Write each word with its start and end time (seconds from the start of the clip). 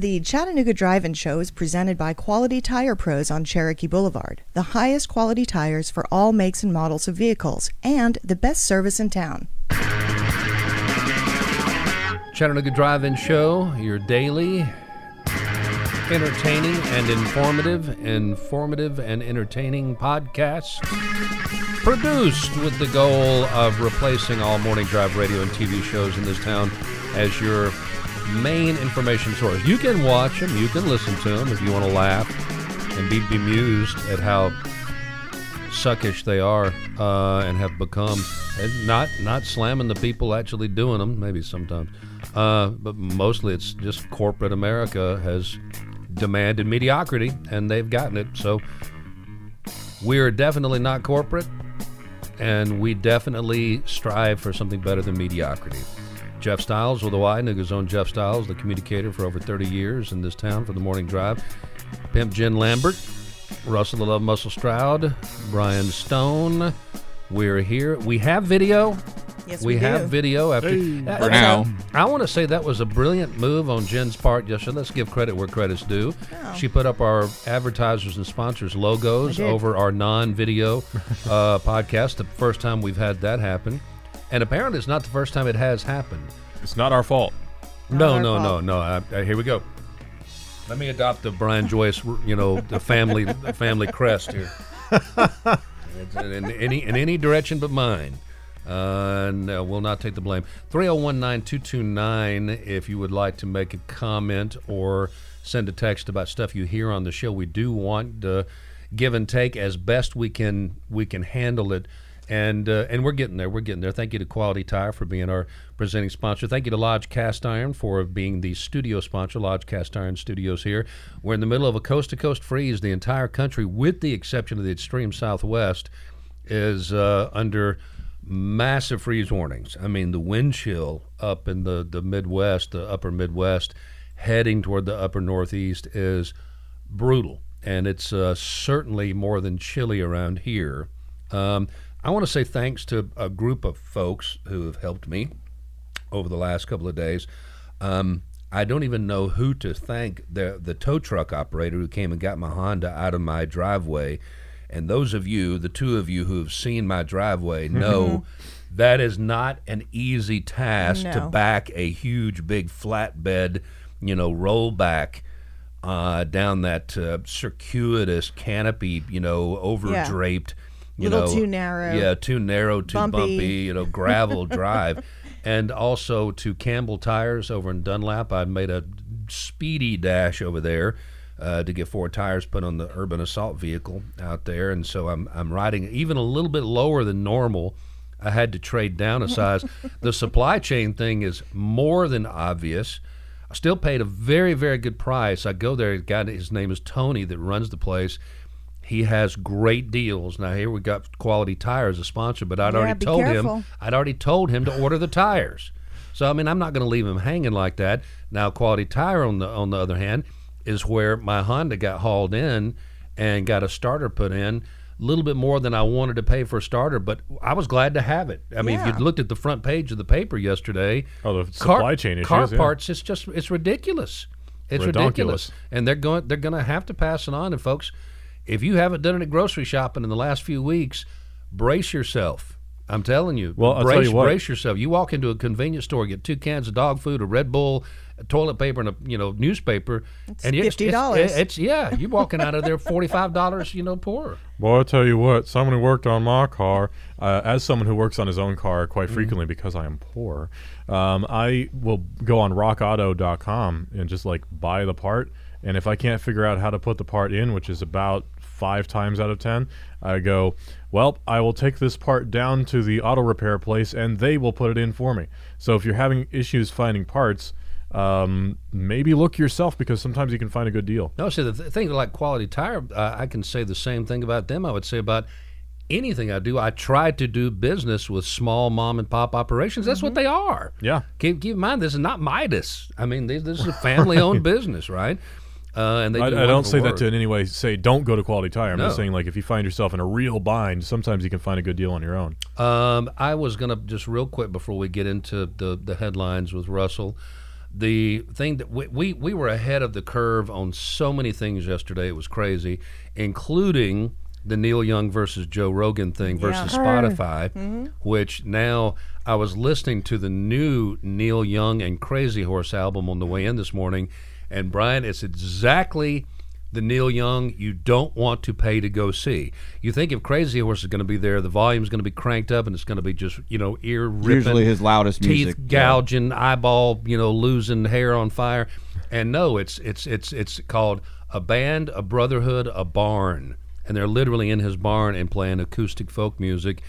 The 0.00 0.20
Chattanooga 0.20 0.72
Drive-In 0.72 1.12
Show 1.12 1.40
is 1.40 1.50
presented 1.50 1.98
by 1.98 2.14
Quality 2.14 2.62
Tire 2.62 2.96
Pros 2.96 3.30
on 3.30 3.44
Cherokee 3.44 3.86
Boulevard, 3.86 4.40
the 4.54 4.62
highest 4.72 5.10
quality 5.10 5.44
tires 5.44 5.90
for 5.90 6.06
all 6.10 6.32
makes 6.32 6.62
and 6.62 6.72
models 6.72 7.06
of 7.06 7.16
vehicles, 7.16 7.68
and 7.82 8.16
the 8.24 8.34
best 8.34 8.64
service 8.64 8.98
in 8.98 9.10
town. 9.10 9.48
Chattanooga 12.32 12.70
Drive-In 12.70 13.14
Show, 13.14 13.74
your 13.74 13.98
daily 13.98 14.66
entertaining 16.10 16.76
and 16.76 17.10
informative, 17.10 17.90
informative 18.02 19.00
and 19.00 19.22
entertaining 19.22 19.96
podcast, 19.96 20.80
produced 21.82 22.56
with 22.62 22.78
the 22.78 22.86
goal 22.86 23.44
of 23.44 23.78
replacing 23.82 24.40
all 24.40 24.58
morning 24.60 24.86
drive 24.86 25.14
radio 25.18 25.42
and 25.42 25.50
TV 25.50 25.82
shows 25.82 26.16
in 26.16 26.24
this 26.24 26.42
town 26.42 26.70
as 27.16 27.38
your 27.38 27.70
main 28.30 28.76
information 28.78 29.32
source. 29.34 29.64
You 29.64 29.78
can 29.78 30.02
watch 30.04 30.40
them, 30.40 30.56
you 30.56 30.68
can 30.68 30.88
listen 30.88 31.14
to 31.22 31.36
them 31.36 31.48
if 31.48 31.60
you 31.60 31.72
want 31.72 31.84
to 31.84 31.92
laugh 31.92 32.28
and 32.98 33.08
be 33.08 33.20
bemused 33.28 33.98
at 34.10 34.18
how 34.18 34.50
suckish 35.70 36.24
they 36.24 36.40
are 36.40 36.72
uh, 36.98 37.44
and 37.44 37.56
have 37.58 37.76
become. 37.78 38.22
And 38.58 38.86
not 38.86 39.08
not 39.22 39.44
slamming 39.44 39.88
the 39.88 39.94
people 39.94 40.34
actually 40.34 40.68
doing 40.68 40.98
them, 40.98 41.18
maybe 41.18 41.40
sometimes, 41.40 41.88
uh, 42.34 42.68
but 42.68 42.96
mostly 42.96 43.54
it's 43.54 43.72
just 43.72 44.10
corporate 44.10 44.52
America 44.52 45.18
has 45.22 45.58
demanded 46.14 46.66
mediocrity, 46.66 47.32
and 47.50 47.70
they've 47.70 47.88
gotten 47.88 48.16
it. 48.16 48.26
So 48.34 48.60
we're 50.04 50.30
definitely 50.30 50.80
not 50.80 51.02
corporate, 51.02 51.46
and 52.38 52.80
we 52.80 52.92
definitely 52.92 53.82
strive 53.86 54.40
for 54.40 54.52
something 54.52 54.80
better 54.80 55.00
than 55.00 55.16
mediocrity. 55.16 55.80
Jeff 56.40 56.60
Styles 56.60 57.02
with 57.02 57.12
a 57.12 57.18
Y, 57.18 57.40
Nooga's 57.42 57.70
own 57.70 57.86
Jeff 57.86 58.08
Styles, 58.08 58.46
the 58.46 58.54
communicator 58.54 59.12
for 59.12 59.24
over 59.24 59.38
30 59.38 59.66
years 59.66 60.12
in 60.12 60.22
this 60.22 60.34
town 60.34 60.64
for 60.64 60.72
the 60.72 60.80
morning 60.80 61.06
drive. 61.06 61.42
Pimp 62.12 62.32
Jen 62.32 62.56
Lambert, 62.56 62.96
Russell 63.66 63.98
the 63.98 64.06
Love 64.06 64.22
Muscle 64.22 64.50
Stroud, 64.50 65.14
Brian 65.50 65.86
Stone. 65.86 66.72
We're 67.30 67.60
here. 67.60 67.98
We 67.98 68.18
have 68.18 68.44
video. 68.44 68.96
Yes, 69.46 69.64
we, 69.64 69.74
we 69.74 69.80
have 69.80 70.02
do. 70.02 70.06
video 70.06 70.52
after. 70.52 70.70
Hey. 70.70 71.06
Uh, 71.06 71.18
For 71.18 71.24
uh, 71.24 71.28
now. 71.28 71.64
I 71.92 72.04
want 72.04 72.22
to 72.22 72.28
say 72.28 72.46
that 72.46 72.62
was 72.62 72.80
a 72.80 72.86
brilliant 72.86 73.36
move 73.38 73.68
on 73.68 73.84
Jen's 73.84 74.16
part. 74.16 74.46
Yes, 74.48 74.62
so 74.62 74.72
let's 74.72 74.90
give 74.90 75.10
credit 75.10 75.34
where 75.34 75.48
credit's 75.48 75.82
due. 75.82 76.14
Oh. 76.32 76.54
She 76.54 76.68
put 76.68 76.86
up 76.86 77.00
our 77.00 77.28
advertisers 77.46 78.16
and 78.16 78.26
sponsors 78.26 78.76
logos 78.76 79.40
over 79.40 79.76
our 79.76 79.92
non-video 79.92 80.78
uh, 80.78 81.58
podcast. 81.58 82.16
The 82.16 82.24
first 82.24 82.60
time 82.60 82.80
we've 82.80 82.96
had 82.96 83.20
that 83.22 83.40
happen, 83.40 83.80
and 84.30 84.42
apparently 84.42 84.78
it's 84.78 84.88
not 84.88 85.02
the 85.02 85.10
first 85.10 85.32
time 85.32 85.46
it 85.46 85.56
has 85.56 85.82
happened. 85.82 86.26
It's 86.62 86.76
not 86.76 86.92
our 86.92 87.02
fault. 87.02 87.32
no, 87.88 88.14
our 88.14 88.22
no, 88.22 88.38
no, 88.38 88.44
fault. 88.44 88.64
no. 88.64 88.78
I, 88.78 89.02
I, 89.12 89.24
here 89.24 89.36
we 89.36 89.42
go. 89.42 89.62
Let 90.68 90.78
me 90.78 90.88
adopt 90.88 91.22
the 91.22 91.32
Brian 91.32 91.66
Joyce, 91.66 92.04
you 92.24 92.36
know, 92.36 92.60
the 92.60 92.78
family, 92.78 93.24
the 93.24 93.52
family 93.52 93.86
crest 93.88 94.32
here. 94.32 94.50
It's 96.00 96.16
in 96.16 96.50
any 96.50 96.82
in 96.82 96.96
any 96.96 97.18
direction 97.18 97.58
but 97.58 97.70
mine. 97.70 98.18
Uh, 98.66 99.32
no, 99.34 99.64
we'll 99.64 99.80
not 99.80 100.00
take 100.00 100.14
the 100.14 100.20
blame. 100.20 100.44
3019229 100.70 102.66
if 102.66 102.88
you 102.88 102.98
would 102.98 103.10
like 103.10 103.36
to 103.38 103.46
make 103.46 103.74
a 103.74 103.78
comment 103.86 104.56
or 104.68 105.10
send 105.42 105.68
a 105.68 105.72
text 105.72 106.08
about 106.08 106.28
stuff 106.28 106.54
you 106.54 106.64
hear 106.64 106.90
on 106.90 107.04
the 107.04 107.12
show. 107.12 107.32
We 107.32 107.46
do 107.46 107.72
want 107.72 108.20
to 108.22 108.46
give 108.94 109.14
and 109.14 109.28
take 109.28 109.56
as 109.56 109.76
best 109.76 110.14
we 110.14 110.30
can 110.30 110.76
we 110.88 111.06
can 111.06 111.22
handle 111.22 111.72
it. 111.72 111.86
And 112.30 112.68
uh, 112.68 112.86
and 112.88 113.02
we're 113.02 113.10
getting 113.10 113.38
there. 113.38 113.50
We're 113.50 113.60
getting 113.60 113.80
there. 113.80 113.90
Thank 113.90 114.12
you 114.12 114.20
to 114.20 114.24
Quality 114.24 114.62
Tire 114.62 114.92
for 114.92 115.04
being 115.04 115.28
our 115.28 115.48
presenting 115.76 116.10
sponsor. 116.10 116.46
Thank 116.46 116.64
you 116.64 116.70
to 116.70 116.76
Lodge 116.76 117.08
Cast 117.08 117.44
Iron 117.44 117.72
for 117.72 118.04
being 118.04 118.40
the 118.40 118.54
studio 118.54 119.00
sponsor. 119.00 119.40
Lodge 119.40 119.66
Cast 119.66 119.96
Iron 119.96 120.14
Studios 120.14 120.62
here. 120.62 120.86
We're 121.24 121.34
in 121.34 121.40
the 121.40 121.46
middle 121.46 121.66
of 121.66 121.74
a 121.74 121.80
coast 121.80 122.10
to 122.10 122.16
coast 122.16 122.44
freeze. 122.44 122.82
The 122.82 122.92
entire 122.92 123.26
country, 123.26 123.64
with 123.64 124.00
the 124.00 124.12
exception 124.12 124.58
of 124.58 124.64
the 124.64 124.70
extreme 124.70 125.10
southwest, 125.12 125.90
is 126.44 126.92
uh, 126.92 127.30
under 127.32 127.78
massive 128.24 129.02
freeze 129.02 129.32
warnings. 129.32 129.76
I 129.82 129.88
mean, 129.88 130.12
the 130.12 130.20
wind 130.20 130.54
chill 130.54 131.02
up 131.18 131.48
in 131.48 131.64
the, 131.64 131.84
the 131.88 132.00
Midwest, 132.00 132.70
the 132.70 132.88
upper 132.88 133.10
Midwest, 133.10 133.74
heading 134.14 134.62
toward 134.62 134.86
the 134.86 134.96
upper 134.96 135.20
Northeast 135.20 135.88
is 135.88 136.32
brutal. 136.88 137.40
And 137.60 137.88
it's 137.88 138.12
uh, 138.12 138.36
certainly 138.36 139.12
more 139.12 139.40
than 139.40 139.58
chilly 139.58 140.00
around 140.00 140.40
here. 140.40 140.88
Um, 141.32 141.68
I 142.02 142.10
want 142.10 142.24
to 142.24 142.30
say 142.30 142.44
thanks 142.44 142.84
to 142.86 143.10
a 143.16 143.28
group 143.28 143.64
of 143.64 143.76
folks 143.76 144.38
who 144.46 144.66
have 144.66 144.76
helped 144.76 145.06
me 145.06 145.28
over 146.10 146.28
the 146.28 146.36
last 146.36 146.66
couple 146.66 146.88
of 146.88 146.94
days. 146.94 147.26
Um, 147.80 148.22
I 148.52 148.64
don't 148.64 148.82
even 148.84 149.06
know 149.06 149.28
who 149.28 149.54
to 149.54 149.74
thank. 149.74 150.22
The 150.32 150.58
the 150.60 150.74
tow 150.74 150.98
truck 150.98 151.32
operator 151.32 151.76
who 151.76 151.88
came 151.88 152.10
and 152.10 152.20
got 152.20 152.38
my 152.38 152.50
Honda 152.50 152.90
out 152.90 153.14
of 153.14 153.20
my 153.20 153.44
driveway, 153.44 154.18
and 154.68 154.88
those 154.88 155.14
of 155.14 155.26
you, 155.26 155.58
the 155.58 155.68
two 155.68 155.96
of 155.98 156.08
you 156.08 156.24
who 156.24 156.38
have 156.38 156.52
seen 156.52 156.86
my 156.86 157.02
driveway, 157.02 157.68
know 157.68 158.24
that 158.74 159.00
is 159.00 159.18
not 159.18 159.58
an 159.68 159.84
easy 159.92 160.40
task 160.40 161.02
to 161.02 161.20
No. 161.20 161.28
back 161.28 161.70
a 161.74 161.90
huge 161.90 162.46
big 162.46 162.68
flatbed, 162.68 163.62
you 164.00 164.16
know, 164.16 164.32
rollback 164.32 165.22
uh, 165.82 166.24
down 166.24 166.62
that 166.62 166.96
uh, 166.96 167.18
circuitous 167.24 168.30
canopy, 168.30 169.04
you 169.08 169.20
know, 169.20 169.58
overdraped. 169.58 170.54
You 171.00 171.08
Little 171.08 171.28
know, 171.28 171.34
too 171.34 171.46
narrow. 171.46 171.94
Yeah, 171.94 172.14
too 172.14 172.38
narrow, 172.38 172.82
too 172.82 172.98
Bumpy. 172.98 173.18
bumpy, 173.18 173.46
you 173.46 173.72
know, 173.72 173.86
gravel 173.86 174.44
drive. 174.46 175.04
And 175.42 175.70
also 175.70 176.30
to 176.32 176.54
Campbell 176.54 176.98
Tires 176.98 177.50
over 177.50 177.70
in 177.70 177.82
Dunlap. 177.82 178.32
I 178.34 178.44
made 178.44 178.68
a 178.68 178.84
speedy 179.28 179.96
dash 179.96 180.42
over 180.42 180.60
there 180.60 180.96
uh, 181.38 181.62
to 181.62 181.72
get 181.72 181.88
four 181.88 182.10
tires 182.10 182.44
put 182.44 182.64
on 182.64 182.76
the 182.76 182.90
urban 182.94 183.18
assault 183.20 183.56
vehicle 183.56 184.02
out 184.20 184.44
there. 184.44 184.70
And 184.70 184.86
so 184.86 185.08
I'm, 185.08 185.26
I'm 185.32 185.52
riding 185.52 185.88
even 185.88 186.18
a 186.18 186.22
little 186.22 186.50
bit 186.50 186.64
lower 186.64 187.02
than 187.02 187.24
normal. 187.24 187.74
I 188.20 188.30
had 188.30 188.52
to 188.52 188.58
trade 188.58 188.98
down 188.98 189.22
a 189.22 189.28
size. 189.28 189.64
the 190.00 190.12
supply 190.12 190.58
chain 190.58 190.92
thing 190.92 191.22
is 191.22 191.42
more 191.54 192.08
than 192.08 192.26
obvious. 192.26 193.00
I 193.50 193.54
still 193.54 193.76
paid 193.76 194.02
a 194.02 194.04
very, 194.04 194.52
very 194.52 194.76
good 194.76 194.98
price. 194.98 195.46
I 195.46 195.54
go 195.54 195.74
there, 195.74 195.92
a 195.92 195.98
guy, 195.98 196.24
his 196.24 196.52
name 196.52 196.70
is 196.70 196.78
Tony, 196.78 197.24
that 197.24 197.38
runs 197.38 197.70
the 197.70 197.78
place. 197.78 198.18
He 198.90 199.04
has 199.04 199.36
great 199.36 199.92
deals. 199.92 200.38
Now 200.40 200.52
here 200.52 200.68
we 200.68 200.80
got 200.80 201.16
Quality 201.18 201.54
Tire 201.54 201.88
as 201.88 202.00
a 202.00 202.04
sponsor, 202.04 202.44
but 202.44 202.58
I'd 202.58 202.74
Yeah, 202.74 202.80
already 202.80 203.04
told 203.06 203.22
careful. 203.24 203.56
him 203.58 203.64
I'd 203.80 203.94
already 203.94 204.14
told 204.14 204.50
him 204.50 204.64
to 204.64 204.82
order 204.82 204.98
the 204.98 205.06
tires. 205.06 205.70
So 206.12 206.28
I 206.28 206.32
mean 206.32 206.48
I'm 206.48 206.58
not 206.58 206.72
going 206.72 206.82
to 206.82 206.88
leave 206.88 207.06
him 207.06 207.18
hanging 207.18 207.52
like 207.52 207.76
that. 207.76 208.02
Now 208.32 208.50
Quality 208.50 208.84
Tire 208.86 209.22
on 209.22 209.38
the 209.38 209.46
on 209.48 209.70
the 209.70 209.76
other 209.76 209.96
hand 209.96 210.24
is 210.64 210.84
where 210.84 211.16
my 211.16 211.42
Honda 211.42 211.76
got 211.76 212.00
hauled 212.00 212.34
in 212.34 212.74
and 213.16 213.46
got 213.46 213.62
a 213.62 213.68
starter 213.68 214.08
put 214.08 214.32
in. 214.32 214.64
A 214.98 215.02
little 215.10 215.24
bit 215.24 215.36
more 215.36 215.60
than 215.60 215.72
I 215.72 215.82
wanted 215.82 216.16
to 216.16 216.22
pay 216.24 216.42
for 216.44 216.58
a 216.58 216.62
starter, 216.62 216.98
but 216.98 217.20
I 217.40 217.54
was 217.54 217.66
glad 217.68 217.94
to 217.94 218.02
have 218.02 218.28
it. 218.28 218.42
I 218.54 218.60
mean, 218.62 218.78
if 218.80 218.86
you 218.86 218.92
looked 219.02 219.18
at 219.20 219.28
the 219.30 219.36
front 219.36 219.62
page 219.62 219.92
of 219.92 219.98
the 219.98 220.04
paper 220.04 220.36
yesterday, 220.36 221.06
Oh, 221.24 221.42
the 221.44 221.44
car- 221.58 221.76
supply 221.78 221.94
chain 221.94 222.18
issues. 222.18 222.26
car 222.26 222.46
yeah. 222.50 222.56
parts, 222.58 222.90
it's 222.90 223.00
just 223.02 223.28
it's 223.28 223.50
ridiculous. 223.52 224.26
It's 224.68 224.84
ridiculous, 224.84 225.46
Redonkulous. 225.48 225.50
and 225.70 225.86
they're 225.88 225.94
going 225.94 226.26
they're 226.28 226.36
going 226.36 226.54
to 226.58 226.62
have 226.64 226.84
to 226.86 226.94
pass 226.94 227.28
it 227.28 227.34
on. 227.34 227.52
And 227.54 227.62
folks, 227.62 227.92
if 228.50 228.62
you 228.62 228.76
haven't 228.76 229.02
done 229.02 229.14
any 229.14 229.26
grocery 229.26 229.64
shopping 229.64 230.02
in 230.04 230.10
the 230.10 230.16
last 230.16 230.42
few 230.42 230.62
weeks, 230.62 231.04
brace 231.52 231.92
yourself. 231.92 232.56
I'm 232.88 233.04
telling 233.04 233.36
you. 233.36 233.54
Well, 233.56 233.74
I'll 233.74 233.84
brace, 233.84 233.94
tell 233.94 234.04
you 234.04 234.12
what. 234.12 234.24
brace 234.24 234.48
yourself. 234.48 234.76
You 234.76 234.90
walk 234.90 235.12
into 235.12 235.28
a 235.30 235.36
convenience 235.36 235.84
store, 235.84 236.06
get 236.06 236.24
two 236.24 236.36
cans 236.36 236.66
of 236.66 236.74
dog 236.74 236.98
food, 236.98 237.22
a 237.22 237.24
Red 237.24 237.52
Bull, 237.52 237.84
a 238.18 238.24
toilet 238.24 238.54
paper, 238.58 238.80
and 238.80 238.88
a 238.88 238.96
you 239.06 239.16
know 239.16 239.30
newspaper, 239.30 240.02
and 240.42 240.56
you- 240.56 240.64
$50. 240.64 241.16
It's, 241.16 241.36
it's 241.36 241.56
yeah, 241.58 241.94
you're 241.94 242.10
walking 242.10 242.40
out 242.40 242.56
of 242.56 242.64
there 242.64 242.78
forty 242.78 243.06
five 243.06 243.32
dollars, 243.32 243.74
you 243.74 243.84
know, 243.84 243.94
poorer. 243.96 244.38
Well, 244.58 244.74
I'll 244.74 244.84
tell 244.84 245.06
you 245.06 245.16
what, 245.16 245.46
someone 245.46 245.76
who 245.76 245.80
worked 245.80 246.04
on 246.08 246.24
my 246.24 246.48
car, 246.48 246.90
uh, 247.20 247.42
as 247.44 247.62
someone 247.62 247.86
who 247.86 247.94
works 247.94 248.18
on 248.18 248.26
his 248.26 248.38
own 248.40 248.56
car 248.56 248.88
quite 248.88 249.04
Mm-hmm. 249.06 249.14
frequently 249.14 249.46
because 249.46 249.76
I 249.76 249.86
am 249.86 249.98
poor, 249.98 250.50
um, 250.88 251.24
I 251.30 251.68
will 251.72 251.98
go 252.24 252.40
on 252.40 252.52
rockauto.com 252.52 253.88
and 253.94 254.08
just 254.08 254.24
like 254.24 254.42
buy 254.50 254.84
the 254.84 254.94
part. 254.94 255.30
And 255.62 255.76
if 255.76 255.86
I 255.86 255.94
can't 255.94 256.20
figure 256.20 256.44
out 256.44 256.58
how 256.58 256.70
to 256.70 256.78
put 256.78 256.98
the 256.98 257.04
part 257.04 257.32
in, 257.32 257.52
which 257.52 257.68
is 257.68 257.82
about 257.82 258.26
five 258.60 258.86
times 258.86 259.18
out 259.18 259.30
of 259.30 259.38
10, 259.38 259.68
I 260.02 260.18
go, 260.18 260.54
well, 260.92 261.16
I 261.26 261.40
will 261.40 261.54
take 261.54 261.78
this 261.78 261.96
part 261.96 262.30
down 262.30 262.66
to 262.66 262.82
the 262.82 263.00
auto 263.00 263.22
repair 263.22 263.58
place 263.58 263.94
and 263.94 264.18
they 264.18 264.36
will 264.36 264.52
put 264.52 264.70
it 264.70 264.76
in 264.76 264.92
for 264.92 265.14
me. 265.14 265.26
So 265.56 265.74
if 265.76 265.84
you're 265.84 265.94
having 265.94 266.26
issues 266.30 266.68
finding 266.68 267.06
parts, 267.06 267.54
um, 267.92 268.58
maybe 268.70 269.14
look 269.14 269.38
yourself 269.38 269.78
because 269.78 270.00
sometimes 270.02 270.30
you 270.30 270.38
can 270.38 270.50
find 270.50 270.68
a 270.68 270.70
good 270.70 270.84
deal. 270.84 271.12
No, 271.16 271.30
see 271.30 271.42
the 271.42 271.54
th- 271.54 271.72
thing 271.72 271.88
like 271.88 272.12
Quality 272.12 272.46
Tire, 272.46 272.84
uh, 272.94 273.16
I 273.18 273.26
can 273.26 273.42
say 273.42 273.64
the 273.64 273.74
same 273.74 274.04
thing 274.04 274.22
about 274.22 274.46
them. 274.46 274.66
I 274.66 274.70
would 274.70 274.84
say 274.84 274.98
about 274.98 275.24
anything 275.88 276.30
I 276.30 276.38
do. 276.38 276.58
I 276.58 276.70
try 276.70 277.10
to 277.10 277.26
do 277.26 277.50
business 277.50 278.08
with 278.08 278.24
small 278.24 278.70
mom 278.70 278.98
and 278.98 279.08
pop 279.08 279.34
operations. 279.34 279.86
That's 279.86 280.02
what 280.02 280.14
they 280.14 280.26
are. 280.26 280.72
Yeah. 280.80 281.02
Keep, 281.18 281.40
keep 281.40 281.54
in 281.54 281.58
mind, 281.58 281.82
this 281.82 281.94
is 281.94 281.98
not 281.98 282.20
Midas. 282.20 282.90
I 282.96 283.06
mean, 283.06 283.26
this, 283.26 283.42
this 283.42 283.58
is 283.58 283.66
a 283.66 283.72
family-owned 283.72 284.42
business, 284.54 284.88
right? 284.88 285.18
Uh, 285.80 286.02
and 286.04 286.14
they 286.14 286.20
I, 286.20 286.30
do 286.30 286.36
I 286.36 286.40
don't 286.40 286.64
wonderful 286.64 286.70
say 286.72 286.80
that 286.80 286.96
to 286.98 287.06
in 287.06 287.14
any 287.14 287.26
way 287.26 287.44
say 287.46 287.76
don't 287.76 288.04
go 288.04 288.14
to 288.16 288.22
Quality 288.22 288.50
Tire. 288.50 288.72
I'm 288.72 288.78
just 288.78 288.96
saying 288.96 289.12
like 289.12 289.26
if 289.26 289.36
you 289.36 289.42
find 289.42 289.64
yourself 289.64 289.94
in 289.94 290.00
a 290.00 290.06
real 290.06 290.38
bind, 290.40 290.84
sometimes 290.84 291.24
you 291.24 291.30
can 291.30 291.38
find 291.38 291.58
a 291.58 291.62
good 291.62 291.76
deal 291.76 291.92
on 291.92 292.02
your 292.02 292.16
own. 292.16 292.36
Um, 292.56 293.10
I 293.16 293.34
was 293.34 293.56
gonna 293.56 293.76
just 293.76 294.06
real 294.06 294.26
quick 294.26 294.52
before 294.52 294.76
we 294.76 294.88
get 294.88 295.06
into 295.06 295.46
the 295.46 295.78
the 295.82 295.94
headlines 295.96 296.52
with 296.52 296.68
Russell. 296.68 297.16
the 297.72 298.24
thing 298.34 298.56
that 298.58 298.68
we, 298.70 298.86
we 298.88 299.12
we 299.12 299.32
were 299.32 299.48
ahead 299.48 299.80
of 299.82 299.92
the 299.92 300.02
curve 300.02 300.50
on 300.50 300.72
so 300.72 301.12
many 301.12 301.32
things 301.32 301.66
yesterday. 301.66 302.08
It 302.08 302.16
was 302.16 302.26
crazy, 302.28 302.80
including 303.14 304.14
the 304.44 304.56
Neil 304.56 304.82
Young 304.82 305.10
versus 305.10 305.46
Joe 305.46 305.70
Rogan 305.70 306.12
thing 306.12 306.38
versus 306.38 306.72
Spotify, 306.72 307.90
which 308.00 308.44
now 308.44 308.94
I 309.26 309.34
was 309.36 309.56
listening 309.56 310.02
to 310.04 310.18
the 310.18 310.30
new 310.30 310.98
Neil 311.02 311.44
Young 311.44 311.82
and 311.82 312.00
Crazy 312.00 312.42
Horse 312.42 312.72
album 312.74 313.08
on 313.08 313.18
the 313.18 313.26
way 313.26 313.44
in 313.44 313.56
this 313.56 313.72
morning, 313.74 314.08
and 314.50 314.72
Brian, 314.72 315.04
it's 315.04 315.22
exactly 315.22 316.26
the 316.72 316.80
Neil 316.80 317.10
Young 317.10 317.52
you 317.56 317.72
don't 317.72 318.14
want 318.14 318.42
to 318.44 318.54
pay 318.54 318.80
to 318.80 318.88
go 318.88 319.10
see. 319.10 319.52
You 319.80 319.92
think 319.92 320.12
if 320.12 320.22
Crazy 320.22 320.60
Horse 320.60 320.80
is 320.80 320.86
going 320.86 321.00
to 321.00 321.04
be 321.04 321.16
there, 321.16 321.40
the 321.40 321.48
volume's 321.48 321.88
going 321.88 321.98
to 321.98 322.04
be 322.04 322.10
cranked 322.10 322.52
up 322.52 322.66
and 322.66 322.74
it's 322.74 322.84
going 322.84 322.96
to 322.96 323.02
be 323.02 323.12
just 323.12 323.40
you 323.48 323.58
know 323.58 323.76
ear 323.82 324.06
ripping, 324.06 324.30
Usually 324.30 324.64
his 324.64 324.80
loudest 324.80 325.22
teeth 325.22 325.46
music, 325.46 325.56
yeah. 325.58 325.80
gouging, 325.80 326.32
eyeball 326.32 327.02
you 327.04 327.16
know 327.16 327.32
losing 327.32 327.84
hair 327.84 328.14
on 328.14 328.30
fire, 328.30 328.68
and 329.10 329.32
no, 329.32 329.56
it's 329.56 329.78
it's 329.80 330.06
it's 330.06 330.32
it's 330.32 330.60
called 330.68 331.00
a 331.30 331.40
band, 331.40 331.88
a 331.90 332.02
brotherhood, 332.02 332.68
a 332.72 332.84
barn, 332.84 333.56
and 333.86 333.96
they're 333.96 334.08
literally 334.08 334.50
in 334.50 334.60
his 334.60 334.76
barn 334.76 335.14
and 335.14 335.30
playing 335.30 335.60
acoustic 335.60 336.10
folk 336.10 336.38
music. 336.40 336.82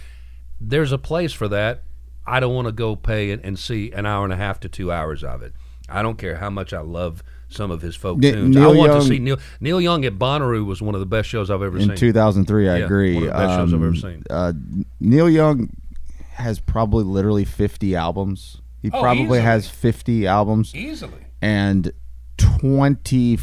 There's 0.59 0.91
a 0.91 0.97
place 0.97 1.33
for 1.33 1.47
that. 1.47 1.83
I 2.25 2.39
don't 2.39 2.53
want 2.53 2.67
to 2.67 2.71
go 2.71 2.95
pay 2.95 3.31
and, 3.31 3.43
and 3.43 3.57
see 3.57 3.91
an 3.91 4.05
hour 4.05 4.23
and 4.23 4.31
a 4.31 4.35
half 4.35 4.59
to 4.61 4.69
two 4.69 4.91
hours 4.91 5.23
of 5.23 5.41
it. 5.41 5.53
I 5.89 6.03
don't 6.03 6.17
care 6.17 6.37
how 6.37 6.51
much 6.51 6.71
I 6.71 6.81
love 6.81 7.23
some 7.53 7.71
of 7.71 7.81
his 7.81 7.95
folk 7.95 8.17
Ne- 8.19 8.31
tunes. 8.31 8.57
I 8.57 8.67
want 8.67 8.77
Young- 8.77 9.01
to 9.01 9.05
see 9.07 9.19
Neil 9.19 9.37
Neil 9.59 9.79
Young 9.81 10.05
at 10.05 10.13
Bonnaroo 10.17 10.65
was 10.65 10.81
one 10.81 10.95
of 10.95 10.99
the 11.01 11.05
best 11.05 11.29
shows 11.29 11.49
I've 11.49 11.61
ever 11.61 11.79
seen. 11.79 11.91
in 11.91 11.97
2003. 11.97 12.69
I 12.69 12.77
Yeah, 12.79 12.85
agree. 12.85 13.13
one 13.15 13.23
of 13.23 13.29
the 13.29 13.33
best 13.33 13.41
shows 13.49 13.73
I've 13.73 13.79
Um, 13.79 13.83
ever 13.87 13.95
seen. 13.95 14.23
Uh, 14.29 14.53
Neil 14.99 15.29
Young 15.29 15.69
has 16.33 16.59
probably 16.59 17.03
literally 17.03 17.45
50 17.45 17.95
albums. 17.95 18.57
He 18.81 18.89
Oh, 18.91 18.99
probably 18.99 19.23
easily. 19.23 19.39
has 19.41 19.67
50 19.69 20.25
albums 20.25 20.73
Easily. 20.73 21.13
and 21.41 21.91
20. 22.37 23.37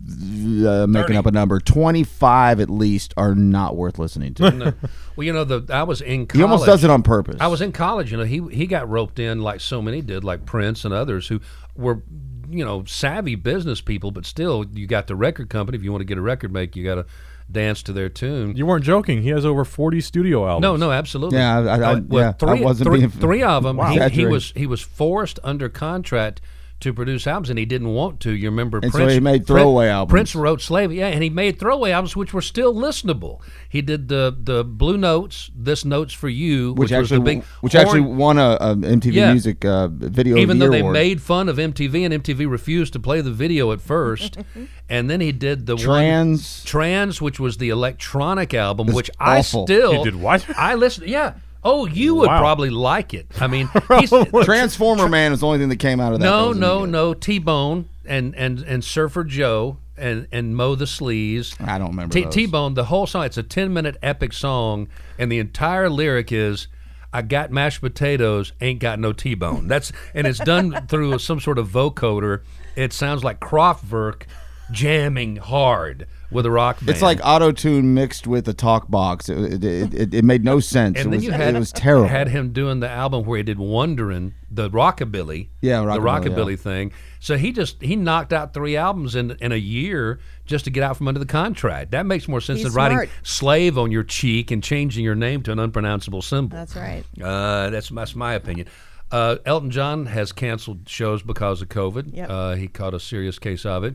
Uh, 0.00 0.86
making 0.86 1.08
30. 1.08 1.16
up 1.16 1.26
a 1.26 1.30
number, 1.32 1.58
25 1.58 2.60
at 2.60 2.70
least 2.70 3.12
are 3.16 3.34
not 3.34 3.76
worth 3.76 3.98
listening 3.98 4.32
to. 4.34 4.50
No. 4.58 4.72
Well, 5.16 5.24
you 5.26 5.32
know, 5.32 5.42
the 5.42 5.64
I 5.74 5.82
was 5.82 6.00
in 6.00 6.26
college. 6.26 6.38
he 6.38 6.42
almost 6.44 6.64
does 6.66 6.84
it 6.84 6.90
on 6.90 7.02
purpose. 7.02 7.36
I 7.40 7.48
was 7.48 7.60
in 7.60 7.72
college. 7.72 8.12
You 8.12 8.18
know, 8.18 8.24
he 8.24 8.40
he 8.52 8.66
got 8.68 8.88
roped 8.88 9.18
in 9.18 9.42
like 9.42 9.60
so 9.60 9.82
many 9.82 10.00
did, 10.00 10.22
like 10.22 10.46
Prince 10.46 10.84
and 10.84 10.94
others 10.94 11.26
who 11.26 11.40
were, 11.76 12.02
you 12.50 12.64
know, 12.64 12.84
savvy 12.86 13.34
business 13.34 13.80
people. 13.80 14.10
But 14.10 14.26
still, 14.26 14.64
you 14.72 14.86
got 14.86 15.06
the 15.06 15.16
record 15.16 15.48
company. 15.50 15.76
If 15.78 15.84
you 15.84 15.92
want 15.92 16.00
to 16.00 16.06
get 16.06 16.18
a 16.18 16.22
record 16.22 16.52
make, 16.52 16.76
you 16.76 16.84
got 16.84 16.96
to 16.96 17.06
dance 17.50 17.82
to 17.84 17.92
their 17.92 18.08
tune. 18.08 18.56
You 18.56 18.66
weren't 18.66 18.84
joking. 18.84 19.22
He 19.22 19.30
has 19.30 19.46
over 19.46 19.64
40 19.64 20.00
studio 20.02 20.46
albums. 20.46 20.62
No, 20.62 20.76
no, 20.76 20.92
absolutely. 20.92 21.38
Yeah, 21.38 21.58
I- 21.58 21.62
I- 21.62 21.78
I- 21.78 21.92
Uh, 21.94 22.00
well, 22.06 22.22
yeah, 22.24 22.28
I 22.28 22.32
three, 22.32 22.64
wasn't 22.64 22.88
three- 22.88 22.98
being- 22.98 23.10
three 23.10 23.42
of 23.42 23.62
them. 23.62 23.76
Wow. 23.78 23.86
He, 23.92 23.98
he 24.10 24.26
was 24.26 24.52
he 24.54 24.66
was 24.66 24.80
forced 24.82 25.38
under 25.42 25.68
contract 25.68 26.40
to 26.80 26.92
produce 26.94 27.26
albums, 27.26 27.50
and 27.50 27.58
he 27.58 27.64
didn't 27.64 27.88
want 27.88 28.20
to. 28.20 28.30
You 28.30 28.50
remember, 28.50 28.78
And 28.80 28.92
so 28.92 28.98
Prince 28.98 29.12
he 29.14 29.20
made 29.20 29.46
Prin- 29.46 29.56
throwaway 29.58 29.88
albums. 29.88 30.10
Prince 30.12 30.34
wrote 30.36 30.60
"Slave," 30.60 30.92
yeah, 30.92 31.08
and 31.08 31.22
he 31.24 31.28
made 31.30 31.58
throwaway 31.58 31.90
albums 31.90 32.14
which 32.14 32.32
were 32.32 32.40
still 32.42 32.72
listenable. 32.74 33.40
He 33.68 33.82
did 33.82 34.08
the 34.08 34.32
the 34.40 34.62
Blue 34.64 34.96
Notes, 34.96 35.50
"This 35.56 35.84
Notes 35.84 36.12
for 36.14 36.28
You," 36.28 36.72
which, 36.74 36.90
which, 36.90 36.90
was 36.92 36.92
actually 37.12 37.18
the 37.18 37.24
big 37.24 37.42
which 37.62 37.72
horn- 37.72 37.84
actually 37.84 38.00
won 38.02 38.38
a, 38.38 38.56
a 38.60 38.76
MTV 38.76 39.12
Yeah. 39.14 39.32
Music 39.32 39.64
uh, 39.64 39.88
Video 39.88 40.36
of 40.36 40.42
even 40.42 40.58
the 40.58 40.66
though 40.66 40.72
Year 40.72 40.72
they 40.72 40.80
award. 40.80 40.92
made 40.94 41.20
fun 41.20 41.48
of 41.48 41.56
MTV 41.56 42.04
and 42.04 42.22
MTV 42.22 42.48
refused 42.48 42.92
to 42.92 43.00
play 43.00 43.20
the 43.22 43.32
video 43.32 43.72
at 43.72 43.80
first, 43.80 44.38
and 44.88 45.10
then 45.10 45.20
he 45.20 45.32
did 45.32 45.66
the 45.66 45.74
one 45.74 45.84
Trans. 45.84 46.62
Trans, 46.64 47.20
which 47.20 47.40
was 47.40 47.56
the 47.58 47.70
electronic 47.70 48.54
album, 48.54 48.88
It's 48.88 48.94
which 48.96 49.10
I 49.18 49.40
still 49.40 49.98
He 49.98 50.04
did 50.04 50.14
what? 50.16 50.46
I 50.56 50.74
listened. 50.76 51.08
Yeah. 51.08 51.34
Oh, 51.64 51.86
you 51.86 52.14
would 52.16 52.28
Wow. 52.28 52.38
probably 52.40 52.70
like 52.70 53.14
it. 53.14 53.26
I 53.40 53.46
mean, 53.46 53.68
he's, 54.00 54.10
Transformer 54.44 55.08
Man 55.08 55.32
is 55.32 55.40
the 55.40 55.46
only 55.46 55.58
thing 55.58 55.68
that 55.70 55.78
came 55.78 56.00
out 56.00 56.12
of 56.12 56.20
that. 56.20 56.24
that 56.24 56.30
no, 56.30 56.48
was 56.48 56.56
any 56.56 56.60
no, 56.66 56.80
good. 56.80 56.90
no. 56.90 57.14
T 57.14 57.38
Bone 57.38 57.88
and 58.06 58.34
and 58.36 58.60
and 58.60 58.84
Surfer 58.84 59.24
Joe 59.24 59.78
and 59.96 60.28
and 60.30 60.56
Moe 60.56 60.74
the 60.76 60.84
Sleaze. 60.84 61.60
I 61.66 61.78
don't 61.78 61.88
remember 61.90 62.12
T 62.12 62.24
those. 62.24 62.34
T 62.34 62.46
Bone. 62.46 62.74
The 62.74 62.84
whole 62.84 63.06
song. 63.06 63.24
It's 63.24 63.36
a 63.38 63.42
ten 63.42 63.72
minute 63.72 63.96
epic 64.02 64.32
song, 64.32 64.88
and 65.18 65.30
the 65.32 65.38
entire 65.38 65.90
lyric 65.90 66.32
is. 66.32 66.68
I 67.10 67.22
got 67.22 67.50
mashed 67.50 67.80
potatoes, 67.80 68.52
ain't 68.60 68.80
got 68.80 68.98
no 68.98 69.14
T-bone. 69.14 69.66
That's 69.66 69.92
and 70.14 70.26
it's 70.26 70.38
done 70.40 70.86
through 70.88 71.18
some 71.20 71.40
sort 71.40 71.58
of 71.58 71.66
vocoder. 71.68 72.42
It 72.76 72.92
sounds 72.92 73.24
like 73.24 73.40
Kraftwerk 73.40 74.24
jamming 74.70 75.36
hard 75.36 76.06
with 76.30 76.44
a 76.46 76.50
rock 76.50 76.78
band. 76.78 76.90
It's 76.90 77.02
like 77.02 77.20
auto 77.24 77.52
tune 77.52 77.94
mixed 77.94 78.26
with 78.26 78.48
a 78.48 78.54
talk 78.54 78.90
box. 78.90 79.28
It, 79.28 79.64
it, 79.64 79.94
it, 79.94 80.14
it 80.14 80.24
made 80.24 80.44
no 80.44 80.60
sense. 80.60 80.98
and 80.98 81.06
it 81.06 81.10
then 81.10 81.18
was, 81.18 81.24
you 81.24 81.30
had 81.32 81.54
it 81.54 81.58
was 81.58 81.72
terrible. 81.72 82.08
Had 82.08 82.28
him 82.28 82.52
doing 82.52 82.80
the 82.80 82.88
album 82.88 83.24
where 83.24 83.38
he 83.38 83.42
did 83.42 83.58
"Wonderin'," 83.58 84.32
the 84.50 84.70
rockabilly, 84.70 85.48
Yeah, 85.60 85.80
the 85.80 85.86
rockabilly, 85.86 86.00
rockabilly 86.00 86.50
yeah. 86.50 86.56
thing. 86.56 86.92
So 87.20 87.36
he 87.36 87.52
just 87.52 87.82
he 87.82 87.96
knocked 87.96 88.32
out 88.32 88.54
three 88.54 88.76
albums 88.76 89.14
in 89.14 89.32
in 89.40 89.52
a 89.52 89.56
year 89.56 90.20
just 90.46 90.64
to 90.66 90.70
get 90.70 90.82
out 90.82 90.96
from 90.96 91.08
under 91.08 91.20
the 91.20 91.26
contract. 91.26 91.90
That 91.90 92.06
makes 92.06 92.28
more 92.28 92.40
sense 92.40 92.60
He's 92.60 92.72
than 92.72 92.74
writing 92.74 93.10
"slave" 93.22 93.78
on 93.78 93.90
your 93.90 94.04
cheek 94.04 94.50
and 94.50 94.62
changing 94.62 95.04
your 95.04 95.14
name 95.14 95.42
to 95.42 95.52
an 95.52 95.58
unpronounceable 95.58 96.22
symbol. 96.22 96.56
That's 96.56 96.76
right. 96.76 97.04
Uh, 97.22 97.70
that's 97.70 97.88
that's 97.88 98.14
my 98.14 98.34
opinion. 98.34 98.68
Uh, 99.10 99.36
Elton 99.46 99.70
John 99.70 100.04
has 100.06 100.32
canceled 100.32 100.86
shows 100.86 101.22
because 101.22 101.62
of 101.62 101.68
COVID. 101.70 102.14
Yep. 102.14 102.28
Uh, 102.30 102.54
he 102.56 102.68
caught 102.68 102.92
a 102.92 103.00
serious 103.00 103.38
case 103.38 103.64
of 103.64 103.82
it. 103.82 103.94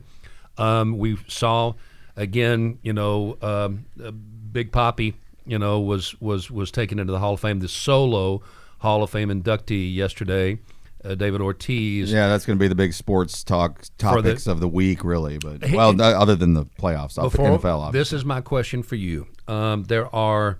Um, 0.57 0.97
we 0.97 1.17
saw 1.27 1.73
again, 2.15 2.79
you 2.81 2.93
know, 2.93 3.37
um, 3.41 3.85
uh, 4.03 4.11
Big 4.11 4.71
Poppy, 4.71 5.15
you 5.45 5.59
know, 5.59 5.79
was 5.79 6.19
was 6.21 6.49
was 6.51 6.71
taken 6.71 6.99
into 6.99 7.11
the 7.11 7.19
Hall 7.19 7.33
of 7.33 7.39
Fame. 7.39 7.59
The 7.59 7.67
solo 7.67 8.41
Hall 8.79 9.03
of 9.03 9.09
Fame 9.09 9.29
inductee 9.29 9.93
yesterday, 9.93 10.59
uh, 11.03 11.15
David 11.15 11.41
Ortiz. 11.41 12.11
yeah, 12.11 12.27
that's 12.27 12.45
going 12.45 12.57
to 12.57 12.61
be 12.61 12.67
the 12.67 12.75
big 12.75 12.93
sports 12.93 13.43
talk 13.43 13.81
the- 13.81 13.89
topics 13.97 14.47
of 14.47 14.59
the 14.59 14.67
week, 14.67 15.03
really. 15.03 15.37
But 15.37 15.71
well, 15.71 15.93
no- 15.93 16.03
other 16.03 16.35
than 16.35 16.53
the 16.53 16.65
playoffs, 16.65 17.17
off 17.17 17.31
Before 17.31 17.57
NFL. 17.57 17.79
Obviously. 17.79 17.99
this 17.99 18.13
is 18.13 18.25
my 18.25 18.41
question 18.41 18.83
for 18.83 18.95
you. 18.95 19.27
Um, 19.47 19.83
there 19.83 20.13
are 20.15 20.59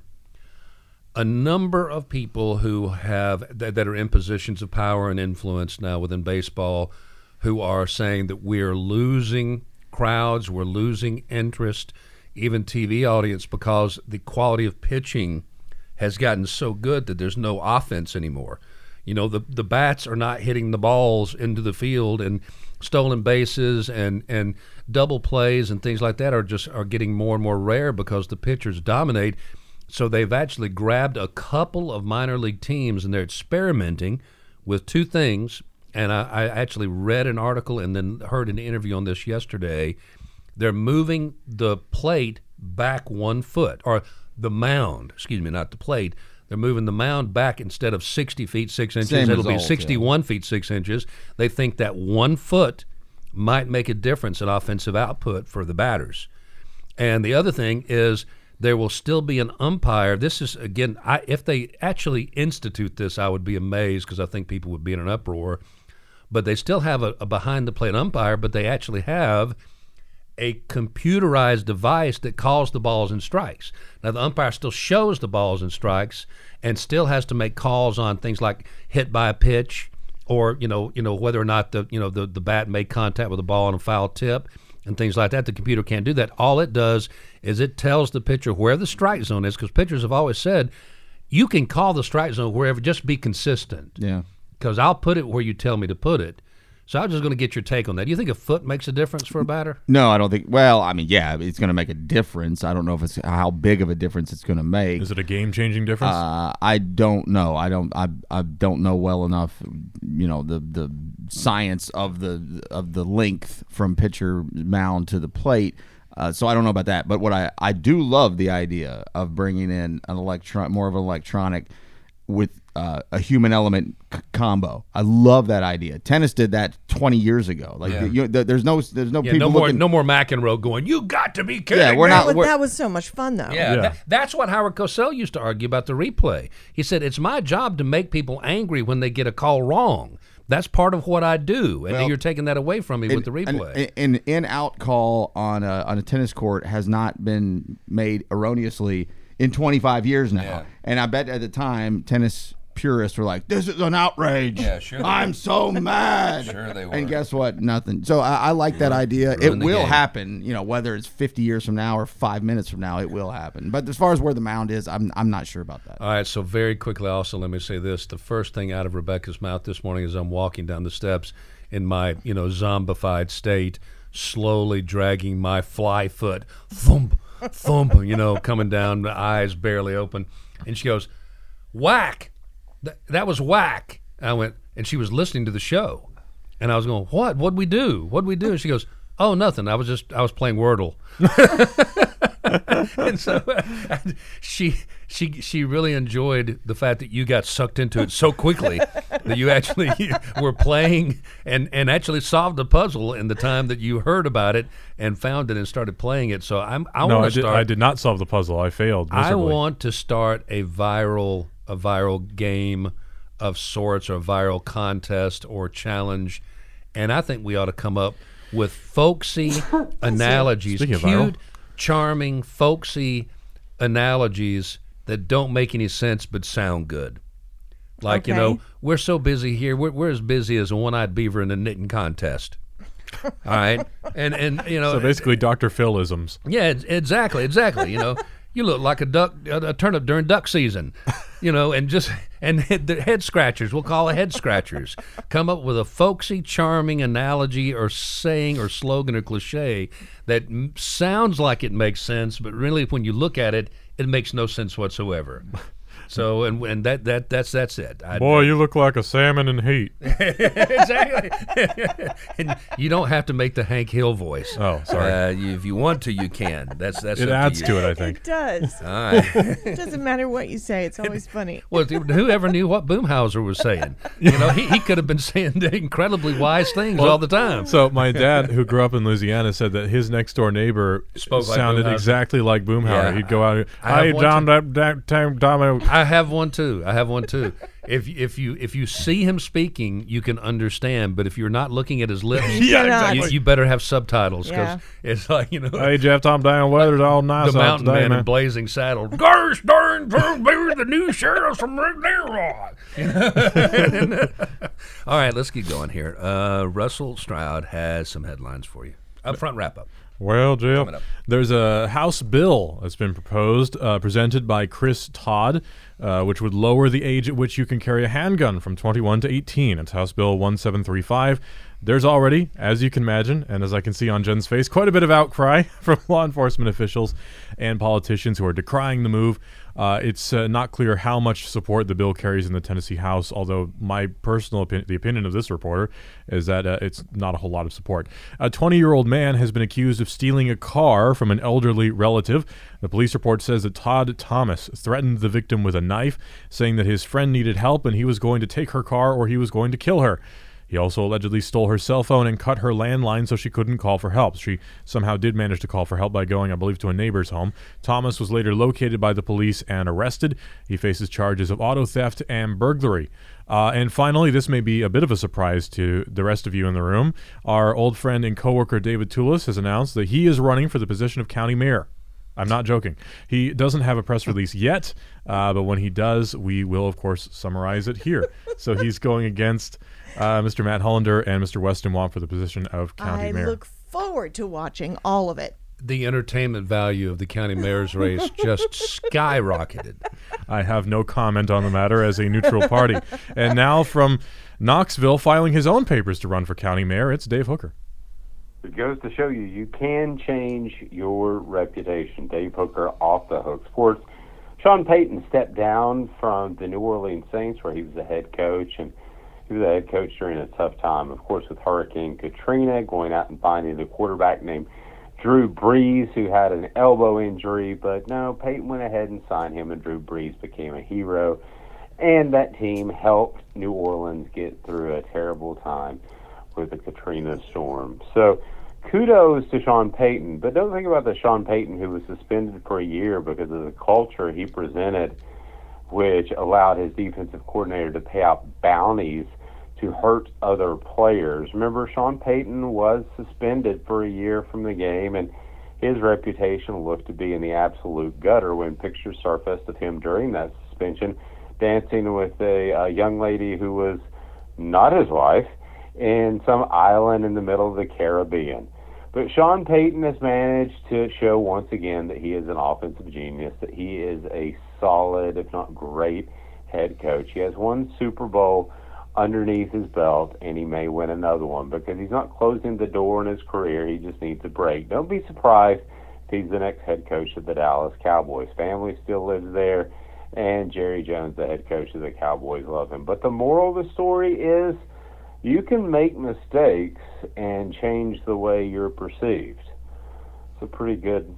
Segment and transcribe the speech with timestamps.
[1.15, 5.79] a number of people who have that, that are in positions of power and influence
[5.79, 6.91] now within baseball,
[7.39, 9.63] who are saying that we are losing
[9.93, 11.93] crowds, we're losing interest,
[12.35, 15.43] even TV audience, because the quality of pitching
[15.95, 18.59] has gotten so good that there's no offense anymore.
[19.05, 22.41] You know, the the bats are not hitting the balls into the field and
[22.81, 24.55] stolen bases and and
[24.89, 28.27] double plays and things like that are just are getting more and more rare because
[28.27, 29.35] the pitchers dominate.
[29.87, 34.21] So they've actually grabbed a couple of minor league teams and they're experimenting
[34.65, 35.61] with two things.
[35.93, 39.95] And I, I actually read an article and then heard an interview on this yesterday.
[40.55, 44.03] They're moving the plate back one foot, or
[44.37, 46.15] the mound, excuse me, not the plate.
[46.47, 49.09] They're moving the mound back instead of 60 feet 6 inches.
[49.09, 49.57] Same It'll result, yeah.
[49.57, 51.05] be 61 feet 6 inches.
[51.37, 52.85] They think that one foot
[53.31, 56.27] might make a difference in offensive output for the batters.
[56.97, 58.25] And the other thing is
[58.59, 60.15] there will still be an umpire.
[60.15, 64.25] This is again, I, if they actually institute this, I would be amazed because I
[64.25, 65.59] think people would be in an uproar.
[66.33, 69.55] But they still have a, a behind the plate umpire, but they actually have
[70.37, 73.71] a computerized device that calls the balls and strikes.
[74.03, 76.25] Now the umpire still shows the balls and strikes
[76.63, 79.91] and still has to make calls on things like hit by a pitch
[80.25, 82.89] or you know you know whether or not the you know the, the bat made
[82.89, 84.49] contact with the ball on a foul tip
[84.85, 85.45] and things like that.
[85.45, 86.31] The computer can't do that.
[86.37, 87.09] All it does
[87.43, 90.71] is it tells the pitcher where the strike zone is because pitchers have always said
[91.29, 94.23] you can call the strike zone wherever, just be consistent yeah.
[94.63, 96.41] Because I'll put it where you tell me to put it.
[96.85, 98.05] So I'm just going to get your take on that.
[98.05, 99.77] Do you think a foot makes a difference for a batter?
[99.89, 100.45] No, I don't think.
[100.47, 102.63] Well, I mean, yeah, it's going to make a difference.
[102.63, 105.01] I don't know if it's how big of a difference it's going to make.
[105.01, 106.13] Is it a game changing difference?
[106.13, 107.57] Uh, I don't know.
[107.57, 107.93] I don't.
[107.93, 109.61] I, I don't know well enough.
[110.01, 110.89] You know the the
[111.27, 115.75] science of the of the length from pitcher mound to the plate.
[116.15, 117.07] Uh, so I don't know about that.
[117.07, 120.95] But what I I do love the idea of bringing in an electron more of
[120.95, 121.67] an electronic
[122.27, 124.83] with uh, a human element c- combo.
[124.95, 125.99] I love that idea.
[125.99, 127.75] Tennis did that 20 years ago.
[127.79, 128.05] Like Yeah.
[128.05, 129.77] you, there- there's no there's no Yeah, people no more, looking.
[129.77, 130.87] no more McEnroe going.
[130.87, 133.09] You got to be kidding Yeah, we're not- That was, we're- that was so much
[133.09, 133.49] fun, though.
[133.51, 133.81] Yeah, Yeah.
[133.89, 136.49] tha- that's what Howard Cosell used to argue about the replay.
[136.73, 140.17] He said it's my job to make people angry when they get a call wrong.
[140.49, 143.23] That's part of what I do, and Well, you're taking that away from me with
[143.23, 143.91] the replay.
[143.95, 148.25] An, an in out call on a on a tennis court has not been made
[148.29, 149.07] erroneously
[149.39, 150.41] in 25 years now.
[150.43, 150.63] Yeah.
[150.83, 154.59] And I bet at the time tennis purists were like, "This is an outrage.
[154.59, 155.33] Yeah, sure I'm were.
[155.33, 156.93] so mad." Sure they were.
[156.93, 157.59] And guess what?
[157.61, 158.03] Nothing.
[158.03, 159.33] So I, I like that idea.
[159.33, 159.87] It Ruin the will game.
[159.87, 160.41] happen.
[160.43, 163.31] You know, whether it's 50 years from now or five minutes from now, it will
[163.31, 163.69] happen.
[163.69, 165.99] But as far as where the mound is, I'm I'm not sure about that.
[166.01, 168.95] All right, so very quickly, also let me say this: the first thing out of
[168.95, 171.33] Rebecca's mouth this morning as I'm walking down the steps
[171.71, 173.79] in my, you know, zombified state,
[174.11, 180.27] slowly dragging my fly foot, thump, thump, you know, coming down, the eyes barely open,
[180.67, 181.07] and she goes,
[181.71, 182.29] "Whack!
[182.83, 186.09] That, that was whack!" I went, and she was listening to the show,
[186.59, 187.37] and I was going, "What?
[187.37, 188.05] What'd we do?
[188.05, 188.85] What'd we do?" And she goes,
[189.17, 189.67] "Oh, nothing.
[189.67, 190.95] I was just I was playing Wordle."
[192.97, 193.41] and so
[194.41, 194.75] she
[195.07, 198.79] she she really enjoyed the fact that you got sucked into it so quickly
[199.23, 199.91] that you actually
[200.41, 204.55] were playing and and actually solved the puzzle in the time that you heard about
[204.55, 206.43] it and found it and started playing it.
[206.43, 207.55] So I'm I no, want to start.
[207.55, 208.59] I did not solve the puzzle.
[208.59, 209.09] I failed.
[209.11, 212.91] I want to start a viral a viral game
[213.39, 216.41] of sorts or a viral contest or challenge,
[216.95, 218.15] and I think we ought to come up
[218.51, 219.51] with folksy
[220.01, 221.35] analogies, Speaking of cute, viral.
[221.75, 223.27] charming, folksy
[223.79, 227.19] analogies that don't make any sense but sound good.
[228.01, 229.75] Like you know, we're so busy here.
[229.77, 232.57] We're, we're as busy as a one-eyed beaver in a knitting contest.
[233.23, 235.69] All right, and and you know, So basically, Dr.
[235.69, 236.39] Philisms.
[236.45, 237.91] yeah, exactly, exactly.
[237.91, 238.15] You know,
[238.53, 240.93] you look like a duck, a, turnip during duck season.
[241.41, 243.73] You know, and just and the head scratchers.
[243.73, 244.95] We'll call it head scratchers.
[245.29, 249.89] Come up with a folksy, charming analogy or saying or slogan or cliche
[250.25, 250.43] that
[250.75, 254.45] sounds like it makes sense, but really, when you look at it, it makes no
[254.47, 255.43] sense whatsoever.
[256.13, 258.01] So, and and that that that's that's it.
[258.05, 259.91] I, Boy, you look like a salmon in heat.
[260.01, 261.29] exactly.
[262.37, 264.55] and you don't have to make the Hank Hill voice.
[264.59, 265.11] Oh, sorry.
[265.11, 266.69] Uh, you- if you want to, you can.
[266.77, 267.19] That's that's.
[267.21, 267.67] it up adds you.
[267.67, 268.17] to it, I think.
[268.17, 268.73] It does.
[268.81, 269.35] All right.
[269.35, 270.85] it doesn't matter what you say.
[270.85, 271.61] It's always funny.
[271.69, 273.95] Well, th- whoever knew what Boomhauer was saying?
[274.19, 277.65] You know, he, he could have been saying incredibly wise things all the time.
[277.65, 281.45] So my dad, who grew up in Louisiana, said that his next door neighbor Spoke
[281.45, 281.93] sounded Boomhauer.
[281.93, 282.85] exactly like Boomhauer.
[282.85, 283.15] Yeah.
[283.15, 286.51] He'd go out, I have "Hey, one down that that time, Damo." I have one
[286.51, 286.83] too.
[286.85, 287.53] I have one too.
[287.85, 291.17] If if you if you see him speaking, you can understand.
[291.17, 293.19] But if you're not looking at his lips, Yeah, exactly.
[293.19, 295.11] you, you better have subtitles because Yeah.
[295.11, 295.69] it's like you know.
[295.77, 296.71] Hey, Jeff, Tom down.
[296.71, 298.19] Weather's all nice the mountain today, man, man.
[298.19, 299.07] in blazing saddle.
[299.17, 302.53] Gosh darn, we're the new sheriff from Leroy.
[305.05, 306.15] All right, let's get going here.
[306.17, 308.93] Uh, Russell Stroud has some headlines for you.
[309.25, 309.89] Up front wrap up.
[310.19, 315.63] Well, Jill, there's a House bill that's been proposed, uh, presented by Chris Todd,
[315.99, 319.21] uh, which would lower the age at which you can carry a handgun from 21
[319.21, 319.79] to 18.
[319.79, 321.39] It's House Bill 1735.
[321.81, 324.87] There's already, as you can imagine, and as I can see on Jen's face, quite
[324.87, 327.13] a bit of outcry from law enforcement officials
[327.57, 329.39] and politicians who are decrying the move.
[329.75, 333.31] Uh, it's uh, not clear how much support the bill carries in the Tennessee House,
[333.31, 335.89] although my personal opinion, the opinion of this reporter,
[336.27, 338.07] is that uh, it's not a whole lot of support.
[338.39, 341.89] A 20 year old man has been accused of stealing a car from an elderly
[341.89, 342.45] relative.
[342.81, 346.17] The police report says that Todd Thomas threatened the victim with a knife,
[346.49, 349.27] saying that his friend needed help and he was going to take her car or
[349.27, 350.19] he was going to kill her.
[350.73, 353.99] He also allegedly stole her cell phone and cut her landline so she couldn't call
[353.99, 354.37] for help.
[354.37, 357.29] She somehow did manage to call for help by going, I believe, to a neighbor's
[357.29, 357.53] home.
[357.83, 360.35] Thomas was later located by the police and arrested.
[360.67, 363.11] He faces charges of auto theft and burglary.
[363.47, 366.55] Uh, and finally, this may be a bit of a surprise to the rest of
[366.55, 367.13] you in the room.
[367.45, 370.87] Our old friend and coworker David Tulis has announced that he is running for the
[370.87, 371.87] position of county mayor.
[372.37, 372.95] I'm not joking.
[373.27, 374.93] He doesn't have a press release yet,
[375.27, 378.31] uh, but when he does, we will, of course, summarize it here.
[378.57, 379.77] so he's going against
[380.17, 380.63] uh, Mr.
[380.63, 381.57] Matt Hullander and Mr.
[381.57, 383.47] Weston Wamp for the position of county I mayor.
[383.47, 385.55] look forward to watching all of it.
[385.85, 388.69] The entertainment value of the county mayor's race just
[389.11, 389.95] skyrocketed.
[390.47, 392.95] I have no comment on the matter as a neutral party.
[393.35, 394.19] And now from
[394.59, 397.11] Knoxville filing his own papers to run for county mayor.
[397.11, 397.73] It's Dave Hooker.
[398.63, 402.27] It goes to show you you can change your reputation.
[402.27, 404.01] Dave Hooker off the hook sports.
[404.59, 408.71] Sean Payton stepped down from the New Orleans Saints where he was the head coach
[408.77, 408.93] and
[409.47, 413.11] he was the head coach during a tough time, of course, with Hurricane Katrina, going
[413.11, 414.67] out and finding a quarterback named
[415.21, 417.73] Drew Brees, who had an elbow injury.
[417.73, 421.39] But no, Payton went ahead and signed him, and Drew Brees became a hero.
[421.99, 425.99] And that team helped New Orleans get through a terrible time
[426.55, 428.01] with the Katrina storm.
[428.13, 428.41] So
[428.91, 432.79] kudos to Sean Payton, but don't think about the Sean Payton who was suspended for
[432.79, 435.15] a year because of the culture he presented,
[435.89, 439.25] which allowed his defensive coordinator to pay out bounties
[439.81, 441.49] to hurt other players.
[441.53, 445.29] Remember, Sean Payton was suspended for a year from the game, and
[445.81, 450.31] his reputation looked to be in the absolute gutter when pictures surfaced of him during
[450.31, 451.17] that suspension
[451.59, 453.99] dancing with a, a young lady who was
[454.57, 455.47] not his wife
[455.95, 458.67] in some island in the middle of the Caribbean.
[459.13, 463.53] But Sean Payton has managed to show once again that he is an offensive genius,
[463.61, 466.27] that he is a solid, if not great,
[466.65, 467.29] head coach.
[467.31, 468.73] He has one Super Bowl
[469.15, 473.21] underneath his belt, and he may win another one because he's not closing the door
[473.21, 473.85] in his career.
[473.85, 474.89] He just needs a break.
[474.89, 475.81] Don't be surprised
[476.27, 478.49] if he's the next head coach of the Dallas Cowboys.
[478.57, 479.91] Family still lives there,
[480.35, 483.05] and Jerry Jones, the head coach of the Cowboys, love him.
[483.05, 484.75] But the moral of the story is
[485.43, 487.01] you can make mistakes
[487.35, 489.59] and change the way you're perceived.
[489.59, 491.35] It's a pretty good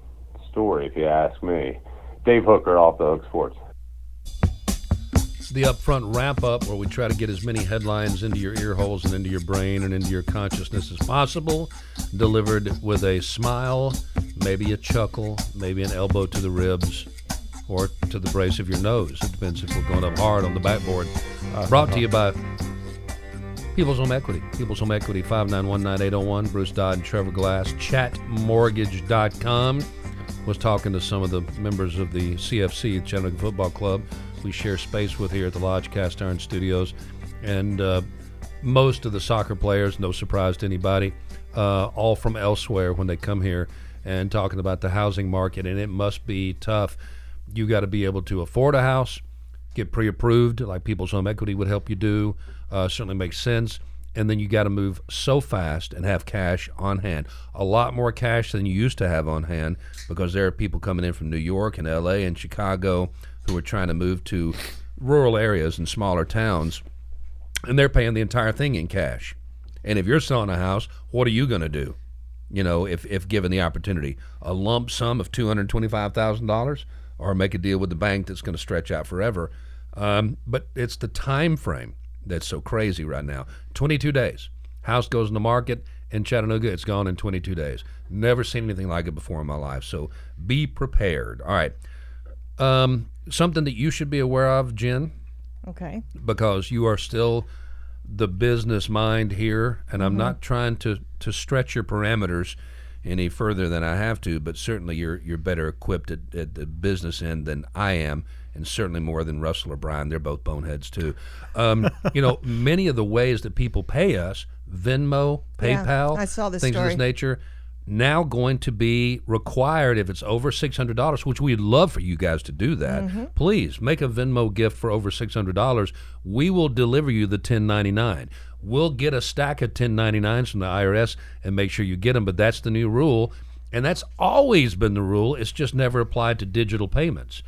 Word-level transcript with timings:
story, 0.52 0.86
if 0.86 0.96
you 0.96 1.08
ask 1.08 1.42
me. 1.42 1.80
Dave 2.24 2.46
Hooker, 2.46 2.78
off 2.78 3.00
the 3.00 3.06
Hook 3.06 3.26
Sports. 3.28 3.58
It's 5.14 5.50
the 5.50 5.64
upfront 5.64 6.16
wrap 6.16 6.44
up 6.44 6.66
where 6.66 6.76
we 6.76 6.86
try 6.88 7.08
to 7.08 7.16
get 7.16 7.30
as 7.30 7.44
many 7.44 7.64
headlines 7.64 8.24
into 8.24 8.40
your 8.40 8.54
ear 8.56 8.76
holes 8.76 9.06
and 9.06 9.14
into 9.14 9.30
your 9.30 9.42
brain 9.42 9.84
and 9.84 9.94
into 9.94 10.10
your 10.10 10.24
consciousness 10.24 10.92
as 10.92 10.98
possible, 11.08 11.70
delivered 12.16 12.82
with 12.84 13.04
a 13.04 13.22
smile, 13.22 13.94
maybe 14.44 14.72
a 14.72 14.78
chuckle, 14.78 15.38
maybe 15.56 15.84
an 15.84 15.92
elbow 15.92 16.26
to 16.28 16.40
the 16.40 16.50
ribs, 16.50 17.08
or 17.68 17.90
to 18.10 18.20
the 18.20 18.30
brace 18.32 18.60
of 18.60 18.70
your 18.70 18.80
nose. 18.80 19.18
It 19.24 19.32
depends 19.32 19.64
if 19.64 19.76
we're 19.76 19.88
going 19.88 20.04
up 20.04 20.18
hard 20.18 20.46
on 20.46 20.54
the 20.54 20.60
backboard. 20.60 21.08
Uh, 21.56 21.68
Brought 21.68 21.92
to 21.94 22.00
you 22.00 22.08
by 22.08 22.34
People's 23.76 23.98
Home 23.98 24.14
Equity. 24.14 24.42
People's 24.58 24.80
Home 24.80 24.92
Equity, 24.92 25.22
5919801. 25.22 26.50
Bruce 26.50 26.72
Dodd 26.72 26.96
and 26.96 27.04
Trevor 27.04 27.32
Glass. 27.32 27.74
Chatmortgage.com. 27.74 29.84
Was 30.46 30.58
talking 30.58 30.94
to 30.94 31.02
some 31.02 31.22
of 31.22 31.30
the 31.30 31.42
members 31.60 32.00
of 32.00 32.14
the 32.14 32.36
CFC, 32.36 33.06
Chattanooga 33.06 33.38
Football 33.38 33.72
Club. 33.72 34.02
We 34.44 34.54
share 34.54 34.78
space 34.78 35.20
with 35.20 35.30
here 35.30 35.48
at 35.48 35.54
the 35.54 35.60
Lodge 35.60 35.92
Cast 35.92 36.22
Iron 36.22 36.40
Studios. 36.40 36.94
And 37.44 37.82
uh, 37.82 38.02
most 38.62 39.06
of 39.06 39.12
the 39.12 39.20
soccer 39.20 39.56
players, 39.56 40.00
no 40.00 40.14
surprise 40.14 40.56
to 40.58 40.66
anybody, 40.66 41.14
uh, 41.54 41.88
all 41.88 42.16
from 42.16 42.38
elsewhere 42.38 42.94
when 42.94 43.08
they 43.08 43.18
come 43.18 43.42
here 43.42 43.68
and 44.06 44.32
talking 44.32 44.60
about 44.60 44.80
the 44.80 44.92
housing 44.92 45.30
market. 45.30 45.66
And 45.66 45.78
it 45.78 45.90
must 45.90 46.26
be 46.26 46.54
tough. 46.54 46.96
You 47.54 47.68
got 47.68 47.82
to 47.82 47.88
be 47.88 48.06
able 48.06 48.22
to 48.22 48.40
afford 48.40 48.74
a 48.74 48.82
house 48.82 49.20
get 49.74 49.92
pre-approved 49.92 50.62
like 50.62 50.86
people's 50.86 51.12
home 51.12 51.28
equity 51.28 51.54
would 51.54 51.68
help 51.68 51.90
you 51.90 51.98
do 51.98 52.34
uh, 52.72 52.88
certainly 52.88 53.16
makes 53.16 53.38
sense. 53.40 53.80
And 54.16 54.30
then 54.30 54.40
you 54.40 54.48
got 54.48 54.64
to 54.64 54.70
move 54.70 55.02
so 55.10 55.42
fast 55.42 55.94
and 55.94 56.06
have 56.06 56.26
cash 56.26 56.70
on 56.78 57.00
hand. 57.00 57.28
A 57.54 57.66
lot 57.66 57.94
more 57.94 58.14
cash 58.14 58.54
than 58.54 58.66
you 58.66 58.74
used 58.74 58.98
to 59.00 59.10
have 59.10 59.28
on 59.28 59.44
hand 59.44 59.76
because 60.08 60.32
there 60.32 60.48
are 60.48 60.52
people 60.52 60.80
coming 60.80 61.04
in 61.04 61.14
from 61.14 61.30
new 61.30 61.38
york 61.38 61.78
and 61.78 61.88
la 61.88 62.12
and 62.12 62.38
chicago 62.38 63.10
who 63.46 63.58
are 63.58 63.62
trying 63.62 63.90
to 63.90 63.94
move 63.94 64.24
to 64.24 64.54
rural 65.00 65.38
areas 65.38 65.78
and 65.78 65.90
smaller 65.90 66.24
towns 66.24 66.82
and 67.66 67.78
they're 67.78 67.90
paying 67.90 68.14
the 68.14 68.22
entire 68.22 68.52
thing 68.52 68.76
in 68.76 68.88
cash. 68.88 69.36
And 69.84 70.00
if 70.00 70.06
you're 70.06 70.20
selling 70.20 70.50
a 70.50 70.58
house 70.58 70.88
what 71.12 71.28
are 71.28 71.32
you 71.32 71.46
going 71.46 71.62
to 71.62 71.70
do? 71.70 71.96
You 72.50 72.64
know 72.64 72.86
if, 72.86 73.06
if 73.08 73.28
given 73.28 73.52
the 73.52 73.62
opportunity 73.62 74.18
a 74.42 74.54
lump 74.54 74.90
sum 74.92 75.20
of 75.20 75.32
$225000 75.32 76.86
or 77.18 77.36
make 77.36 77.54
a 77.54 77.58
deal 77.58 77.80
with 77.80 77.90
the 77.90 77.96
bank 77.96 78.28
that's 78.28 78.42
going 78.42 78.56
to 78.56 78.62
stretch 78.62 78.92
out 78.92 79.08
forever. 79.08 79.52
Um, 79.94 80.38
but 80.46 80.68
it's 80.76 80.96
the 80.96 81.08
time 81.08 81.58
frame 81.58 81.96
that's 82.26 82.48
so 82.48 82.62
crazy 82.62 83.04
right 83.04 83.24
now. 83.26 83.46
22 83.74 84.12
days. 84.12 84.50
House 84.82 85.08
goes 85.08 85.28
in 85.30 85.34
the 85.34 85.40
market 85.40 85.84
in 86.12 86.24
Chattanooga. 86.24 86.72
It's 86.72 86.84
gone 86.86 87.08
in 87.08 87.16
22 87.16 87.56
days. 87.56 87.84
Never 88.10 88.44
seen 88.44 88.66
anything 88.66 88.88
like 88.88 89.08
it 89.08 89.16
before 89.16 89.42
in 89.42 89.48
my 89.48 89.56
life. 89.56 89.84
So 89.84 90.10
be 90.46 90.68
prepared. 90.68 91.42
All 91.42 91.54
right. 91.54 91.74
Um, 92.58 93.10
something 93.30 93.64
that 93.66 93.76
you 93.76 93.92
should 93.92 94.10
be 94.10 94.20
aware 94.20 94.50
of, 94.50 94.76
Jen, 94.76 95.12
Okay. 95.68 96.04
because 96.24 96.72
you 96.72 96.86
are 96.86 96.98
still 96.98 97.46
the 98.08 98.28
business 98.28 98.88
mind 98.88 99.34
here, 99.34 99.84
and 99.92 100.04
I'm 100.04 100.12
Mm-hmm. 100.12 100.18
not 100.20 100.42
trying 100.42 100.76
to 100.78 101.00
to 101.22 101.32
stretch 101.34 101.74
your 101.74 101.84
parameters 101.84 102.56
any 103.04 103.30
further 103.30 103.68
than 103.68 103.84
I 103.84 103.96
have 103.96 104.22
to, 104.22 104.40
but 104.40 104.58
certainly 104.58 104.96
you're 104.96 105.18
you're 105.18 105.38
better 105.40 105.68
equipped 105.68 106.12
at, 106.12 106.20
at 106.36 106.54
the 106.54 106.66
business 106.68 107.22
end 107.22 107.46
than 107.48 107.66
I 107.74 107.94
am, 107.94 108.24
and 108.56 108.66
certainly 108.66 109.02
more 109.02 109.24
than 109.24 109.42
Russell 109.42 109.74
or 109.74 109.76
Brian. 109.76 110.10
They're 110.10 110.20
both 110.20 110.44
boneheads 110.44 110.90
too. 110.90 111.14
Um, 111.56 111.90
you 112.14 112.22
know, 112.22 112.40
many 112.44 112.88
of 112.88 112.96
the 112.96 113.04
ways 113.04 113.42
that 113.42 113.54
people 113.54 113.84
pay 113.84 114.18
us, 114.18 114.46
Venmo, 114.74 115.44
Yeah, 115.62 115.86
PayPal, 115.86 116.18
I 116.18 116.26
saw 116.26 116.50
this 116.50 116.62
things 116.62 116.76
of 116.76 116.86
this 116.86 116.98
nature. 116.98 117.40
Now 117.88 118.24
going 118.24 118.58
to 118.60 118.72
be 118.72 119.22
required 119.28 120.00
if 120.00 120.10
it's 120.10 120.24
over 120.24 120.52
six 120.52 120.76
hundred 120.76 120.98
dollars, 120.98 121.24
which 121.24 121.40
we'd 121.40 121.60
love 121.60 121.92
for 121.92 122.00
you 122.00 122.18
guys 122.18 122.42
to 122.44 122.52
do 122.52 122.74
that. 122.76 123.04
Mm-hmm. 123.04 123.26
Please 123.36 123.80
make 123.80 124.02
a 124.02 124.08
Venmo 124.08 124.52
gift 124.52 124.76
for 124.76 124.90
over 124.90 125.12
six 125.12 125.36
hundred 125.36 125.54
dollars. 125.54 125.94
We 126.24 126.50
will 126.50 126.70
deliver 126.70 127.12
you 127.12 127.28
the 127.28 127.38
ten 127.38 127.68
ninety 127.68 127.92
nine. 127.92 128.32
We'll 128.60 128.90
get 128.90 129.14
a 129.14 129.22
stack 129.22 129.62
of 129.62 129.76
ten 129.76 129.96
ninety 129.96 130.20
nines 130.20 130.50
from 130.50 130.62
the 130.62 130.66
IRS 130.66 131.16
and 131.44 131.56
make 131.56 131.70
sure 131.70 131.86
you 131.86 131.96
get 131.96 132.14
them. 132.14 132.26
But 132.26 132.38
that's 132.38 132.60
the 132.60 132.72
new 132.72 132.90
rule, 132.90 133.32
and 133.72 133.86
that's 133.86 134.04
always 134.18 134.74
been 134.74 134.96
the 134.96 135.04
rule. 135.04 135.36
It's 135.36 135.52
just 135.52 135.76
never 135.76 136.00
applied 136.00 136.40
to 136.40 136.46
digital 136.48 136.88
payments. 136.88 137.44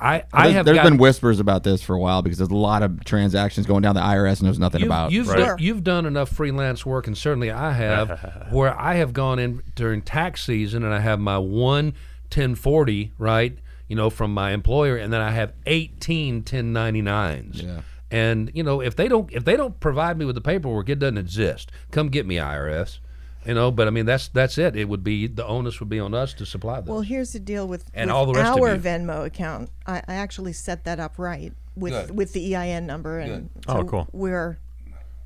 I 0.00 0.24
I 0.32 0.42
There's- 0.44 0.54
have 0.54 0.64
there's 0.66 0.76
gotten- 0.78 0.92
been 0.94 1.00
whispers 1.00 1.40
about 1.40 1.62
this 1.62 1.82
for 1.82 1.94
a 1.94 1.98
while 2.00 2.22
because 2.22 2.38
there's 2.38 2.50
a 2.50 2.54
lot 2.56 2.82
of 2.82 3.04
transactions 3.04 3.66
going 3.66 3.82
down 3.82 3.94
the 3.94 4.00
IRS 4.00 4.42
knows 4.42 4.58
nothing 4.58 4.80
You've, 4.80 4.88
about. 4.88 5.12
you've, 5.12 5.28
Right. 5.28 5.38
done, 5.38 5.56
you've 5.58 5.84
done 5.84 6.06
enough 6.06 6.30
freelance 6.30 6.86
work, 6.86 7.06
and 7.06 7.16
certainly 7.18 7.50
I 7.50 7.72
have, 7.72 8.48
where 8.50 8.78
I 8.80 8.94
have 8.94 9.12
gone 9.12 9.38
in 9.38 9.62
during 9.74 10.00
tax 10.02 10.42
season 10.44 10.84
and 10.84 10.94
I 10.94 11.00
have 11.00 11.20
my 11.20 11.36
one 11.38 11.92
1040, 12.30 13.12
right, 13.18 13.58
you 13.88 13.96
know, 13.96 14.08
from 14.08 14.32
my 14.32 14.52
employer, 14.52 14.96
and 14.96 15.12
then 15.12 15.20
I 15.20 15.32
have 15.32 15.52
18 15.66 16.42
1099s. 16.44 17.62
Yeah. 17.62 17.80
And 18.10 18.50
you 18.54 18.62
know, 18.62 18.80
if 18.80 18.96
they 18.96 19.06
don't 19.06 19.30
if 19.32 19.44
they 19.44 19.56
don't 19.56 19.78
provide 19.80 20.16
me 20.18 20.24
with 20.24 20.34
the 20.34 20.40
paperwork, 20.40 20.88
it 20.88 20.98
doesn't 20.98 21.18
exist. 21.18 21.70
Come 21.92 22.08
get 22.08 22.26
me, 22.26 22.36
IRS. 22.36 22.98
You 23.46 23.54
know, 23.54 23.70
but 23.70 23.86
I 23.86 23.90
mean 23.90 24.04
that's 24.06 24.28
that's 24.28 24.58
it. 24.58 24.76
It 24.76 24.88
would 24.88 25.02
be 25.02 25.26
the 25.26 25.46
onus 25.46 25.80
would 25.80 25.88
be 25.88 25.98
on 25.98 26.12
us 26.12 26.34
to 26.34 26.44
supply 26.46 26.80
those. 26.80 26.88
Well, 26.90 27.00
here's 27.00 27.32
the 27.32 27.38
deal 27.38 27.66
with, 27.66 27.84
And 27.94 28.08
with 28.08 28.14
all 28.14 28.26
the 28.26 28.34
rest 28.34 28.56
of 28.56 28.62
our 28.62 28.74
you. 28.74 28.80
Venmo 28.80 29.24
account. 29.24 29.70
I, 29.86 30.02
I 30.06 30.14
actually 30.14 30.52
set 30.52 30.84
that 30.84 31.00
up 31.00 31.18
right 31.18 31.52
with 31.74 31.92
Good. 31.92 32.16
with 32.16 32.32
the 32.34 32.54
EIN 32.54 32.86
number, 32.86 33.18
and 33.18 33.48
Oh, 33.66 33.80
so 33.80 33.84
cool. 33.84 34.08
We're 34.12 34.58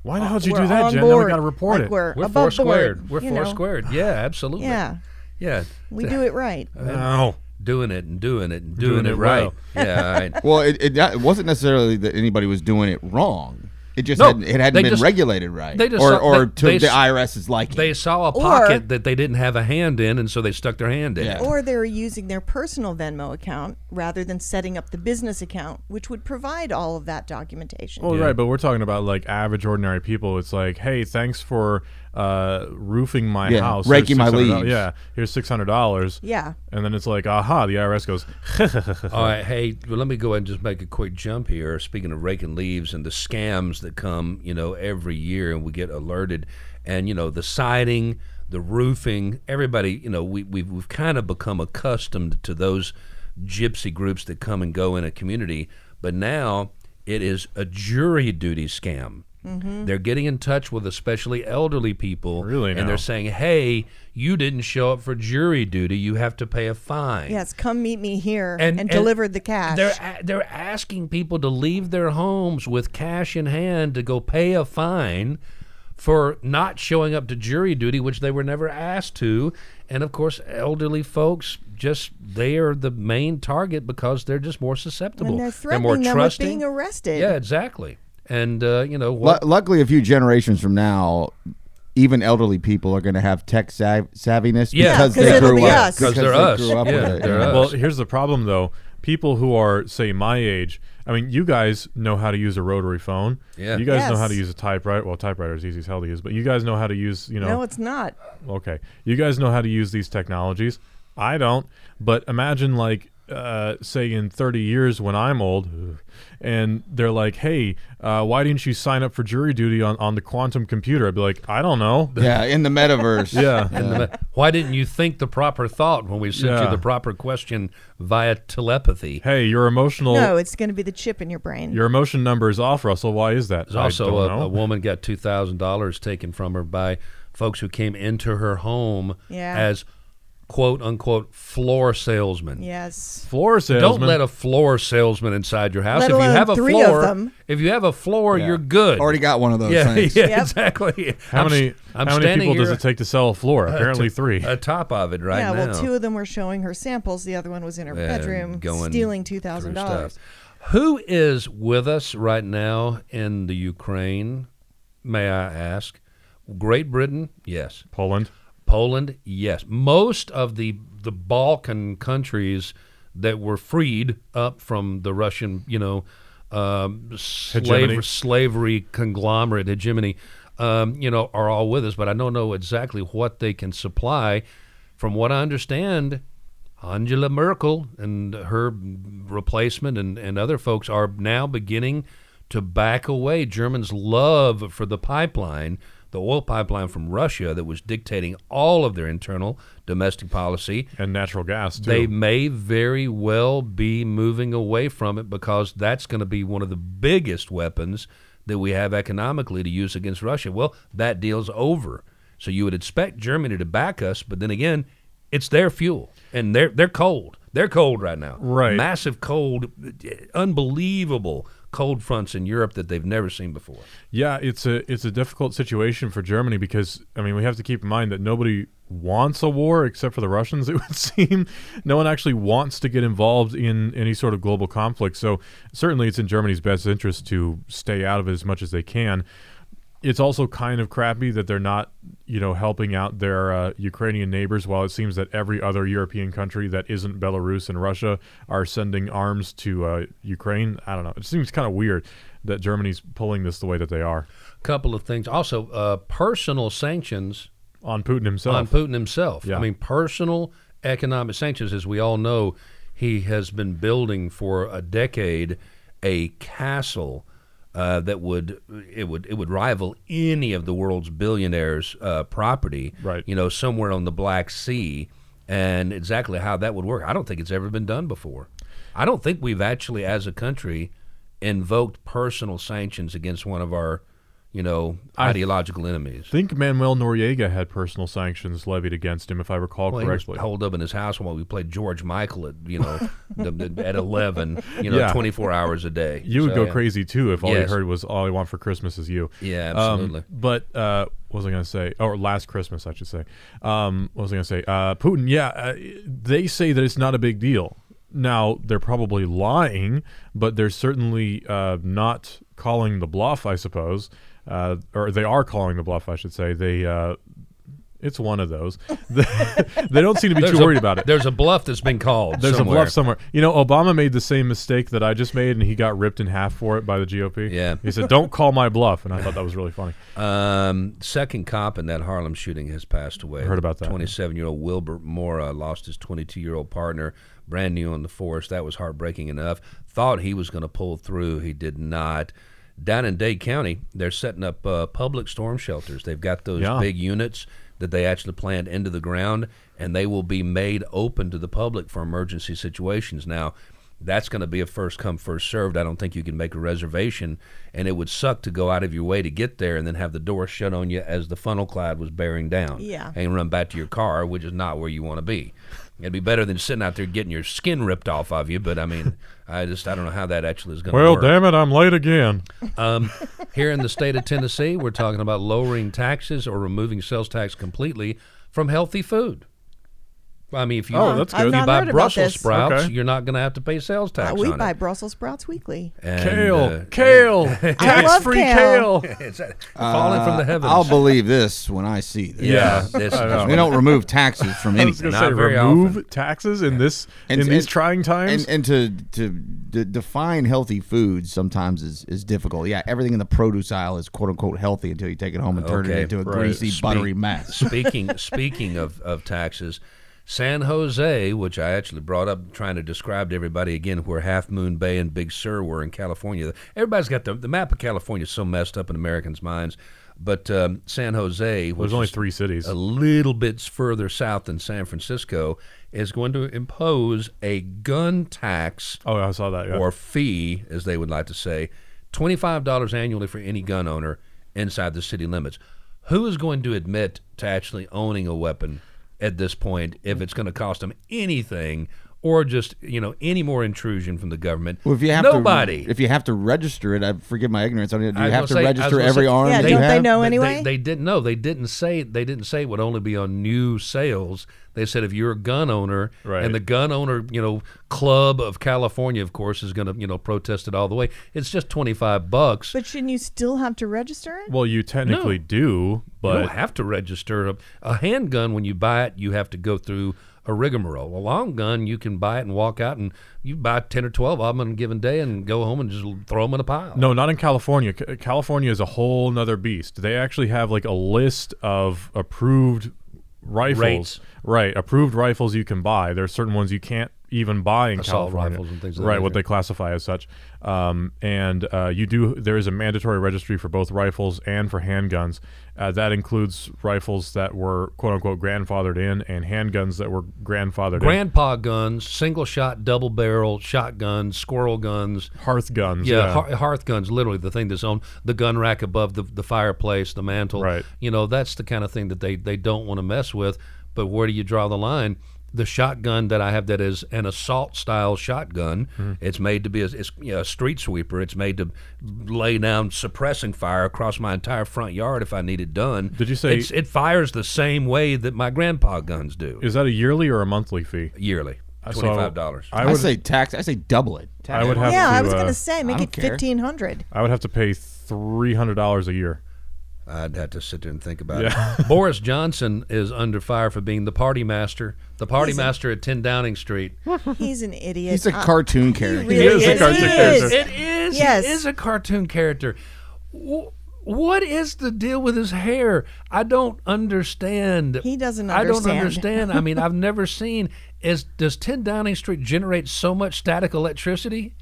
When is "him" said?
289.29-289.41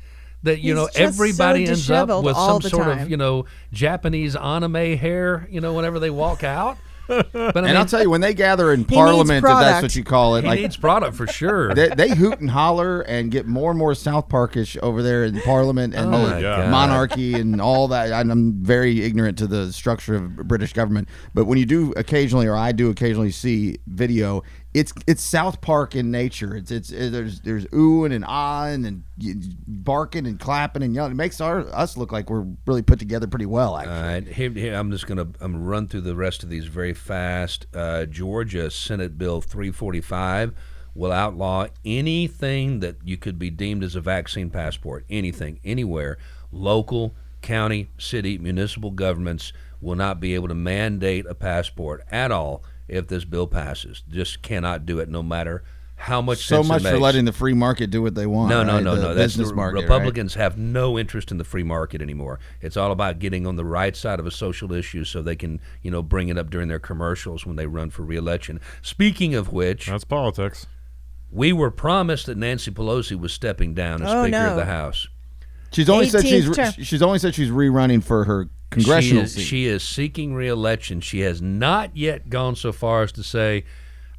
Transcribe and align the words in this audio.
That 0.44 0.60
you 0.60 0.74
He's 0.74 0.76
know 0.76 0.86
just 0.88 0.98
so 0.98 1.04
everybody 1.04 1.68
ends 1.68 1.90
up 1.90 2.24
with 2.24 2.36
some 2.36 2.60
the 2.60 2.70
sort 2.70 2.88
of 2.88 3.10
you 3.10 3.18
know 3.18 3.46
Japanese 3.72 4.36
anime 4.36 4.98
hair, 4.98 5.48
you 5.50 5.62
know, 5.62 5.74
whenever 5.74 6.00
they 6.00 6.10
walk 6.10 6.44
out. 6.44 6.78
But 7.08 7.36
I 7.36 7.70
And 7.70 7.78
I'll 7.78 7.86
tell 7.86 8.02
you, 8.02 8.10
when 8.10 8.22
they 8.22 8.34
gather 8.34 8.72
in 8.72 8.86
Parliament, 8.86 9.44
if 9.44 9.44
that's 9.44 9.82
what 9.82 9.96
you 9.96 10.04
call 10.04 10.36
it, 10.36 10.44
he 10.44 10.48
like 10.48 10.60
needs 10.60 10.78
product 10.78 11.16
for 11.16 11.28
sure. 11.28 11.74
they, 11.74 11.90
they 11.90 12.10
hoot 12.10 12.40
and 12.40 12.50
holler 12.50 13.02
and 13.02 13.32
get 13.32 13.46
more 13.46 13.72
and 13.72 13.78
more 13.78 13.94
South 13.94 14.30
Parkish 14.30 14.78
over 14.82 15.04
there 15.04 15.26
in 15.26 15.42
Parliament 15.42 15.94
and 15.94 16.14
Oh 16.14 16.30
the 16.30 16.68
monarchy 16.70 17.34
and 17.34 17.60
all 17.60 17.90
that. 17.90 18.12
And 18.12 18.32
I'm 18.32 18.64
very 18.64 19.04
ignorant 19.04 19.38
to 19.40 19.48
the 19.48 19.74
structure 19.74 20.16
of 20.16 20.36
British 20.48 20.74
government, 20.74 21.10
but 21.34 21.46
when 21.46 21.58
you 21.58 21.66
do 21.66 21.94
occasionally, 21.98 22.48
or 22.48 22.56
I 22.56 22.72
do 22.72 22.90
occasionally 22.90 23.32
see 23.32 23.80
video, 23.88 24.44
it's 24.74 24.92
it's 25.06 25.22
South 25.22 25.62
Park 25.62 25.96
in 25.96 26.10
nature. 26.10 26.56
It's 26.56 26.72
it's 26.72 26.90
it, 26.92 27.12
there's 27.12 27.42
there's 27.42 27.66
oohing 27.68 28.14
and 28.14 28.26
ahhing 28.26 28.88
and 28.88 29.04
barking 29.68 30.26
and 30.26 30.40
clapping 30.40 30.82
and 30.82 30.96
yelling. 30.96 31.12
It 31.12 31.16
makes 31.16 31.40
our 31.40 31.60
us 31.74 31.96
look 31.96 32.12
like 32.12 32.30
we're 32.30 32.46
really 32.66 32.82
put 32.82 32.98
together 32.98 33.28
pretty 33.28 33.46
well. 33.46 33.78
Actually, 33.78 33.96
All 33.96 34.04
right, 34.04 34.28
here, 34.28 34.50
here 34.50 34.76
I'm 34.76 34.90
just 34.90 35.06
gonna 35.06 35.28
I'm 35.40 35.64
run 35.64 35.88
through 35.88 36.02
the 36.02 36.16
rest 36.16 36.44
of 36.44 36.50
these 36.50 36.66
very 36.66 36.94
fast. 36.94 37.68
Uh, 37.74 38.06
Georgia 38.06 38.72
Senate 38.72 39.18
Bill 39.18 39.42
345 39.42 40.54
will 40.96 41.12
outlaw 41.12 41.68
anything 41.86 42.80
that 42.80 42.98
you 43.04 43.18
could 43.18 43.38
be 43.38 43.52
deemed 43.52 43.84
as 43.84 43.96
a 43.96 44.02
vaccine 44.02 44.50
passport. 44.50 45.06
Anything, 45.10 45.60
anywhere, 45.64 46.18
local, 46.52 47.16
county, 47.42 47.90
city, 48.00 48.40
municipal 48.40 48.90
governments 48.90 49.54
will 49.82 49.96
not 49.96 50.20
be 50.20 50.34
able 50.34 50.48
to 50.48 50.56
mandate 50.56 51.26
a 51.28 51.36
passport 51.36 52.04
at 52.10 52.32
all 52.32 52.64
if 52.88 53.08
this 53.08 53.26
bill 53.26 53.48
passes. 53.48 54.04
Just 54.10 54.42
cannot 54.42 54.86
do 54.86 55.00
it, 55.00 55.10
no 55.10 55.24
matter 55.24 55.64
how 55.96 56.22
much 56.22 56.40
So 56.40 56.56
sense 56.58 56.66
it 56.66 56.70
much 56.70 56.82
for 56.94 57.00
letting 57.00 57.24
the 57.26 57.32
free 57.32 57.54
market 57.54 57.90
do 57.90 58.02
what 58.02 58.14
they 58.16 58.26
want. 58.26 58.50
No, 58.50 58.64
no, 58.64 58.74
right? 58.74 58.84
no, 58.84 58.96
The 58.96 59.02
no. 59.02 59.14
That's 59.14 59.34
business 59.34 59.50
the 59.50 59.56
market. 59.56 59.76
right? 59.76 59.84
Republicans 59.84 60.34
have 60.34 60.58
no 60.58 60.98
interest 61.00 61.32
in 61.32 61.38
the 61.38 61.44
free 61.46 61.64
market 61.64 62.02
anymore. 62.02 62.40
It's 62.62 62.76
all 62.76 62.92
about 62.92 63.20
getting 63.20 63.46
on 63.48 63.56
the 63.56 63.64
right 63.64 63.96
side 63.96 64.20
of 64.20 64.26
a 64.28 64.32
social 64.32 64.74
issue 64.74 65.06
so 65.06 65.22
they 65.22 65.36
can, 65.38 65.62
you 65.82 65.92
know, 65.92 66.02
bring 66.02 66.28
it 66.30 66.38
up 66.38 66.50
during 66.50 66.68
their 66.68 66.80
commercials 66.80 67.46
when 67.46 67.56
they 67.56 67.68
run 67.68 67.90
for 67.90 68.02
reelection. 68.04 68.60
Speaking 68.82 69.34
of 69.36 69.54
which, 69.54 69.86
That's 69.88 70.04
politics. 70.04 70.68
we 71.32 71.54
were 71.54 71.72
promised 71.72 72.26
that 72.26 72.38
Nancy 72.38 72.72
Pelosi 72.72 73.18
was 73.18 73.32
stepping 73.32 73.74
down 73.74 74.02
as 74.02 74.10
Oh, 74.12 74.24
Speaker 74.24 74.32
no. 74.40 74.50
of 74.52 74.56
the 74.58 74.66
House. 74.66 75.08
She's 75.72 75.90
only 75.90 76.08
said 76.10 76.24
she's 76.28 76.54
term. 76.56 76.72
she's 76.74 77.02
only 77.02 77.18
said 77.20 77.34
she's 77.34 77.50
rerunning 77.50 78.04
for 78.04 78.26
her 78.26 78.50
congressional 78.74 79.26
she 79.26 79.40
is, 79.40 79.46
she 79.46 79.66
is 79.66 79.84
seeking 79.84 80.34
reelection. 80.34 81.02
She 81.02 81.22
has 81.22 81.42
not 81.42 81.96
yet 81.96 82.30
gone 82.30 82.56
so 82.56 82.72
far 82.72 83.04
as 83.04 83.12
to 83.14 83.24
say, 83.24 83.66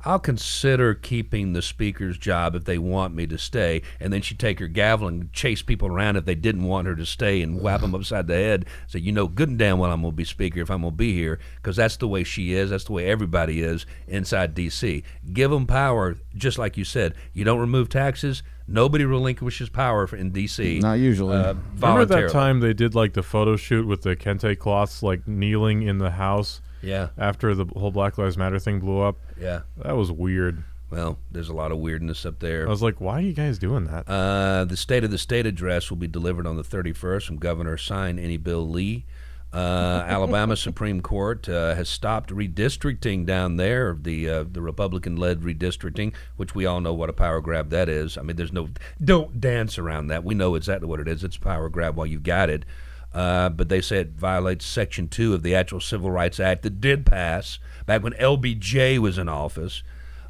I'll 0.06 0.18
consider 0.18 0.92
keeping 0.92 1.54
the 1.54 1.62
speaker's 1.62 2.18
job 2.18 2.54
if 2.54 2.64
they 2.64 2.76
want 2.76 3.14
me 3.14 3.26
to 3.26 3.38
stay. 3.38 3.80
And 3.98 4.12
then 4.12 4.20
she'd 4.20 4.38
take 4.38 4.58
her 4.60 4.68
gavel 4.68 5.08
and 5.08 5.32
chase 5.32 5.62
people 5.62 5.88
around 5.88 6.16
if 6.16 6.26
they 6.26 6.34
didn't 6.34 6.64
want 6.64 6.86
her 6.86 6.94
to 6.94 7.06
stay 7.06 7.40
and 7.40 7.60
whap 7.60 7.80
them 7.80 7.94
upside 7.94 8.26
the 8.26 8.34
head. 8.34 8.66
So, 8.86 8.98
you 8.98 9.12
know, 9.12 9.26
good 9.26 9.48
and 9.48 9.58
damn 9.58 9.78
well 9.78 9.90
I'm 9.90 10.02
going 10.02 10.12
to 10.12 10.16
be 10.16 10.24
speaker 10.24 10.60
if 10.60 10.70
I'm 10.70 10.82
going 10.82 10.92
to 10.92 10.96
be 10.96 11.14
here 11.14 11.38
because 11.56 11.76
that's 11.76 11.96
the 11.96 12.08
way 12.08 12.22
she 12.22 12.52
is. 12.52 12.68
That's 12.68 12.84
the 12.84 12.92
way 12.92 13.06
everybody 13.06 13.62
is 13.62 13.86
inside 14.06 14.54
D.C. 14.54 15.02
Give 15.32 15.50
them 15.50 15.66
power, 15.66 16.16
just 16.34 16.58
like 16.58 16.76
you 16.76 16.84
said. 16.84 17.14
You 17.32 17.44
don't 17.44 17.60
remove 17.60 17.88
taxes. 17.88 18.42
Nobody 18.66 19.04
relinquishes 19.04 19.68
power 19.68 20.08
in 20.16 20.30
D.C. 20.30 20.78
Not 20.80 20.94
usually. 20.94 21.36
Uh, 21.36 21.54
Remember 21.74 22.04
that 22.06 22.30
time 22.30 22.60
they 22.60 22.72
did 22.72 22.94
like 22.94 23.12
the 23.12 23.22
photo 23.22 23.56
shoot 23.56 23.86
with 23.86 24.02
the 24.02 24.16
kente 24.16 24.58
cloths, 24.58 25.02
like 25.02 25.28
kneeling 25.28 25.82
in 25.82 25.98
the 25.98 26.10
house 26.12 26.60
Yeah, 26.82 27.08
after 27.18 27.54
the 27.54 27.66
whole 27.76 27.90
Black 27.90 28.16
Lives 28.16 28.38
Matter 28.38 28.58
thing 28.58 28.80
blew 28.80 29.00
up? 29.00 29.16
yeah. 29.38 29.60
That 29.76 29.96
was 29.96 30.10
weird. 30.10 30.64
Well, 30.90 31.18
there's 31.32 31.48
a 31.48 31.54
lot 31.54 31.72
of 31.72 31.78
weirdness 31.78 32.24
up 32.24 32.38
there. 32.38 32.66
I 32.66 32.70
was 32.70 32.82
like, 32.82 33.00
why 33.00 33.14
are 33.18 33.20
you 33.20 33.32
guys 33.32 33.58
doing 33.58 33.84
that? 33.86 34.08
Uh, 34.08 34.64
the 34.64 34.76
State 34.76 35.02
of 35.02 35.10
the 35.10 35.18
State 35.18 35.44
address 35.44 35.90
will 35.90 35.96
be 35.96 36.06
delivered 36.06 36.46
on 36.46 36.56
the 36.56 36.62
31st 36.62 37.26
from 37.26 37.36
Governor 37.38 37.76
Sign 37.76 38.18
Any 38.18 38.36
Bill 38.36 38.68
Lee. 38.68 39.04
Uh, 39.54 40.04
Alabama 40.08 40.56
Supreme 40.56 41.00
Court 41.00 41.48
uh, 41.48 41.76
has 41.76 41.88
stopped 41.88 42.30
redistricting 42.30 43.24
down 43.24 43.56
there, 43.56 43.96
the 44.00 44.28
uh, 44.28 44.44
the 44.50 44.60
Republican-led 44.60 45.42
redistricting, 45.42 46.12
which 46.36 46.56
we 46.56 46.66
all 46.66 46.80
know 46.80 46.92
what 46.92 47.08
a 47.08 47.12
power 47.12 47.40
grab 47.40 47.70
that 47.70 47.88
is. 47.88 48.18
I 48.18 48.22
mean, 48.22 48.34
there's 48.34 48.52
no 48.52 48.68
don't 49.02 49.40
dance 49.40 49.78
around 49.78 50.08
that. 50.08 50.24
We 50.24 50.34
know 50.34 50.56
exactly 50.56 50.88
what 50.88 50.98
it 50.98 51.06
is. 51.06 51.22
It's 51.22 51.36
power 51.36 51.68
grab 51.68 51.94
while 51.96 52.06
you've 52.06 52.24
got 52.24 52.50
it. 52.50 52.64
Uh, 53.12 53.48
but 53.48 53.68
they 53.68 53.80
say 53.80 53.98
it 53.98 54.10
violates 54.16 54.66
Section 54.66 55.06
Two 55.06 55.34
of 55.34 55.44
the 55.44 55.54
actual 55.54 55.78
Civil 55.80 56.10
Rights 56.10 56.40
Act 56.40 56.62
that 56.64 56.80
did 56.80 57.06
pass 57.06 57.60
back 57.86 58.02
when 58.02 58.12
LBJ 58.14 58.98
was 58.98 59.18
in 59.18 59.28
office. 59.28 59.84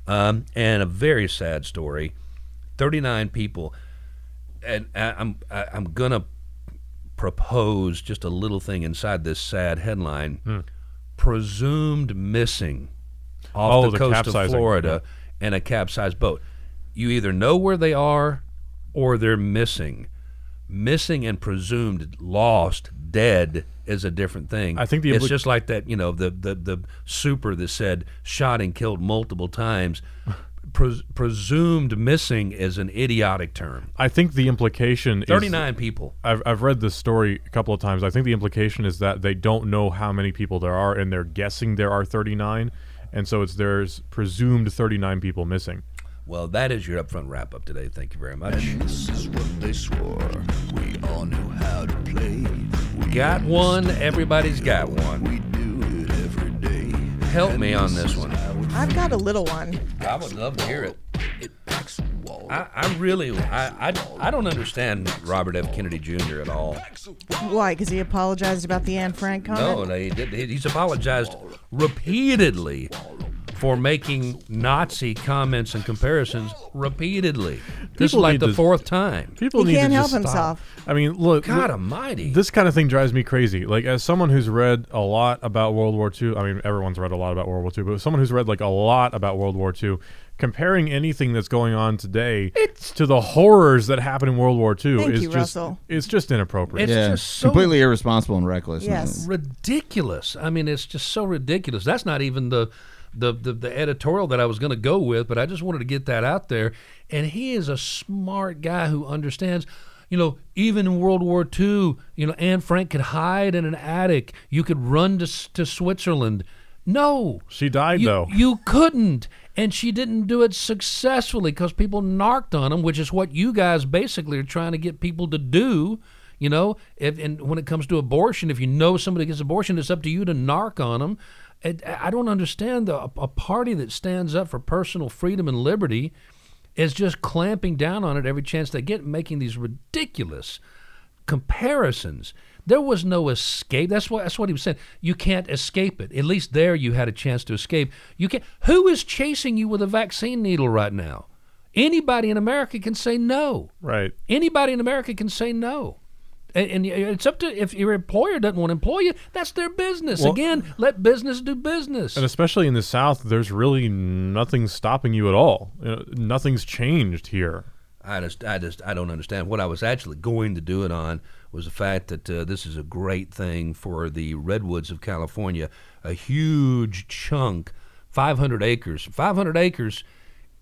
Um, 0.06 0.44
and 0.54 0.82
a 0.82 0.86
very 0.86 1.26
sad 1.30 1.64
story. 1.64 2.12
39 2.76 3.30
people 3.30 3.72
and 4.62 4.86
I- 4.94 5.14
I'm 5.16 5.36
I- 5.50 5.66
I'm 5.72 5.84
gonna 5.92 6.24
propose 7.24 8.02
just 8.02 8.22
a 8.22 8.28
little 8.28 8.60
thing 8.60 8.82
inside 8.82 9.24
this 9.24 9.38
sad 9.38 9.78
headline: 9.78 10.40
Hmm. 10.44 10.58
presumed 11.16 12.14
missing 12.14 12.88
off 13.54 13.72
Oh, 13.72 13.82
the, 13.86 13.90
the 13.92 13.98
coast 13.98 14.10
of 14.18 14.24
capsizing, 14.26 14.56
Florida 14.58 15.02
in 15.40 15.54
a 15.54 15.60
capsized 15.60 16.18
boat. 16.18 16.42
You 16.92 17.08
either 17.08 17.32
know 17.32 17.56
where 17.56 17.78
they 17.78 17.94
are, 17.94 18.42
or 18.92 19.16
they're 19.16 19.38
missing. 19.38 20.08
Missing 20.68 21.24
and 21.24 21.40
presumed 21.40 22.16
lost, 22.20 22.90
dead 23.10 23.64
is 23.86 24.04
a 24.04 24.10
different 24.10 24.50
thing. 24.50 24.78
I 24.78 24.84
think 24.84 25.02
the 25.02 25.10
it's 25.14 25.26
just 25.26 25.46
like 25.46 25.66
that. 25.68 25.88
You 25.88 25.96
know, 25.96 26.12
the 26.12 26.30
the 26.30 26.54
the 26.54 26.78
super 27.06 27.54
that 27.54 27.68
said 27.68 28.04
shot 28.22 28.60
and 28.60 28.74
killed 28.74 29.00
multiple 29.00 29.48
times. 29.48 30.02
Pres- 30.72 31.02
presumed 31.14 31.98
missing 31.98 32.52
is 32.52 32.78
an 32.78 32.90
idiotic 32.90 33.54
term. 33.54 33.90
I 33.96 34.08
think 34.08 34.34
the 34.34 34.48
implication 34.48 35.22
is 35.22 35.28
39 35.28 35.74
people. 35.74 36.14
I've, 36.24 36.42
I've 36.46 36.62
read 36.62 36.80
this 36.80 36.94
story 36.94 37.40
a 37.46 37.50
couple 37.50 37.74
of 37.74 37.80
times. 37.80 38.02
I 38.02 38.10
think 38.10 38.24
the 38.24 38.32
implication 38.32 38.84
is 38.84 38.98
that 38.98 39.22
they 39.22 39.34
don't 39.34 39.66
know 39.66 39.90
how 39.90 40.12
many 40.12 40.32
people 40.32 40.58
there 40.58 40.74
are, 40.74 40.94
and 40.94 41.12
they're 41.12 41.24
guessing 41.24 41.76
there 41.76 41.90
are 41.90 42.04
39, 42.04 42.70
and 43.12 43.28
so 43.28 43.42
it's 43.42 43.54
there's 43.54 44.00
presumed 44.10 44.72
39 44.72 45.20
people 45.20 45.44
missing. 45.44 45.82
Well, 46.26 46.48
that 46.48 46.72
is 46.72 46.88
your 46.88 47.02
upfront 47.04 47.28
wrap 47.28 47.54
up 47.54 47.66
today. 47.66 47.88
Thank 47.88 48.14
you 48.14 48.20
very 48.20 48.36
much. 48.36 48.54
This 48.78 49.10
is 49.10 49.28
what 49.28 49.60
they 49.60 49.74
swore. 49.74 50.30
We 50.74 50.96
all 51.10 51.26
knew 51.26 51.50
how 51.50 51.84
to 51.84 51.94
play. 52.10 52.46
We 52.98 53.12
Got 53.12 53.42
one. 53.42 53.90
Everybody's 53.90 54.60
got 54.60 54.88
one. 54.88 55.22
we 55.24 55.40
do 55.40 55.82
it 56.02 56.10
every 56.10 56.50
day. 56.52 56.96
Help 57.26 57.58
me 57.58 57.74
on 57.74 57.94
this 57.94 58.16
one. 58.16 58.30
I've 58.74 58.94
got 58.94 59.12
a 59.12 59.16
little 59.16 59.44
one. 59.44 59.78
I 60.00 60.16
would 60.16 60.32
love 60.32 60.56
to 60.58 60.66
hear 60.66 60.84
it. 60.84 60.98
It 61.40 61.50
packs 61.66 62.00
walls. 62.22 62.48
I, 62.50 62.66
I 62.74 62.94
really, 62.94 63.36
I, 63.38 63.88
I, 63.90 63.92
I 64.18 64.30
don't 64.30 64.46
understand 64.46 65.10
Robert 65.26 65.56
F. 65.56 65.72
Kennedy 65.74 65.98
Jr. 65.98 66.40
at 66.40 66.48
all. 66.48 66.74
Why? 67.48 67.74
Because 67.74 67.88
he 67.88 67.98
apologized 68.00 68.64
about 68.64 68.84
the 68.84 68.96
Anne 68.96 69.12
Frank 69.12 69.44
comment? 69.46 69.64
No, 69.64 69.84
no, 69.84 69.94
he 69.98 70.10
did, 70.10 70.28
he- 70.30 70.46
he's 70.46 70.66
apologized 70.66 71.34
repeatedly 71.70 72.88
for 73.64 73.78
making 73.78 74.42
Nazi 74.46 75.14
comments 75.14 75.74
and 75.74 75.82
comparisons 75.86 76.52
repeatedly. 76.74 77.62
This 77.96 78.12
is 78.12 78.18
like 78.18 78.38
the 78.38 78.48
to- 78.48 78.52
fourth 78.52 78.84
time. 78.84 79.32
People 79.38 79.64
He 79.64 79.72
need 79.72 79.78
can't 79.78 79.90
to 79.90 79.96
help 79.96 80.10
just 80.10 80.20
stop. 80.28 80.58
himself. 80.58 80.84
I 80.86 80.92
mean, 80.92 81.12
look, 81.14 81.46
God 81.46 81.62
look, 81.62 81.70
Almighty. 81.70 82.30
this 82.30 82.50
kind 82.50 82.68
of 82.68 82.74
thing 82.74 82.88
drives 82.88 83.14
me 83.14 83.22
crazy. 83.22 83.64
Like 83.64 83.86
as 83.86 84.02
someone 84.02 84.28
who's 84.28 84.50
read 84.50 84.84
a 84.90 85.00
lot 85.00 85.38
about 85.40 85.72
World 85.72 85.94
War 85.94 86.12
II, 86.20 86.36
I 86.36 86.42
mean, 86.42 86.60
everyone's 86.62 86.98
read 86.98 87.10
a 87.10 87.16
lot 87.16 87.32
about 87.32 87.48
World 87.48 87.62
War 87.62 87.72
II, 87.74 87.84
but 87.84 88.00
someone 88.02 88.20
who's 88.20 88.32
read 88.32 88.48
like 88.48 88.60
a 88.60 88.66
lot 88.66 89.14
about 89.14 89.38
World 89.38 89.56
War 89.56 89.72
II, 89.82 89.96
comparing 90.36 90.90
anything 90.90 91.32
that's 91.32 91.48
going 91.48 91.72
on 91.72 91.96
today 91.96 92.50
to 92.96 93.06
the 93.06 93.20
horrors 93.22 93.86
that 93.86 93.98
happened 93.98 94.32
in 94.32 94.36
World 94.36 94.58
War 94.58 94.72
II 94.72 94.98
Thank 94.98 95.10
is 95.14 95.22
you, 95.22 95.28
just 95.28 95.36
Russell. 95.56 95.78
it's 95.88 96.06
just 96.06 96.30
inappropriate. 96.30 96.90
It's 96.90 96.94
yeah, 96.94 97.08
just 97.12 97.26
so 97.38 97.46
completely 97.48 97.80
irresponsible 97.80 98.36
and 98.36 98.46
reckless. 98.46 98.84
Yes. 98.84 99.26
ridiculous. 99.26 100.36
I 100.38 100.50
mean, 100.50 100.68
it's 100.68 100.84
just 100.84 101.08
so 101.08 101.24
ridiculous. 101.24 101.82
That's 101.84 102.04
not 102.04 102.20
even 102.20 102.50
the 102.50 102.68
the 103.16 103.32
the, 103.32 103.52
the 103.52 103.76
editorial 103.76 104.26
that 104.28 104.40
I 104.40 104.46
was 104.46 104.58
going 104.58 104.70
to 104.70 104.76
go 104.76 104.98
with, 104.98 105.28
but 105.28 105.38
I 105.38 105.46
just 105.46 105.62
wanted 105.62 105.78
to 105.78 105.84
get 105.84 106.06
that 106.06 106.24
out 106.24 106.48
there. 106.48 106.72
And 107.10 107.26
he 107.26 107.52
is 107.54 107.68
a 107.68 107.78
smart 107.78 108.60
guy 108.60 108.88
who 108.88 109.06
understands. 109.06 109.66
You 110.10 110.18
know, 110.18 110.38
even 110.54 110.86
in 110.86 111.00
World 111.00 111.22
War 111.22 111.48
II, 111.58 111.96
you 112.14 112.26
know, 112.26 112.34
Anne 112.34 112.60
Frank 112.60 112.90
could 112.90 113.00
hide 113.00 113.54
in 113.54 113.64
an 113.64 113.74
attic. 113.74 114.32
You 114.48 114.62
could 114.62 114.78
run 114.78 115.18
to 115.18 115.52
to 115.54 115.66
Switzerland. 115.66 116.44
No, 116.86 117.40
She 117.48 117.68
died, 117.70 118.00
you, 118.00 118.06
though. 118.06 118.26
You 118.30 118.60
couldn't, 118.66 119.26
and 119.56 119.72
she 119.72 119.90
didn't 119.90 120.26
do 120.26 120.42
it 120.42 120.54
successfully 120.54 121.50
because 121.50 121.72
people 121.72 122.02
narked 122.02 122.54
on 122.54 122.70
them, 122.70 122.82
which 122.82 122.98
is 122.98 123.12
what 123.12 123.34
you 123.34 123.52
guys 123.54 123.86
basically 123.86 124.38
are 124.38 124.42
trying 124.42 124.72
to 124.72 124.78
get 124.78 125.00
people 125.00 125.26
to 125.28 125.38
do. 125.38 125.98
You 126.38 126.50
know, 126.50 126.76
if, 126.96 127.18
and 127.18 127.40
when 127.40 127.58
it 127.58 127.64
comes 127.64 127.86
to 127.86 127.96
abortion, 127.96 128.50
if 128.50 128.60
you 128.60 128.66
know 128.66 128.96
somebody 128.98 129.24
gets 129.24 129.40
abortion, 129.40 129.78
it's 129.78 129.90
up 129.90 130.02
to 130.02 130.10
you 130.10 130.24
to 130.26 130.34
narc 130.34 130.84
on 130.84 131.00
them. 131.00 131.16
And 131.64 131.82
I 131.84 132.10
don't 132.10 132.28
understand 132.28 132.86
the, 132.86 132.98
a 133.16 133.26
party 133.26 133.72
that 133.74 133.90
stands 133.90 134.34
up 134.34 134.48
for 134.48 134.58
personal 134.58 135.08
freedom 135.08 135.48
and 135.48 135.56
liberty 135.56 136.12
is 136.76 136.92
just 136.92 137.22
clamping 137.22 137.76
down 137.76 138.04
on 138.04 138.18
it 138.18 138.26
every 138.26 138.42
chance 138.42 138.68
they 138.68 138.82
get, 138.82 139.04
making 139.04 139.38
these 139.38 139.56
ridiculous 139.56 140.60
comparisons. 141.26 142.34
There 142.66 142.80
was 142.80 143.04
no 143.04 143.30
escape. 143.30 143.90
That's 143.90 144.10
what 144.10 144.24
that's 144.24 144.38
what 144.38 144.48
he 144.48 144.52
was 144.52 144.62
saying. 144.62 144.78
You 145.00 145.14
can't 145.14 145.48
escape 145.50 146.00
it. 146.00 146.12
At 146.12 146.24
least 146.24 146.52
there 146.52 146.74
you 146.74 146.92
had 146.92 147.08
a 147.08 147.12
chance 147.12 147.44
to 147.44 147.54
escape. 147.54 147.92
You 148.16 148.28
can 148.28 148.42
Who 148.64 148.88
is 148.88 149.04
chasing 149.04 149.56
you 149.56 149.68
with 149.68 149.82
a 149.82 149.86
vaccine 149.86 150.42
needle 150.42 150.68
right 150.68 150.92
now? 150.92 151.26
Anybody 151.74 152.30
in 152.30 152.36
America 152.36 152.78
can 152.78 152.94
say 152.94 153.18
no. 153.18 153.70
right. 153.80 154.12
Anybody 154.28 154.72
in 154.72 154.80
America 154.80 155.14
can 155.14 155.28
say 155.28 155.52
no. 155.52 155.98
And, 156.54 156.70
and 156.70 156.86
it's 156.86 157.26
up 157.26 157.38
to 157.40 157.46
if 157.46 157.74
your 157.74 157.92
employer 157.92 158.38
doesn't 158.38 158.58
want 158.58 158.70
to 158.70 158.74
employ 158.74 159.00
you, 159.00 159.14
that's 159.32 159.50
their 159.52 159.70
business. 159.70 160.20
Well- 160.22 160.32
Again, 160.32 160.74
let 160.78 161.02
business 161.02 161.40
do 161.40 161.54
business. 161.54 162.16
And 162.16 162.24
especially 162.24 162.66
in 162.68 162.74
the 162.74 162.82
South, 162.82 163.22
there's 163.24 163.50
really 163.50 163.88
nothing 163.88 164.68
stopping 164.68 165.14
you 165.14 165.28
at 165.28 165.34
all. 165.34 165.72
You 165.82 165.88
know, 165.96 166.04
nothing's 166.16 166.64
changed 166.64 167.28
here. 167.28 167.64
I 168.06 168.20
just, 168.20 168.44
I 168.44 168.58
just, 168.58 168.82
I 168.84 168.92
don't 168.92 169.10
understand. 169.10 169.48
What 169.48 169.60
I 169.60 169.66
was 169.66 169.82
actually 169.82 170.16
going 170.16 170.54
to 170.56 170.60
do 170.60 170.84
it 170.84 170.92
on 170.92 171.22
was 171.52 171.64
the 171.64 171.70
fact 171.70 172.08
that 172.08 172.28
uh, 172.28 172.44
this 172.44 172.66
is 172.66 172.76
a 172.76 172.82
great 172.82 173.32
thing 173.32 173.72
for 173.72 174.10
the 174.10 174.34
redwoods 174.34 174.90
of 174.90 175.00
California. 175.00 175.70
A 176.04 176.12
huge 176.12 177.08
chunk, 177.08 177.72
500 178.10 178.62
acres. 178.62 179.04
500 179.10 179.56
acres 179.56 180.04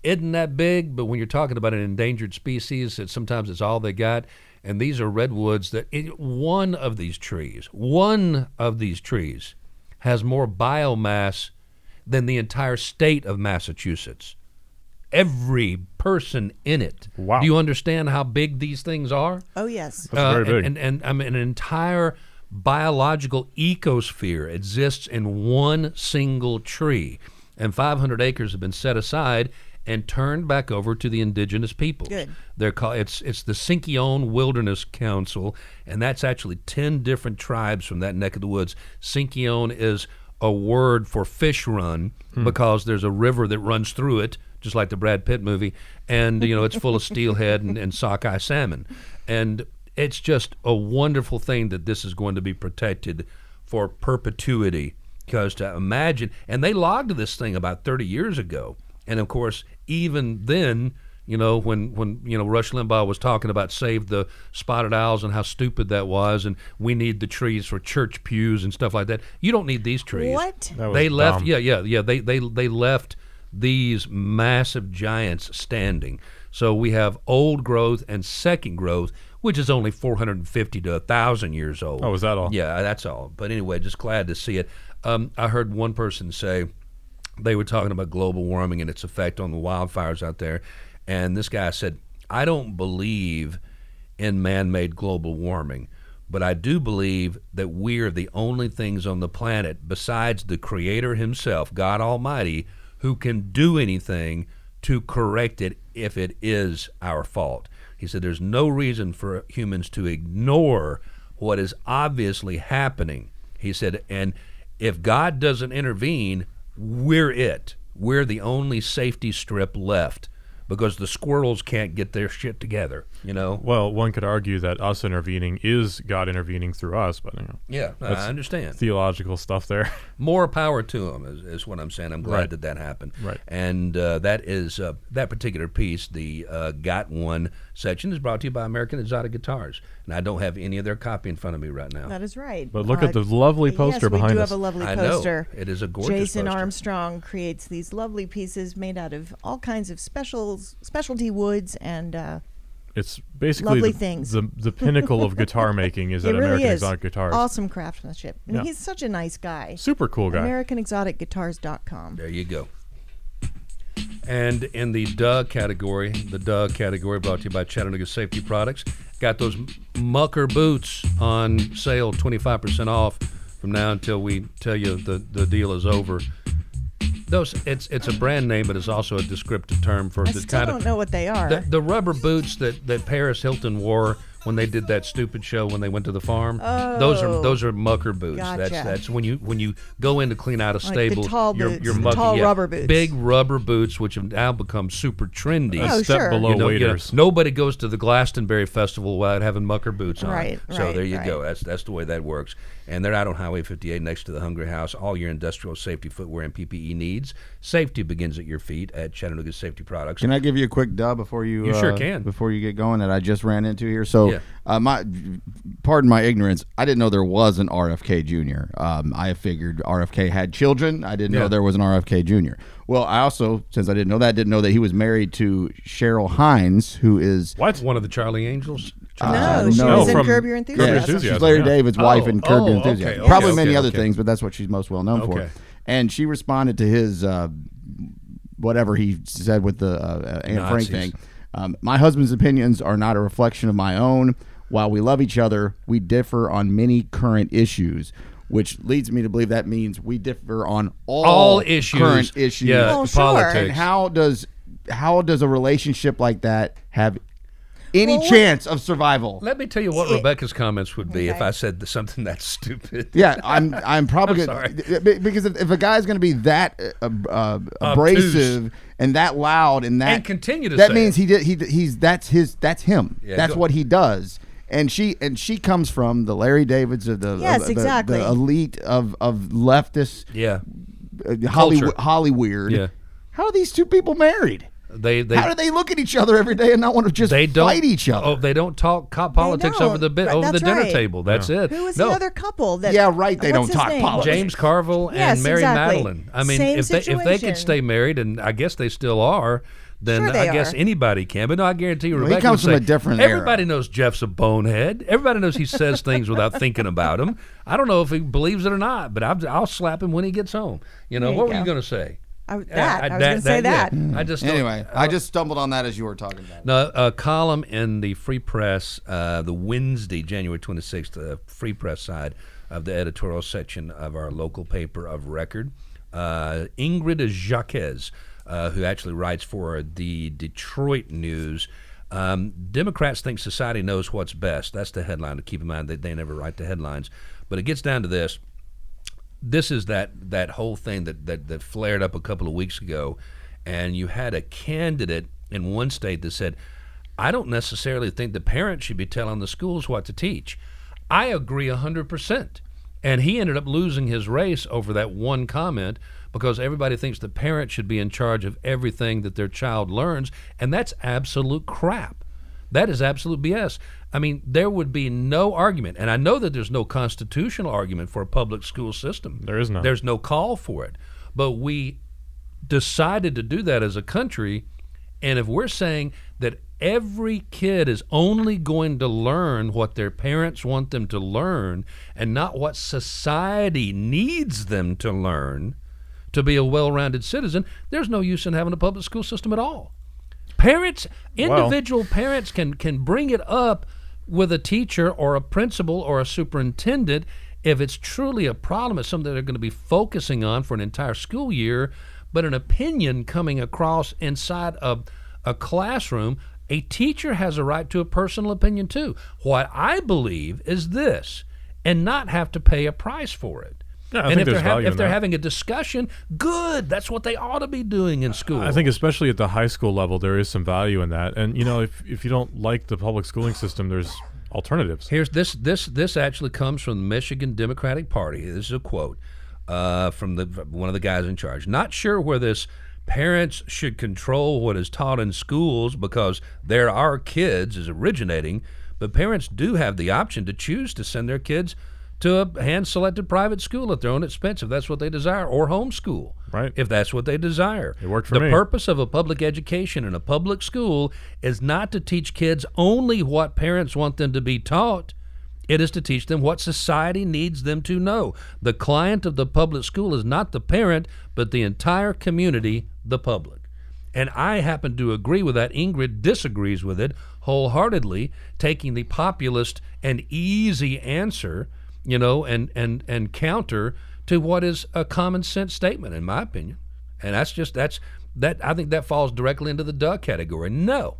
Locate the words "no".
108.41-108.67, 229.21-229.27, 229.77-229.99, 291.97-292.09, 301.59-301.63, 316.65-316.91, 365.09-365.55, 366.69-366.85, 370.03-370.19, 388.09-388.19, 480.69-481.17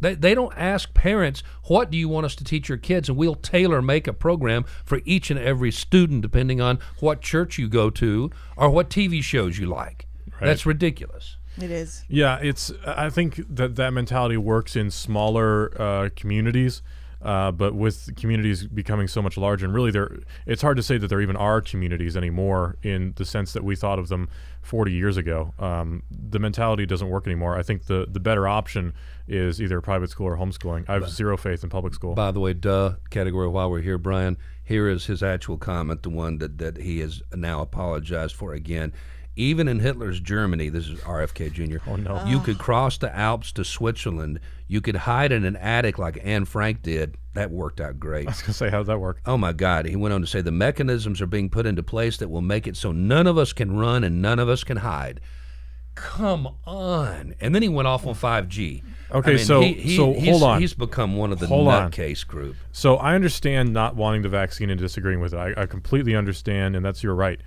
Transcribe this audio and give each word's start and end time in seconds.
They, 0.00 0.14
they 0.14 0.34
don't 0.34 0.52
ask 0.56 0.92
parents, 0.94 1.42
what 1.64 1.90
do 1.90 1.96
you 1.96 2.08
want 2.08 2.26
us 2.26 2.34
to 2.36 2.44
teach 2.44 2.68
your 2.68 2.78
kids? 2.78 3.08
And 3.08 3.16
we'll 3.16 3.36
tailor 3.36 3.80
make 3.80 4.08
a 4.08 4.12
program 4.12 4.64
for 4.84 5.00
each 5.04 5.30
and 5.30 5.38
every 5.38 5.70
student 5.70 6.22
depending 6.22 6.60
on 6.60 6.80
what 6.98 7.20
church 7.20 7.56
you 7.56 7.68
go 7.68 7.88
to 7.90 8.30
or 8.56 8.68
what 8.70 8.90
TV 8.90 9.22
shows 9.22 9.58
you 9.58 9.66
like. 9.66 10.06
That's 10.40 10.66
ridiculous. 10.66 11.36
It 11.56 11.70
is. 11.70 12.04
Yeah, 12.08 12.38
it's. 12.42 12.72
I 12.86 13.10
think 13.10 13.42
that 13.54 13.76
that 13.76 13.92
mentality 13.92 14.36
works 14.36 14.74
in 14.74 14.90
smaller 14.90 15.72
uh, 15.80 16.08
communities, 16.16 16.82
uh, 17.22 17.52
but 17.52 17.74
with 17.74 18.14
communities 18.16 18.66
becoming 18.66 19.08
so 19.08 19.22
much 19.22 19.36
larger, 19.36 19.64
and 19.64 19.74
really, 19.74 19.90
there, 19.90 20.18
it's 20.46 20.62
hard 20.62 20.76
to 20.76 20.82
say 20.82 20.98
that 20.98 21.08
there 21.08 21.20
even 21.20 21.36
are 21.36 21.60
communities 21.60 22.16
anymore 22.16 22.76
in 22.82 23.12
the 23.16 23.24
sense 23.24 23.52
that 23.52 23.62
we 23.62 23.76
thought 23.76 23.98
of 23.98 24.08
them 24.08 24.28
40 24.62 24.92
years 24.92 25.16
ago. 25.16 25.54
Um, 25.58 26.02
the 26.10 26.38
mentality 26.38 26.86
doesn't 26.86 27.08
work 27.08 27.26
anymore. 27.26 27.56
I 27.56 27.62
think 27.62 27.86
the 27.86 28.06
the 28.10 28.20
better 28.20 28.48
option 28.48 28.92
is 29.28 29.60
either 29.62 29.80
private 29.80 30.10
school 30.10 30.26
or 30.26 30.36
homeschooling. 30.36 30.88
I 30.88 30.94
have 30.94 31.08
zero 31.10 31.36
faith 31.36 31.62
in 31.62 31.70
public 31.70 31.94
school. 31.94 32.14
By 32.14 32.32
the 32.32 32.40
way, 32.40 32.54
duh 32.54 32.94
category. 33.10 33.48
While 33.48 33.70
we're 33.70 33.80
here, 33.80 33.98
Brian, 33.98 34.36
here 34.64 34.88
is 34.88 35.06
his 35.06 35.22
actual 35.22 35.58
comment, 35.58 36.02
the 36.02 36.10
one 36.10 36.38
that, 36.38 36.58
that 36.58 36.76
he 36.76 37.00
has 37.00 37.22
now 37.34 37.60
apologized 37.60 38.34
for 38.34 38.52
again. 38.52 38.92
Even 39.34 39.66
in 39.66 39.80
Hitler's 39.80 40.20
Germany, 40.20 40.68
this 40.68 40.88
is 40.88 41.00
RFK 41.00 41.52
Jr. 41.52 41.78
Oh 41.88 41.96
no. 41.96 42.22
You 42.26 42.38
oh. 42.38 42.40
could 42.40 42.58
cross 42.58 42.98
the 42.98 43.14
Alps 43.16 43.50
to 43.52 43.64
Switzerland. 43.64 44.40
You 44.68 44.80
could 44.80 44.96
hide 44.96 45.32
in 45.32 45.44
an 45.44 45.56
attic 45.56 45.98
like 45.98 46.18
Anne 46.22 46.44
Frank 46.44 46.82
did. 46.82 47.16
That 47.34 47.50
worked 47.50 47.80
out 47.80 47.98
great. 47.98 48.26
I 48.28 48.30
was 48.30 48.42
gonna 48.42 48.52
say, 48.52 48.68
how 48.68 48.78
does 48.78 48.88
that 48.88 49.00
work? 49.00 49.20
Oh 49.24 49.38
my 49.38 49.52
God. 49.52 49.86
He 49.86 49.96
went 49.96 50.12
on 50.12 50.20
to 50.20 50.26
say 50.26 50.42
the 50.42 50.50
mechanisms 50.50 51.20
are 51.22 51.26
being 51.26 51.48
put 51.48 51.64
into 51.64 51.82
place 51.82 52.18
that 52.18 52.28
will 52.28 52.42
make 52.42 52.66
it 52.66 52.76
so 52.76 52.92
none 52.92 53.26
of 53.26 53.38
us 53.38 53.54
can 53.54 53.76
run 53.78 54.04
and 54.04 54.20
none 54.20 54.38
of 54.38 54.50
us 54.50 54.64
can 54.64 54.78
hide. 54.78 55.20
Come 55.94 56.48
on. 56.66 57.34
And 57.40 57.54
then 57.54 57.62
he 57.62 57.68
went 57.68 57.86
off 57.88 58.06
on 58.06 58.14
5G. 58.14 58.82
Okay, 59.12 59.30
I 59.32 59.34
mean, 59.34 59.44
so- 59.44 59.60
he- 59.60 59.74
he- 59.74 59.96
so 59.96 60.12
he's- 60.12 60.28
hold 60.28 60.42
on. 60.42 60.60
He's 60.60 60.72
become 60.74 61.16
one 61.16 61.32
of 61.32 61.38
the 61.38 61.46
Hold 61.46 61.68
on. 61.68 61.90
nutcase 61.90 62.26
group. 62.26 62.56
So 62.72 62.96
I 62.96 63.14
understand 63.14 63.72
not 63.72 63.94
wanting 63.94 64.22
the 64.22 64.30
vaccine 64.30 64.70
and 64.70 64.80
disagreeing 64.80 65.20
with 65.20 65.34
it. 65.34 65.38
I, 65.38 65.62
I 65.62 65.66
completely 65.66 66.14
understand, 66.16 66.76
and 66.76 66.84
that's 66.84 67.02
your 67.02 67.14
right. 67.14 67.40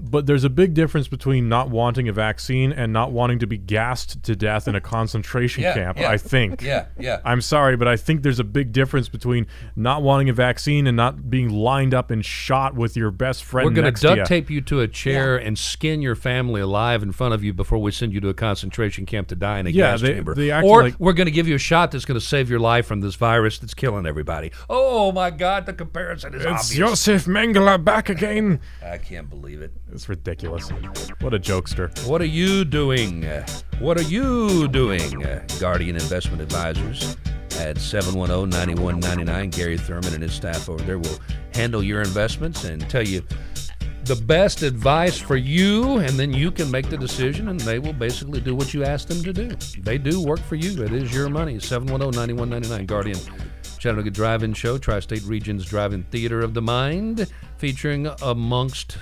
But 0.00 0.26
there's 0.26 0.44
a 0.44 0.50
big 0.50 0.74
difference 0.74 1.08
between 1.08 1.48
not 1.48 1.70
wanting 1.70 2.08
a 2.08 2.12
vaccine 2.12 2.72
and 2.72 2.92
not 2.92 3.10
wanting 3.12 3.40
to 3.40 3.46
be 3.46 3.58
gassed 3.58 4.22
to 4.22 4.36
death 4.36 4.68
in 4.68 4.74
a 4.74 4.80
concentration 4.80 5.62
Yeah, 5.64 5.74
camp. 5.74 5.98
yeah. 5.98 6.10
I 6.10 6.16
think. 6.16 6.62
Yeah, 6.68 6.86
yeah. 6.98 7.20
I'm 7.24 7.40
sorry, 7.40 7.76
but 7.76 7.88
I 7.88 7.96
think 7.96 8.22
there's 8.22 8.38
a 8.40 8.44
big 8.44 8.72
difference 8.72 9.08
between 9.08 9.46
not 9.74 10.02
wanting 10.02 10.28
a 10.28 10.32
vaccine 10.32 10.86
and 10.86 10.96
not 10.96 11.30
being 11.30 11.48
lined 11.50 11.94
up 11.94 12.10
and 12.10 12.24
shot 12.24 12.74
with 12.74 12.96
your 12.96 13.10
best 13.10 13.42
friend. 13.44 13.66
We're 13.66 13.74
going 13.74 13.84
next 13.86 14.00
to 14.02 14.08
to 14.08 14.16
duct 14.16 14.30
you. 14.30 14.36
tape 14.36 14.50
you 14.50 14.60
to 14.62 14.80
a 14.80 14.88
chair 14.88 15.36
and 15.36 15.58
skin 15.58 16.02
your 16.02 16.14
family 16.14 16.60
alive 16.60 17.02
in 17.02 17.12
front 17.12 17.34
of 17.34 17.42
you 17.42 17.52
before 17.52 17.78
we 17.78 17.90
send 17.90 18.12
you 18.12 18.20
to 18.20 18.28
a 18.28 18.34
concentration 18.34 19.06
camp 19.06 19.28
to 19.28 19.34
die 19.36 19.58
in 19.60 19.66
a 19.66 19.70
Yeah, 19.70 19.92
gas 19.92 20.00
they- 20.02 20.14
chamber. 20.14 20.34
they 20.34 20.52
or 20.62 20.82
like- 20.84 20.94
we're 20.98 21.12
going 21.12 21.26
to 21.26 21.30
give 21.32 21.48
you 21.48 21.54
a 21.54 21.58
shot 21.58 21.90
that's 21.90 22.04
going 22.04 22.18
to 22.20 22.24
save 22.24 22.48
your 22.50 22.60
life 22.60 22.86
from 22.86 23.00
this 23.00 23.14
virus 23.14 23.58
that's 23.58 23.74
killing 23.74 24.06
everybody. 24.06 24.52
Oh 24.70 25.10
my 25.12 25.30
God, 25.30 25.66
the 25.66 25.72
comparison 25.72 26.34
is 26.34 26.42
It's 26.44 26.46
obvious. 26.46 26.70
Josef 26.70 27.24
Mengele 27.26 27.82
back 27.82 28.08
again. 28.08 28.60
I 28.84 28.98
can't 28.98 29.28
believe 29.30 29.62
it. 29.62 29.72
It's 29.92 30.08
ridiculous. 30.08 30.70
What 31.20 31.34
a 31.34 31.38
jokester. 31.38 31.90
What 32.06 32.20
are 32.20 32.26
you 32.26 32.64
doing? 32.64 33.24
What 33.78 33.98
are 33.98 34.02
you 34.02 34.68
doing? 34.68 35.24
Guardian 35.58 35.96
Investment 35.96 36.42
Advisors 36.42 37.16
at 37.58 37.76
710-9199. 37.76 39.50
Gary 39.50 39.78
Thurman 39.78 40.14
and 40.14 40.22
his 40.22 40.32
staff 40.32 40.68
over 40.68 40.82
there 40.84 40.98
will 40.98 41.18
handle 41.54 41.82
your 41.82 42.00
investments 42.02 42.64
and 42.64 42.88
tell 42.88 43.06
you 43.06 43.22
the 44.04 44.16
best 44.16 44.62
advice 44.62 45.18
for 45.18 45.36
you, 45.36 45.98
and 45.98 46.18
then 46.18 46.32
you 46.32 46.50
can 46.50 46.70
make 46.70 46.88
the 46.88 46.96
decision, 46.96 47.48
and 47.48 47.60
they 47.60 47.78
will 47.78 47.92
basically 47.92 48.40
do 48.40 48.54
what 48.54 48.72
you 48.72 48.84
ask 48.84 49.08
them 49.08 49.22
to 49.22 49.32
do. 49.32 49.48
They 49.82 49.98
do 49.98 50.22
work 50.24 50.40
for 50.40 50.54
you. 50.54 50.82
It 50.82 50.92
is 50.92 51.12
your 51.12 51.28
money. 51.28 51.56
710-9199. 51.56 52.86
Guardian 52.86 53.18
Chattanooga 53.78 54.10
Drive-In 54.10 54.54
Show, 54.54 54.78
Tri-State 54.78 55.24
Region's 55.24 55.64
Drive-In 55.64 56.04
Theater 56.04 56.40
of 56.40 56.54
the 56.54 56.62
Mind, 56.62 57.30
featuring 57.58 58.08
amongst 58.22 58.96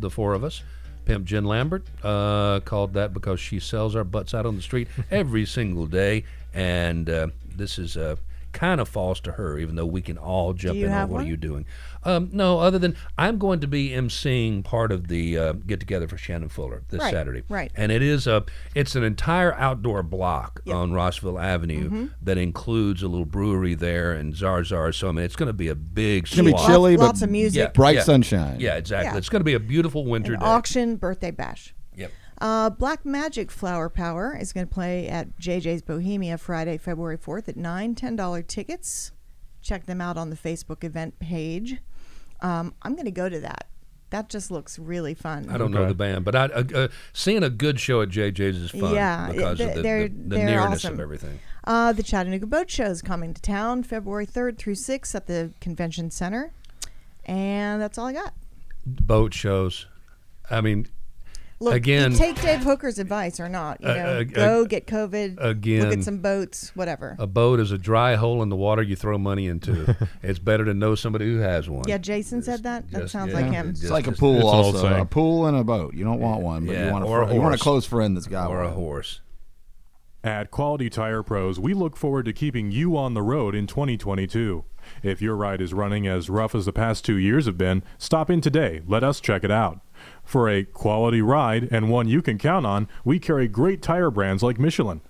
the 0.00 0.10
four 0.10 0.34
of 0.34 0.44
us, 0.44 0.62
Pimp 1.04 1.24
Jen 1.26 1.44
Lambert 1.44 1.84
uh, 2.02 2.60
called 2.60 2.94
that 2.94 3.14
because 3.14 3.40
she 3.40 3.58
sells 3.60 3.96
our 3.96 4.04
butts 4.04 4.34
out 4.34 4.46
on 4.46 4.56
the 4.56 4.62
street 4.62 4.88
every 5.10 5.46
single 5.46 5.86
day, 5.86 6.24
and 6.52 7.08
uh, 7.08 7.28
this 7.56 7.78
is 7.78 7.96
uh, 7.96 8.16
kind 8.52 8.80
of 8.80 8.88
falls 8.88 9.20
to 9.20 9.32
her, 9.32 9.58
even 9.58 9.76
though 9.76 9.86
we 9.86 10.02
can 10.02 10.16
all 10.18 10.52
jump 10.52 10.76
in 10.78 10.84
on 10.86 10.90
have 10.90 11.08
what 11.08 11.16
one? 11.16 11.24
are 11.24 11.28
you 11.28 11.36
doing. 11.36 11.64
Um, 12.04 12.30
no, 12.32 12.60
other 12.60 12.78
than 12.78 12.96
I'm 13.18 13.38
going 13.38 13.60
to 13.60 13.66
be 13.66 13.90
emceeing 13.90 14.62
part 14.64 14.92
of 14.92 15.08
the 15.08 15.36
uh, 15.36 15.52
get 15.52 15.80
together 15.80 16.06
for 16.08 16.16
Shannon 16.16 16.48
Fuller 16.48 16.82
this 16.88 17.00
Right, 17.00 17.12
Saturday, 17.12 17.42
right. 17.48 17.70
And 17.74 17.90
it 17.92 18.02
is 18.02 18.26
a 18.26 18.44
it's 18.74 18.94
an 18.94 19.02
entire 19.04 19.52
outdoor 19.54 20.02
block 20.02 20.60
Yep. 20.64 20.76
on 20.76 20.92
Rossville 20.92 21.38
Avenue 21.38 21.86
Mm-hmm. 21.90 22.06
that 22.22 22.38
includes 22.38 23.02
a 23.02 23.08
little 23.08 23.26
brewery 23.26 23.74
there 23.74 24.12
and 24.12 24.34
Zar 24.34 24.64
Zar. 24.64 24.92
So 24.92 25.08
I 25.08 25.12
mean, 25.12 25.24
it's 25.24 25.36
going 25.36 25.48
to 25.48 25.52
be 25.52 25.68
a 25.68 25.74
big. 25.74 26.24
It's 26.24 26.34
gonna 26.36 26.44
be 26.46 26.50
swap. 26.52 26.66
chilly, 26.66 26.96
but 26.96 27.04
lots 27.06 27.22
of 27.22 27.30
music. 27.30 27.58
Yeah. 27.58 27.68
bright 27.68 28.02
sunshine. 28.02 28.60
Yeah, 28.60 28.76
exactly. 28.76 29.12
Yeah. 29.12 29.18
It's 29.18 29.28
going 29.28 29.40
to 29.40 29.44
be 29.44 29.54
a 29.54 29.60
beautiful 29.60 30.04
winter 30.06 30.34
An 30.34 30.40
day. 30.40 30.46
auction 30.46 30.96
birthday 30.96 31.30
bash. 31.30 31.74
Yep. 32.40 32.48
Uh, 32.48 32.70
Black 32.70 33.04
Magic 33.04 33.50
Flower 33.50 33.88
Power 33.88 34.36
is 34.40 34.52
going 34.52 34.66
to 34.66 34.72
play 34.72 35.08
at 35.08 35.38
JJ's 35.38 35.82
Bohemia 35.82 36.38
Friday, 36.38 36.78
February 36.78 37.18
4th 37.18 37.48
at 37.48 37.56
9 37.56 37.94
$10 37.94 38.46
tickets. 38.46 39.12
Check 39.62 39.86
them 39.86 40.00
out 40.00 40.16
on 40.16 40.30
the 40.30 40.36
Facebook 40.36 40.84
event 40.84 41.18
page. 41.18 41.78
Um, 42.40 42.74
I'm 42.82 42.94
going 42.94 43.06
to 43.06 43.10
go 43.10 43.28
to 43.28 43.40
that. 43.40 43.66
That 44.10 44.30
just 44.30 44.50
looks 44.50 44.78
really 44.78 45.12
fun. 45.12 45.50
I 45.50 45.58
don't 45.58 45.70
know 45.70 45.86
the 45.86 45.92
band, 45.94 46.24
but 46.24 46.34
I, 46.34 46.44
uh, 46.46 46.64
uh, 46.74 46.88
seeing 47.12 47.42
a 47.42 47.50
good 47.50 47.78
show 47.78 48.00
at 48.00 48.08
JJ's 48.08 48.56
is 48.56 48.70
fun 48.70 48.94
Yeah, 48.94 49.30
because 49.32 49.60
it- 49.60 49.68
of 49.68 49.74
the, 49.74 49.82
they're- 49.82 50.08
the, 50.08 50.14
the 50.14 50.36
they're 50.36 50.46
nearness 50.46 50.84
awesome. 50.84 50.94
of 50.94 51.00
everything. 51.00 51.40
Uh, 51.64 51.92
the 51.92 52.02
Chattanooga 52.02 52.46
Boat 52.46 52.70
Show 52.70 52.84
is 52.86 53.02
coming 53.02 53.34
to 53.34 53.42
town 53.42 53.82
February 53.82 54.26
3rd 54.26 54.56
through 54.56 54.76
6th 54.76 55.14
at 55.14 55.26
the 55.26 55.52
Convention 55.60 56.10
Center. 56.10 56.52
And 57.26 57.82
that's 57.82 57.98
all 57.98 58.06
I 58.06 58.14
got. 58.14 58.32
Boat 58.86 59.34
shows. 59.34 59.86
I 60.50 60.62
mean, 60.62 60.86
Look, 61.60 61.74
Again- 61.74 62.12
you 62.12 62.18
take 62.18 62.40
Dave 62.40 62.60
Hooker's 62.60 63.00
advice 63.00 63.40
or 63.40 63.48
not. 63.48 63.80
You 63.80 63.88
know, 63.88 64.20
uh, 64.20 64.22
go 64.22 64.62
uh, 64.62 64.64
get 64.64 64.86
COVID. 64.86 65.36
Look 65.36 65.44
again- 65.44 65.92
at 65.92 66.04
some 66.04 66.18
boats, 66.18 66.70
whatever. 66.76 67.16
a 67.18 67.26
boat 67.26 67.58
is 67.58 67.72
a 67.72 67.78
dry 67.78 68.14
hole 68.14 68.42
in 68.44 68.48
the 68.48 68.54
water 68.56 68.80
you 68.82 68.94
throw 68.94 69.18
money 69.18 69.46
into. 69.48 69.96
it's 70.22 70.38
better 70.38 70.64
to 70.64 70.72
know 70.74 70.94
somebody 70.94 71.24
who 71.26 71.38
has 71.38 71.68
one. 71.68 71.82
yeah, 71.88 71.98
Jason 71.98 72.42
said 72.42 72.62
that. 72.62 72.88
That 72.92 73.00
Just- 73.02 73.12
sounds 73.12 73.32
yeah, 73.32 73.40
like 73.40 73.50
him. 73.52 73.70
just- 73.72 73.82
It's 73.82 73.90
like 73.92 74.06
a 74.06 74.12
pool, 74.12 74.36
It's 74.36 74.44
also. 74.44 75.00
A 75.00 75.04
pool 75.04 75.46
and 75.46 75.56
a 75.56 75.64
boat. 75.64 75.94
You 75.94 76.04
don't 76.04 76.20
want 76.20 76.42
one, 76.42 76.64
but 76.66 76.72
Yeah, 76.74 76.86
you 76.86 76.92
want 76.92 77.04
a, 77.04 77.08
or 77.08 77.22
a 77.22 77.34
you 77.34 77.40
want 77.40 77.54
a 77.56 77.58
close 77.58 77.84
friend 77.84 78.16
that's 78.16 78.26
got 78.28 78.50
or 78.50 78.58
one. 78.58 78.66
a 78.66 78.70
horse. 78.70 79.20
At 80.24 80.50
Quality 80.50 80.90
Tire 80.90 81.22
Pros, 81.22 81.58
we 81.60 81.74
look 81.74 81.96
forward 81.96 82.24
to 82.26 82.32
keeping 82.32 82.70
you 82.72 82.96
on 82.96 83.14
the 83.14 83.22
road 83.22 83.54
in 83.54 83.66
2022. 83.66 84.64
If 85.02 85.22
your 85.22 85.36
ride 85.36 85.60
is 85.60 85.72
running 85.72 86.06
as 86.06 86.28
rough 86.28 86.54
as 86.54 86.66
the 86.66 86.72
past 86.72 87.04
two 87.04 87.16
years 87.16 87.46
have 87.46 87.56
been, 87.58 87.82
stop 87.98 88.28
in 88.28 88.40
today. 88.40 88.82
Let 88.86 89.04
us 89.04 89.20
check 89.20 89.44
it 89.44 89.50
out. 89.50 89.80
For 90.24 90.48
a 90.48 90.64
quality 90.64 91.22
ride 91.22 91.68
and 91.70 91.90
one 91.90 92.08
you 92.08 92.22
can 92.22 92.38
count 92.38 92.66
on, 92.66 92.88
we 93.04 93.18
carry 93.18 93.48
great 93.48 93.82
tire 93.82 94.10
brands 94.10 94.42
like 94.42 94.58
Michelin. 94.58 95.00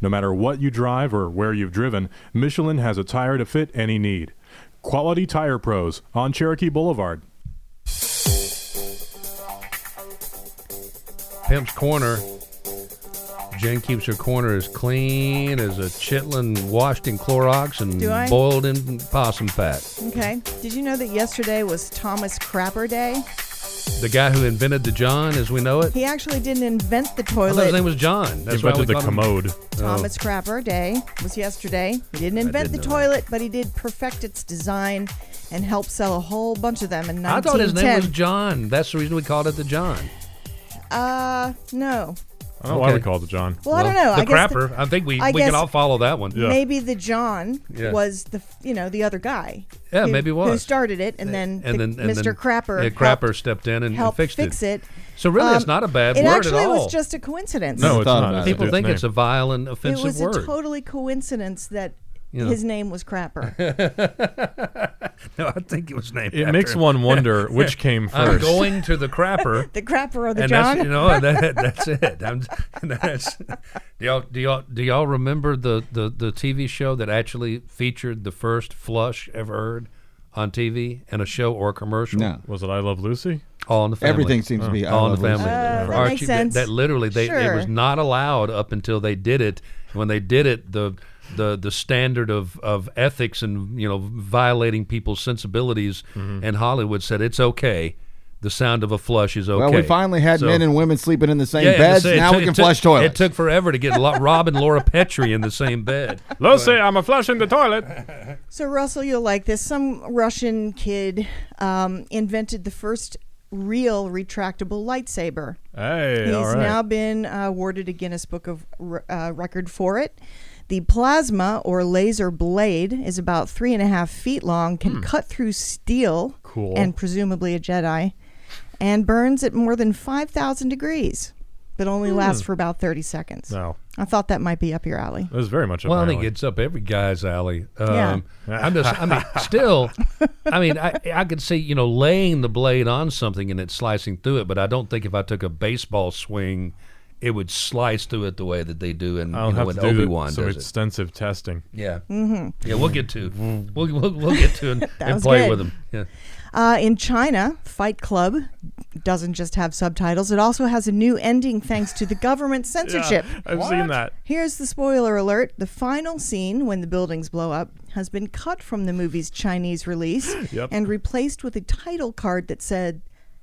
No 0.00 0.08
matter 0.08 0.32
what 0.34 0.60
you 0.60 0.70
drive 0.70 1.14
or 1.14 1.30
where 1.30 1.54
you've 1.54 1.72
driven, 1.72 2.10
Michelin 2.34 2.78
has 2.78 2.98
a 2.98 3.04
tire 3.04 3.38
to 3.38 3.46
fit 3.46 3.70
any 3.74 3.98
need. 3.98 4.32
Quality 4.82 5.26
Tire 5.26 5.58
Pros 5.58 6.02
on 6.14 6.32
Cherokee 6.32 6.68
Boulevard. 6.68 7.22
Pimp's 11.46 11.72
Corner. 11.72 12.18
Jen 13.58 13.80
keeps 13.80 14.04
her 14.04 14.12
corner 14.12 14.54
as 14.54 14.68
clean 14.68 15.58
as 15.58 15.78
a 15.78 15.84
chitlin 15.84 16.68
washed 16.68 17.08
in 17.08 17.16
Clorox 17.16 17.80
and 17.80 18.00
boiled 18.28 18.66
in 18.66 18.98
possum 18.98 19.48
fat. 19.48 19.98
Okay. 20.08 20.42
Did 20.60 20.74
you 20.74 20.82
know 20.82 20.96
that 20.96 21.08
yesterday 21.08 21.62
was 21.62 21.88
Thomas 21.90 22.38
Crapper 22.38 22.88
Day? 22.88 23.22
The 24.00 24.08
guy 24.10 24.30
who 24.30 24.44
invented 24.44 24.84
the 24.84 24.92
John 24.92 25.34
as 25.36 25.50
we 25.50 25.60
know 25.62 25.80
it. 25.80 25.94
He 25.94 26.04
actually 26.04 26.38
didn't 26.40 26.64
invent 26.64 27.16
the 27.16 27.22
I 27.22 27.24
thought 27.24 27.64
his 27.64 27.72
name 27.72 27.84
was 27.84 27.96
John. 27.96 28.44
That's 28.44 28.62
why 28.62 28.72
we 28.72 28.80
Invented 28.80 28.86
the 28.88 28.92
called 28.92 29.04
him- 29.04 29.10
commode. 29.14 29.52
Thomas 29.70 30.18
Crapper 30.18 30.62
Day 30.62 31.00
was 31.22 31.36
yesterday. 31.36 31.98
He 32.12 32.18
didn't 32.18 32.38
invent 32.38 32.70
didn't 32.70 32.82
the 32.82 32.88
know 32.88 32.94
that. 32.98 33.06
toilet, 33.06 33.24
but 33.30 33.40
he 33.40 33.48
did 33.48 33.74
perfect 33.74 34.22
its 34.22 34.42
design 34.44 35.08
and 35.50 35.64
help 35.64 35.86
sell 35.86 36.14
a 36.16 36.20
whole 36.20 36.54
bunch 36.54 36.82
of 36.82 36.90
them 36.90 37.08
in 37.08 37.24
I 37.24 37.40
thought 37.40 37.58
his 37.60 37.72
name 37.72 37.96
was 37.96 38.08
John. 38.08 38.68
That's 38.68 38.92
the 38.92 38.98
reason 38.98 39.16
we 39.16 39.22
called 39.22 39.46
it 39.46 39.52
the 39.56 39.64
John. 39.64 39.98
Uh, 40.90 41.54
no. 41.72 42.14
I 42.62 42.68
don't 42.68 42.76
know 42.76 42.80
why 42.80 42.94
we 42.94 43.00
called 43.00 43.22
it 43.22 43.28
John. 43.28 43.58
Well, 43.64 43.74
I 43.76 43.82
don't 43.82 43.94
know. 43.94 44.16
The 44.16 44.22
I 44.22 44.24
guess 44.24 44.50
the- 44.50 44.56
crapper. 44.56 44.78
I 44.78 44.86
think 44.86 45.06
we, 45.06 45.20
I 45.20 45.30
we 45.30 45.40
guess 45.40 45.48
can 45.48 45.54
all 45.54 45.66
follow 45.66 45.98
that 45.98 46.18
one. 46.18 46.32
Yeah. 46.34 46.48
Maybe 46.48 46.78
the 46.78 46.94
John 46.94 47.60
Yeah. 47.72 47.92
was 47.92 48.24
the 48.24 48.38
f- 48.38 48.56
you 48.62 48.72
know 48.74 48.88
the 48.88 49.02
other 49.02 49.18
guy. 49.18 49.66
Yeah, 49.92 50.06
who- 50.06 50.12
maybe 50.12 50.30
it 50.30 50.32
was. 50.32 50.46
who 50.46 50.52
was. 50.52 50.62
started 50.62 50.98
it, 51.00 51.14
and 51.18 51.32
then, 51.34 51.62
and 51.64 51.74
the- 51.78 51.86
then 51.86 52.00
and 52.08 52.10
Mr. 52.16 52.24
then- 52.24 52.34
Crapper 52.34 52.82
yeah, 52.82 52.90
helped, 52.98 53.22
Crapper 53.22 53.34
stepped 53.36 53.66
in 53.68 53.74
and, 53.76 53.84
and 53.86 53.94
helped 53.96 54.16
fixed 54.16 54.36
fix 54.36 54.62
it. 54.62 54.80
it. 54.82 54.88
So 55.16 55.30
really, 55.30 55.54
it's 55.54 55.64
Um, 55.64 55.68
not 55.68 55.84
a 55.84 55.88
bad 55.88 56.16
it 56.16 56.24
word 56.24 56.30
actually 56.30 56.58
at 56.58 56.66
all. 56.66 56.74
It 56.76 56.78
was 56.84 56.92
just 56.92 57.14
a 57.14 57.18
coincidence. 57.18 57.80
No, 57.80 57.96
it's 58.00 58.04
thought 58.04 58.20
not. 58.20 58.30
about 58.30 58.42
it. 58.48 58.50
People 58.50 58.70
think 58.70 58.88
it's 58.88 59.02
a 59.02 59.08
vile 59.08 59.52
and 59.52 59.68
it 59.68 59.72
offensive 59.72 60.04
was 60.04 60.20
word. 60.20 60.36
a 60.36 60.44
totally 60.46 60.80
coincidence 60.82 61.66
that 61.68 61.92
You 62.36 62.44
know. 62.44 62.50
his 62.50 62.64
name 62.64 62.90
was 62.90 63.02
Crapper. 63.02 63.56
no, 65.38 65.46
I 65.46 65.60
think 65.60 65.90
it 65.90 65.96
was 65.96 66.12
named. 66.12 66.34
It 66.34 66.42
after 66.42 66.52
makes 66.52 66.74
him. 66.74 66.82
one 66.82 67.00
wonder 67.00 67.48
which 67.48 67.78
came 67.78 68.10
I'm 68.12 68.32
first. 68.32 68.44
going 68.44 68.82
to 68.82 68.98
the 68.98 69.08
crapper. 69.08 69.72
the 69.72 69.80
Crapper 69.80 70.16
or 70.16 70.34
the 70.34 70.42
and 70.42 70.50
John? 70.50 70.76
that's 70.76 70.84
you 70.84 70.90
know 70.90 71.18
that, 71.18 71.54
that's 71.54 71.88
it. 71.88 72.22
I'm, 72.22 72.42
that's, 72.82 73.36
do 73.36 73.56
y'all 74.00 74.20
do 74.20 74.38
y'all 74.38 74.64
do 74.70 74.82
y'all 74.82 75.06
remember 75.06 75.56
the, 75.56 75.82
the 75.90 76.10
the 76.14 76.30
TV 76.30 76.68
show 76.68 76.94
that 76.94 77.08
actually 77.08 77.60
featured 77.60 78.24
the 78.24 78.32
first 78.32 78.74
flush 78.74 79.30
ever 79.32 79.54
heard 79.54 79.88
on 80.34 80.50
TV 80.50 81.10
in 81.10 81.22
a 81.22 81.26
show 81.26 81.54
or 81.54 81.70
a 81.70 81.72
commercial? 81.72 82.20
No. 82.20 82.42
Was 82.46 82.62
it 82.62 82.68
I 82.68 82.80
Love 82.80 83.00
Lucy? 83.00 83.40
All 83.66 83.86
in 83.86 83.92
the 83.92 83.96
family. 83.96 84.10
Everything 84.10 84.42
seems 84.42 84.66
to 84.66 84.70
be 84.70 84.84
all 84.84 85.06
in 85.06 85.12
the 85.12 85.26
family. 85.26 85.44
Lucy. 85.44 85.48
Uh, 85.48 85.86
that 85.86 85.90
Archie, 85.90 86.10
makes 86.10 86.26
sense. 86.26 86.54
That, 86.54 86.68
literally, 86.68 87.08
they 87.08 87.30
it 87.30 87.54
was 87.54 87.66
not 87.66 87.98
allowed 87.98 88.50
up 88.50 88.72
until 88.72 89.00
they 89.00 89.14
did 89.14 89.40
it. 89.40 89.62
When 89.94 90.08
they 90.08 90.20
did 90.20 90.44
it, 90.44 90.70
the 90.70 90.94
the 91.34 91.56
the 91.56 91.70
standard 91.70 92.30
of, 92.30 92.58
of 92.60 92.88
ethics 92.96 93.42
and 93.42 93.80
you 93.80 93.88
know 93.88 93.98
violating 93.98 94.84
people's 94.84 95.20
sensibilities 95.20 96.02
Mm-hmm. 96.14 96.44
in 96.44 96.54
Hollywood 96.54 97.02
said 97.02 97.20
it's 97.20 97.40
okay. 97.40 97.96
The 98.42 98.50
sound 98.50 98.84
of 98.84 98.92
a 98.92 98.98
flush 98.98 99.36
is 99.36 99.48
okay. 99.48 99.58
Well, 99.58 99.72
we 99.72 99.80
finally 99.82 100.20
had 100.20 100.40
So- 100.40 100.46
men 100.46 100.60
and 100.62 100.74
women 100.74 100.98
sleeping 100.98 101.30
in 101.30 101.38
the 101.38 101.46
same 101.46 101.64
yeah, 101.64 101.78
beds. 101.78 102.02
the 102.04 102.10
sa- 102.10 102.14
it 102.14 102.18
now 102.18 102.30
took- 102.30 102.36
we 102.38 102.42
can 102.44 102.50
it 102.50 102.54
took- 102.56 102.64
flush 102.64 102.80
toilets. 102.82 103.14
It 103.14 103.16
took 103.16 103.32
forever 103.34 103.72
to 103.72 103.78
get 103.78 103.96
Rob 104.20 104.46
and 104.46 104.56
Laura 104.60 104.82
Petrie 104.84 105.32
in 105.32 105.40
the 105.40 105.50
same 105.50 105.84
bed. 105.84 106.20
Lucy, 106.38 106.72
I'm 106.72 106.96
a 106.98 107.02
flush 107.02 107.28
in 107.30 107.38
the 107.38 107.46
toilet. 107.46 108.38
So 108.50 108.66
Russell, 108.66 109.02
you'll 109.02 109.22
like 109.22 109.46
this. 109.46 109.62
Some 109.62 110.00
Russian 110.14 110.74
kid 110.74 111.26
um, 111.58 112.04
invented 112.10 112.64
the 112.64 112.70
first 112.70 113.16
real 113.50 114.10
retractable 114.10 114.84
lightsaber. 114.84 115.56
Hey, 115.74 116.26
He's 116.26 116.34
all 116.34 116.44
right. 116.46 116.58
now 116.58 116.82
been 116.82 117.24
uh, 117.26 117.46
awarded 117.46 117.88
a 117.88 117.92
Guinness 117.92 118.26
Book 118.26 118.46
of 118.46 118.66
uh, 119.08 119.32
Record 119.34 119.70
for 119.70 119.98
it. 119.98 120.20
The 120.68 120.80
plasma 120.80 121.62
or 121.64 121.84
laser 121.84 122.30
blade 122.32 122.92
is 122.92 123.18
about 123.18 123.48
three 123.48 123.72
and 123.72 123.82
a 123.82 123.86
half 123.86 124.10
feet 124.10 124.42
long, 124.42 124.78
can 124.78 125.00
cut 125.00 125.26
through 125.26 125.52
steel, 125.52 126.34
Cool. 126.42 126.74
and 126.76 126.96
presumably 126.96 127.54
a 127.54 127.60
Jedi, 127.60 128.14
and 128.80 129.06
burns 129.06 129.44
at 129.44 129.54
more 129.54 129.76
than 129.76 129.92
5,000 129.92 130.68
degrees, 130.68 131.32
but 131.76 131.86
only 131.86 132.10
lasts 132.10 132.42
for 132.42 132.52
about 132.52 132.80
30 132.80 133.02
seconds. 133.02 133.52
no, 133.52 133.76
I 133.96 134.04
thought 134.06 134.26
that 134.28 134.40
might 134.40 134.58
be 134.58 134.74
up 134.74 134.84
your 134.84 134.98
alley. 134.98 135.28
it 135.30 135.36
was 135.36 135.46
very 135.48 135.68
much. 135.68 135.84
up 135.84 135.90
Well, 135.90 136.00
I 136.00 136.02
my 136.02 136.08
think 136.08 136.18
alley. 136.18 136.26
it's 136.26 136.42
up 136.42 136.58
every 136.58 136.80
guy's 136.80 137.24
alley. 137.24 137.66
Yeah. 137.78 138.12
Um, 138.14 138.24
I'm 138.48 138.74
just, 138.74 139.00
I 139.00 139.06
mean, 139.06 139.22
still, 139.38 139.90
I 140.46 140.58
mean, 140.58 140.78
I, 140.78 140.98
I 141.14 141.24
could 141.24 141.40
see, 141.40 141.56
you 141.56 141.76
know, 141.76 141.86
laying 141.88 142.40
the 142.40 142.48
blade 142.48 142.88
on 142.88 143.12
something 143.12 143.52
and 143.52 143.60
it 143.60 143.70
slicing 143.70 144.16
through 144.16 144.38
it, 144.38 144.48
but 144.48 144.58
I 144.58 144.66
don't 144.66 144.90
think 144.90 145.04
if 145.04 145.14
I 145.14 145.22
took 145.22 145.42
a 145.44 145.48
baseball 145.48 146.10
swing, 146.10 146.74
it 147.20 147.30
would 147.30 147.50
slice 147.50 148.04
through 148.06 148.24
it 148.24 148.36
the 148.36 148.44
way 148.44 148.62
that 148.62 148.78
they 148.78 148.92
do 148.92 149.18
in, 149.18 149.34
I'll 149.34 149.48
you 149.48 149.52
know, 149.52 149.58
have 149.58 149.66
when 149.68 149.78
Obi 149.80 150.04
Wan 150.04 150.32
some 150.32 150.44
does 150.44 150.56
it. 150.56 150.58
extensive 150.58 151.12
testing. 151.12 151.62
Yeah. 151.72 152.00
Mm-hmm. 152.10 152.68
Yeah, 152.68 152.74
we'll 152.74 152.90
get 152.90 153.08
to, 153.10 153.32
we'll, 153.74 153.86
we'll, 153.92 154.10
we'll 154.12 154.34
get 154.36 154.54
to 154.56 154.72
and, 154.72 154.86
and 155.00 155.22
play 155.22 155.40
good. 155.40 155.50
with 155.50 155.58
them. 155.58 155.72
Yeah. 155.92 156.04
Uh, 156.52 156.78
in 156.80 156.96
China, 156.96 157.56
Fight 157.64 158.00
Club 158.00 158.34
doesn't 159.04 159.34
just 159.34 159.56
have 159.56 159.74
subtitles, 159.74 160.30
it 160.30 160.38
also 160.38 160.66
has 160.66 160.86
a 160.88 160.92
new 160.92 161.16
ending 161.18 161.60
thanks 161.60 161.92
to 161.94 162.06
the 162.06 162.14
government 162.14 162.66
censorship. 162.76 163.24
Yeah, 163.30 163.40
I've 163.46 163.64
seen 163.64 163.88
that. 163.88 164.12
Here's 164.24 164.56
the 164.56 164.66
spoiler 164.66 165.16
alert. 165.16 165.52
The 165.58 165.66
final 165.66 166.18
scene, 166.18 166.64
when 166.66 166.80
the 166.80 166.86
buildings 166.86 167.28
blow 167.28 167.52
up, 167.52 167.70
has 167.92 168.08
been 168.08 168.26
cut 168.28 168.62
from 168.62 168.84
the 168.84 168.92
movie's 168.92 169.30
Chinese 169.30 169.86
release 169.86 170.34
Yep. 170.52 170.68
and 170.72 170.86
replaced 170.88 171.42
with 171.44 171.56
a 171.56 171.60
title 171.62 172.12
card 172.12 172.48
that 172.48 172.62
said 172.62 173.00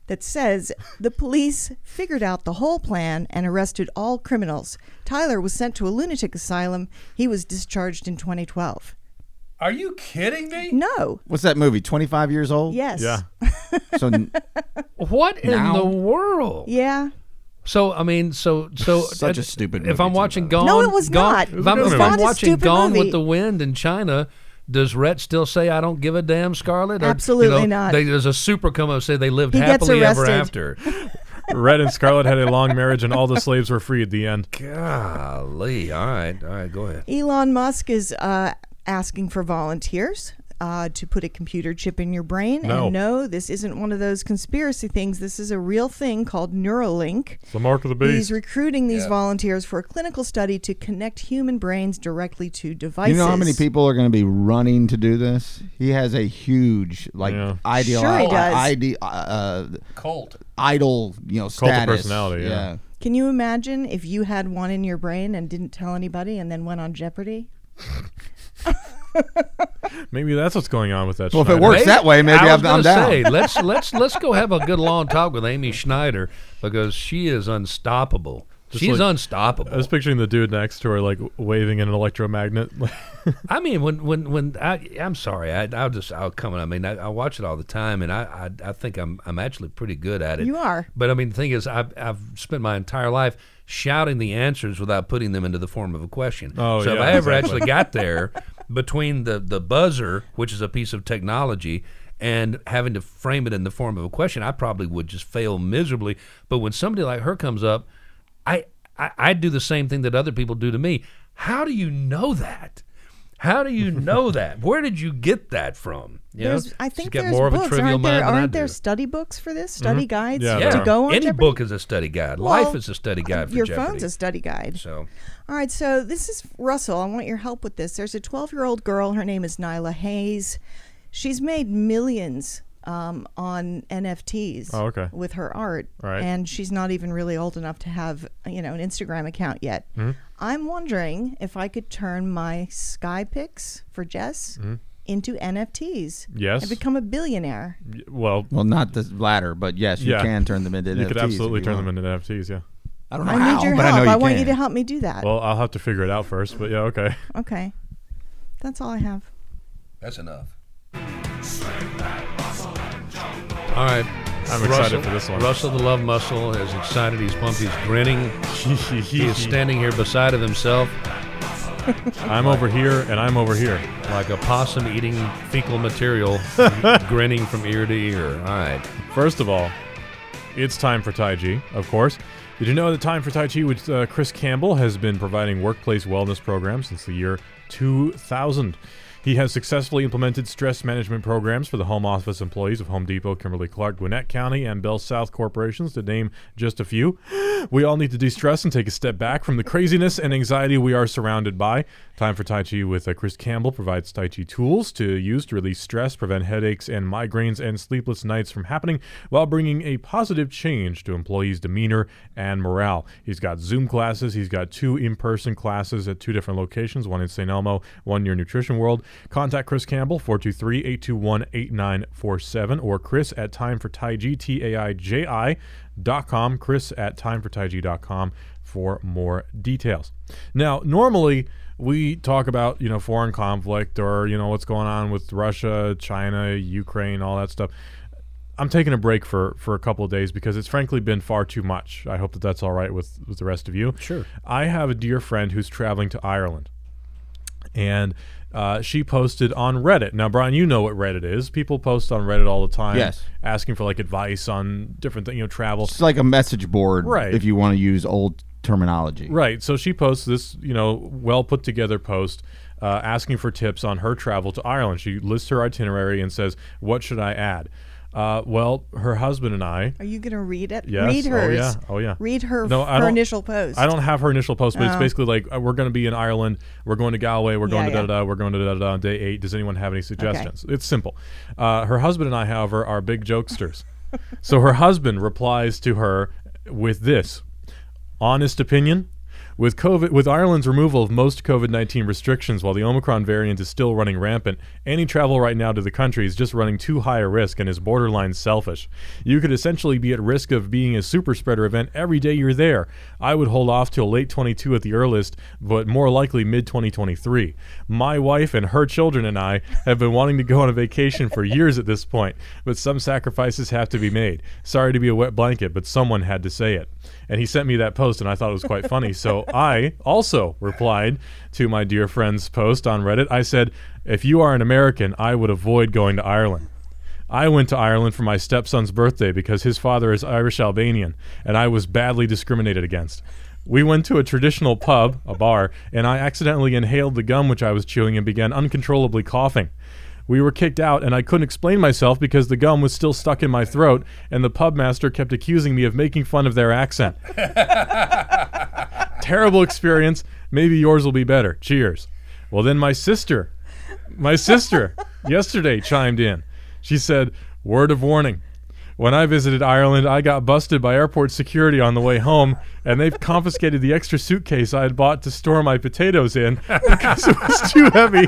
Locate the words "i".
17.93-18.03, 25.69-25.81, 72.39-72.55, 79.71-79.77, 83.49-83.59, 84.59-84.89, 85.51-85.67, 86.55-86.65, 86.85-86.95, 86.95-87.07, 88.11-88.23, 88.23-88.69, 88.69-88.71, 91.09-91.13, 96.99-97.11, 104.43-104.51, 108.47-108.65, 108.97-109.11, 109.17-109.33, 116.79-116.87, 126.99-127.05, 141.55-141.67, 153.11-153.17, 153.33-153.37, 153.95-154.05, 158.89-158.97, 224.75-224.93, 225.25-225.57, 242.07-242.17, 244.45-244.65, 267.17-267.31, 269.63-269.93, 272.83-272.99, 273.79-273.87, 282.35-282.45, 303.21-303.35, 309.37-309.61, 318.29-318.35, 319.53-319.93, 323.31-323.41, 325.17-325.35, 327.29-327.47, 331.57-331.67, 336.05-336.17, 337.63-337.71, 341.13-341.21, 359.13-359.25, 360.07-360.21, 364.73-364.83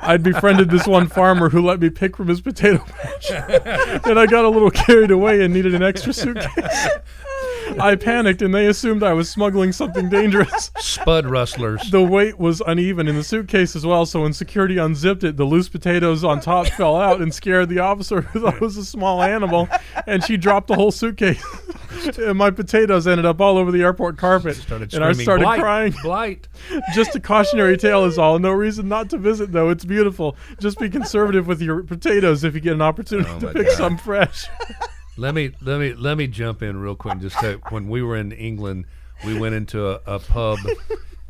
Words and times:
I'd 0.00 0.22
befriended 0.22 0.70
this 0.70 0.86
one 0.86 1.08
farmer 1.08 1.48
who 1.48 1.60
let 1.60 1.80
me 1.80 1.90
pick 1.90 2.16
from 2.16 2.28
his 2.28 2.40
potato 2.40 2.84
patch, 2.84 3.30
and 4.06 4.18
I 4.18 4.26
got 4.26 4.44
a 4.44 4.48
little 4.48 4.70
carried 4.70 5.10
away 5.10 5.42
and 5.42 5.52
needed 5.52 5.74
an 5.74 5.82
extra 5.82 6.12
suitcase. 6.12 6.88
I 7.80 7.96
panicked, 7.96 8.42
and 8.42 8.54
they 8.54 8.66
assumed 8.66 9.02
I 9.02 9.12
was 9.12 9.28
smuggling 9.30 9.72
something 9.72 10.08
dangerous. 10.08 10.70
Spud 10.78 11.26
rustlers. 11.26 11.90
The 11.90 12.02
weight 12.02 12.38
was 12.38 12.60
uneven 12.66 13.08
in 13.08 13.16
the 13.16 13.24
suitcase 13.24 13.74
as 13.76 13.84
well, 13.86 14.06
so 14.06 14.22
when 14.22 14.32
security 14.32 14.78
unzipped 14.78 15.24
it, 15.24 15.36
the 15.36 15.44
loose 15.44 15.68
potatoes 15.68 16.24
on 16.24 16.40
top 16.40 16.66
fell 16.76 16.96
out 16.96 17.20
and 17.20 17.32
scared 17.32 17.68
the 17.68 17.78
officer 17.80 18.22
who 18.22 18.40
thought 18.40 18.54
it 18.56 18.60
was 18.60 18.76
a 18.76 18.84
small 18.84 19.22
animal, 19.22 19.68
and 20.06 20.22
she 20.24 20.36
dropped 20.36 20.68
the 20.68 20.74
whole 20.74 20.90
suitcase. 20.90 21.42
and 22.18 22.38
my 22.38 22.50
potatoes 22.50 23.06
ended 23.06 23.26
up 23.26 23.40
all 23.40 23.58
over 23.58 23.70
the 23.70 23.82
airport 23.82 24.16
carpet, 24.18 24.58
and 24.70 25.04
I 25.04 25.12
started 25.12 25.44
"Blight, 25.44 25.60
crying. 25.60 25.94
Blight. 26.02 26.48
Just 26.94 27.14
a 27.14 27.20
cautionary 27.20 27.76
tale 27.76 28.04
is 28.04 28.18
all. 28.18 28.38
No 28.38 28.50
reason 28.50 28.88
not 28.88 29.10
to 29.10 29.18
visit, 29.18 29.52
though. 29.52 29.68
It's 29.70 29.84
beautiful. 29.84 30.36
Just 30.60 30.78
be 30.78 30.88
conservative 30.88 31.46
with 31.46 31.60
your 31.60 31.82
potatoes 31.82 32.44
if 32.44 32.54
you 32.54 32.60
get 32.60 32.72
an 32.74 32.82
opportunity 32.82 33.30
Oh 33.30 33.40
to 33.40 33.52
pick 33.52 33.66
God. 33.68 33.76
some 33.76 33.98
fresh. 33.98 34.46
Let 35.16 35.34
me 35.34 35.52
let 35.60 35.78
me 35.78 35.94
let 35.94 36.16
me 36.16 36.26
jump 36.26 36.62
in 36.62 36.78
real 36.78 36.94
quick. 36.94 37.12
and 37.12 37.22
Just 37.22 37.38
say, 37.38 37.54
when 37.68 37.88
we 37.88 38.02
were 38.02 38.16
in 38.16 38.32
England, 38.32 38.86
we 39.24 39.38
went 39.38 39.54
into 39.54 39.88
a, 39.88 40.00
a 40.06 40.18
pub, 40.18 40.58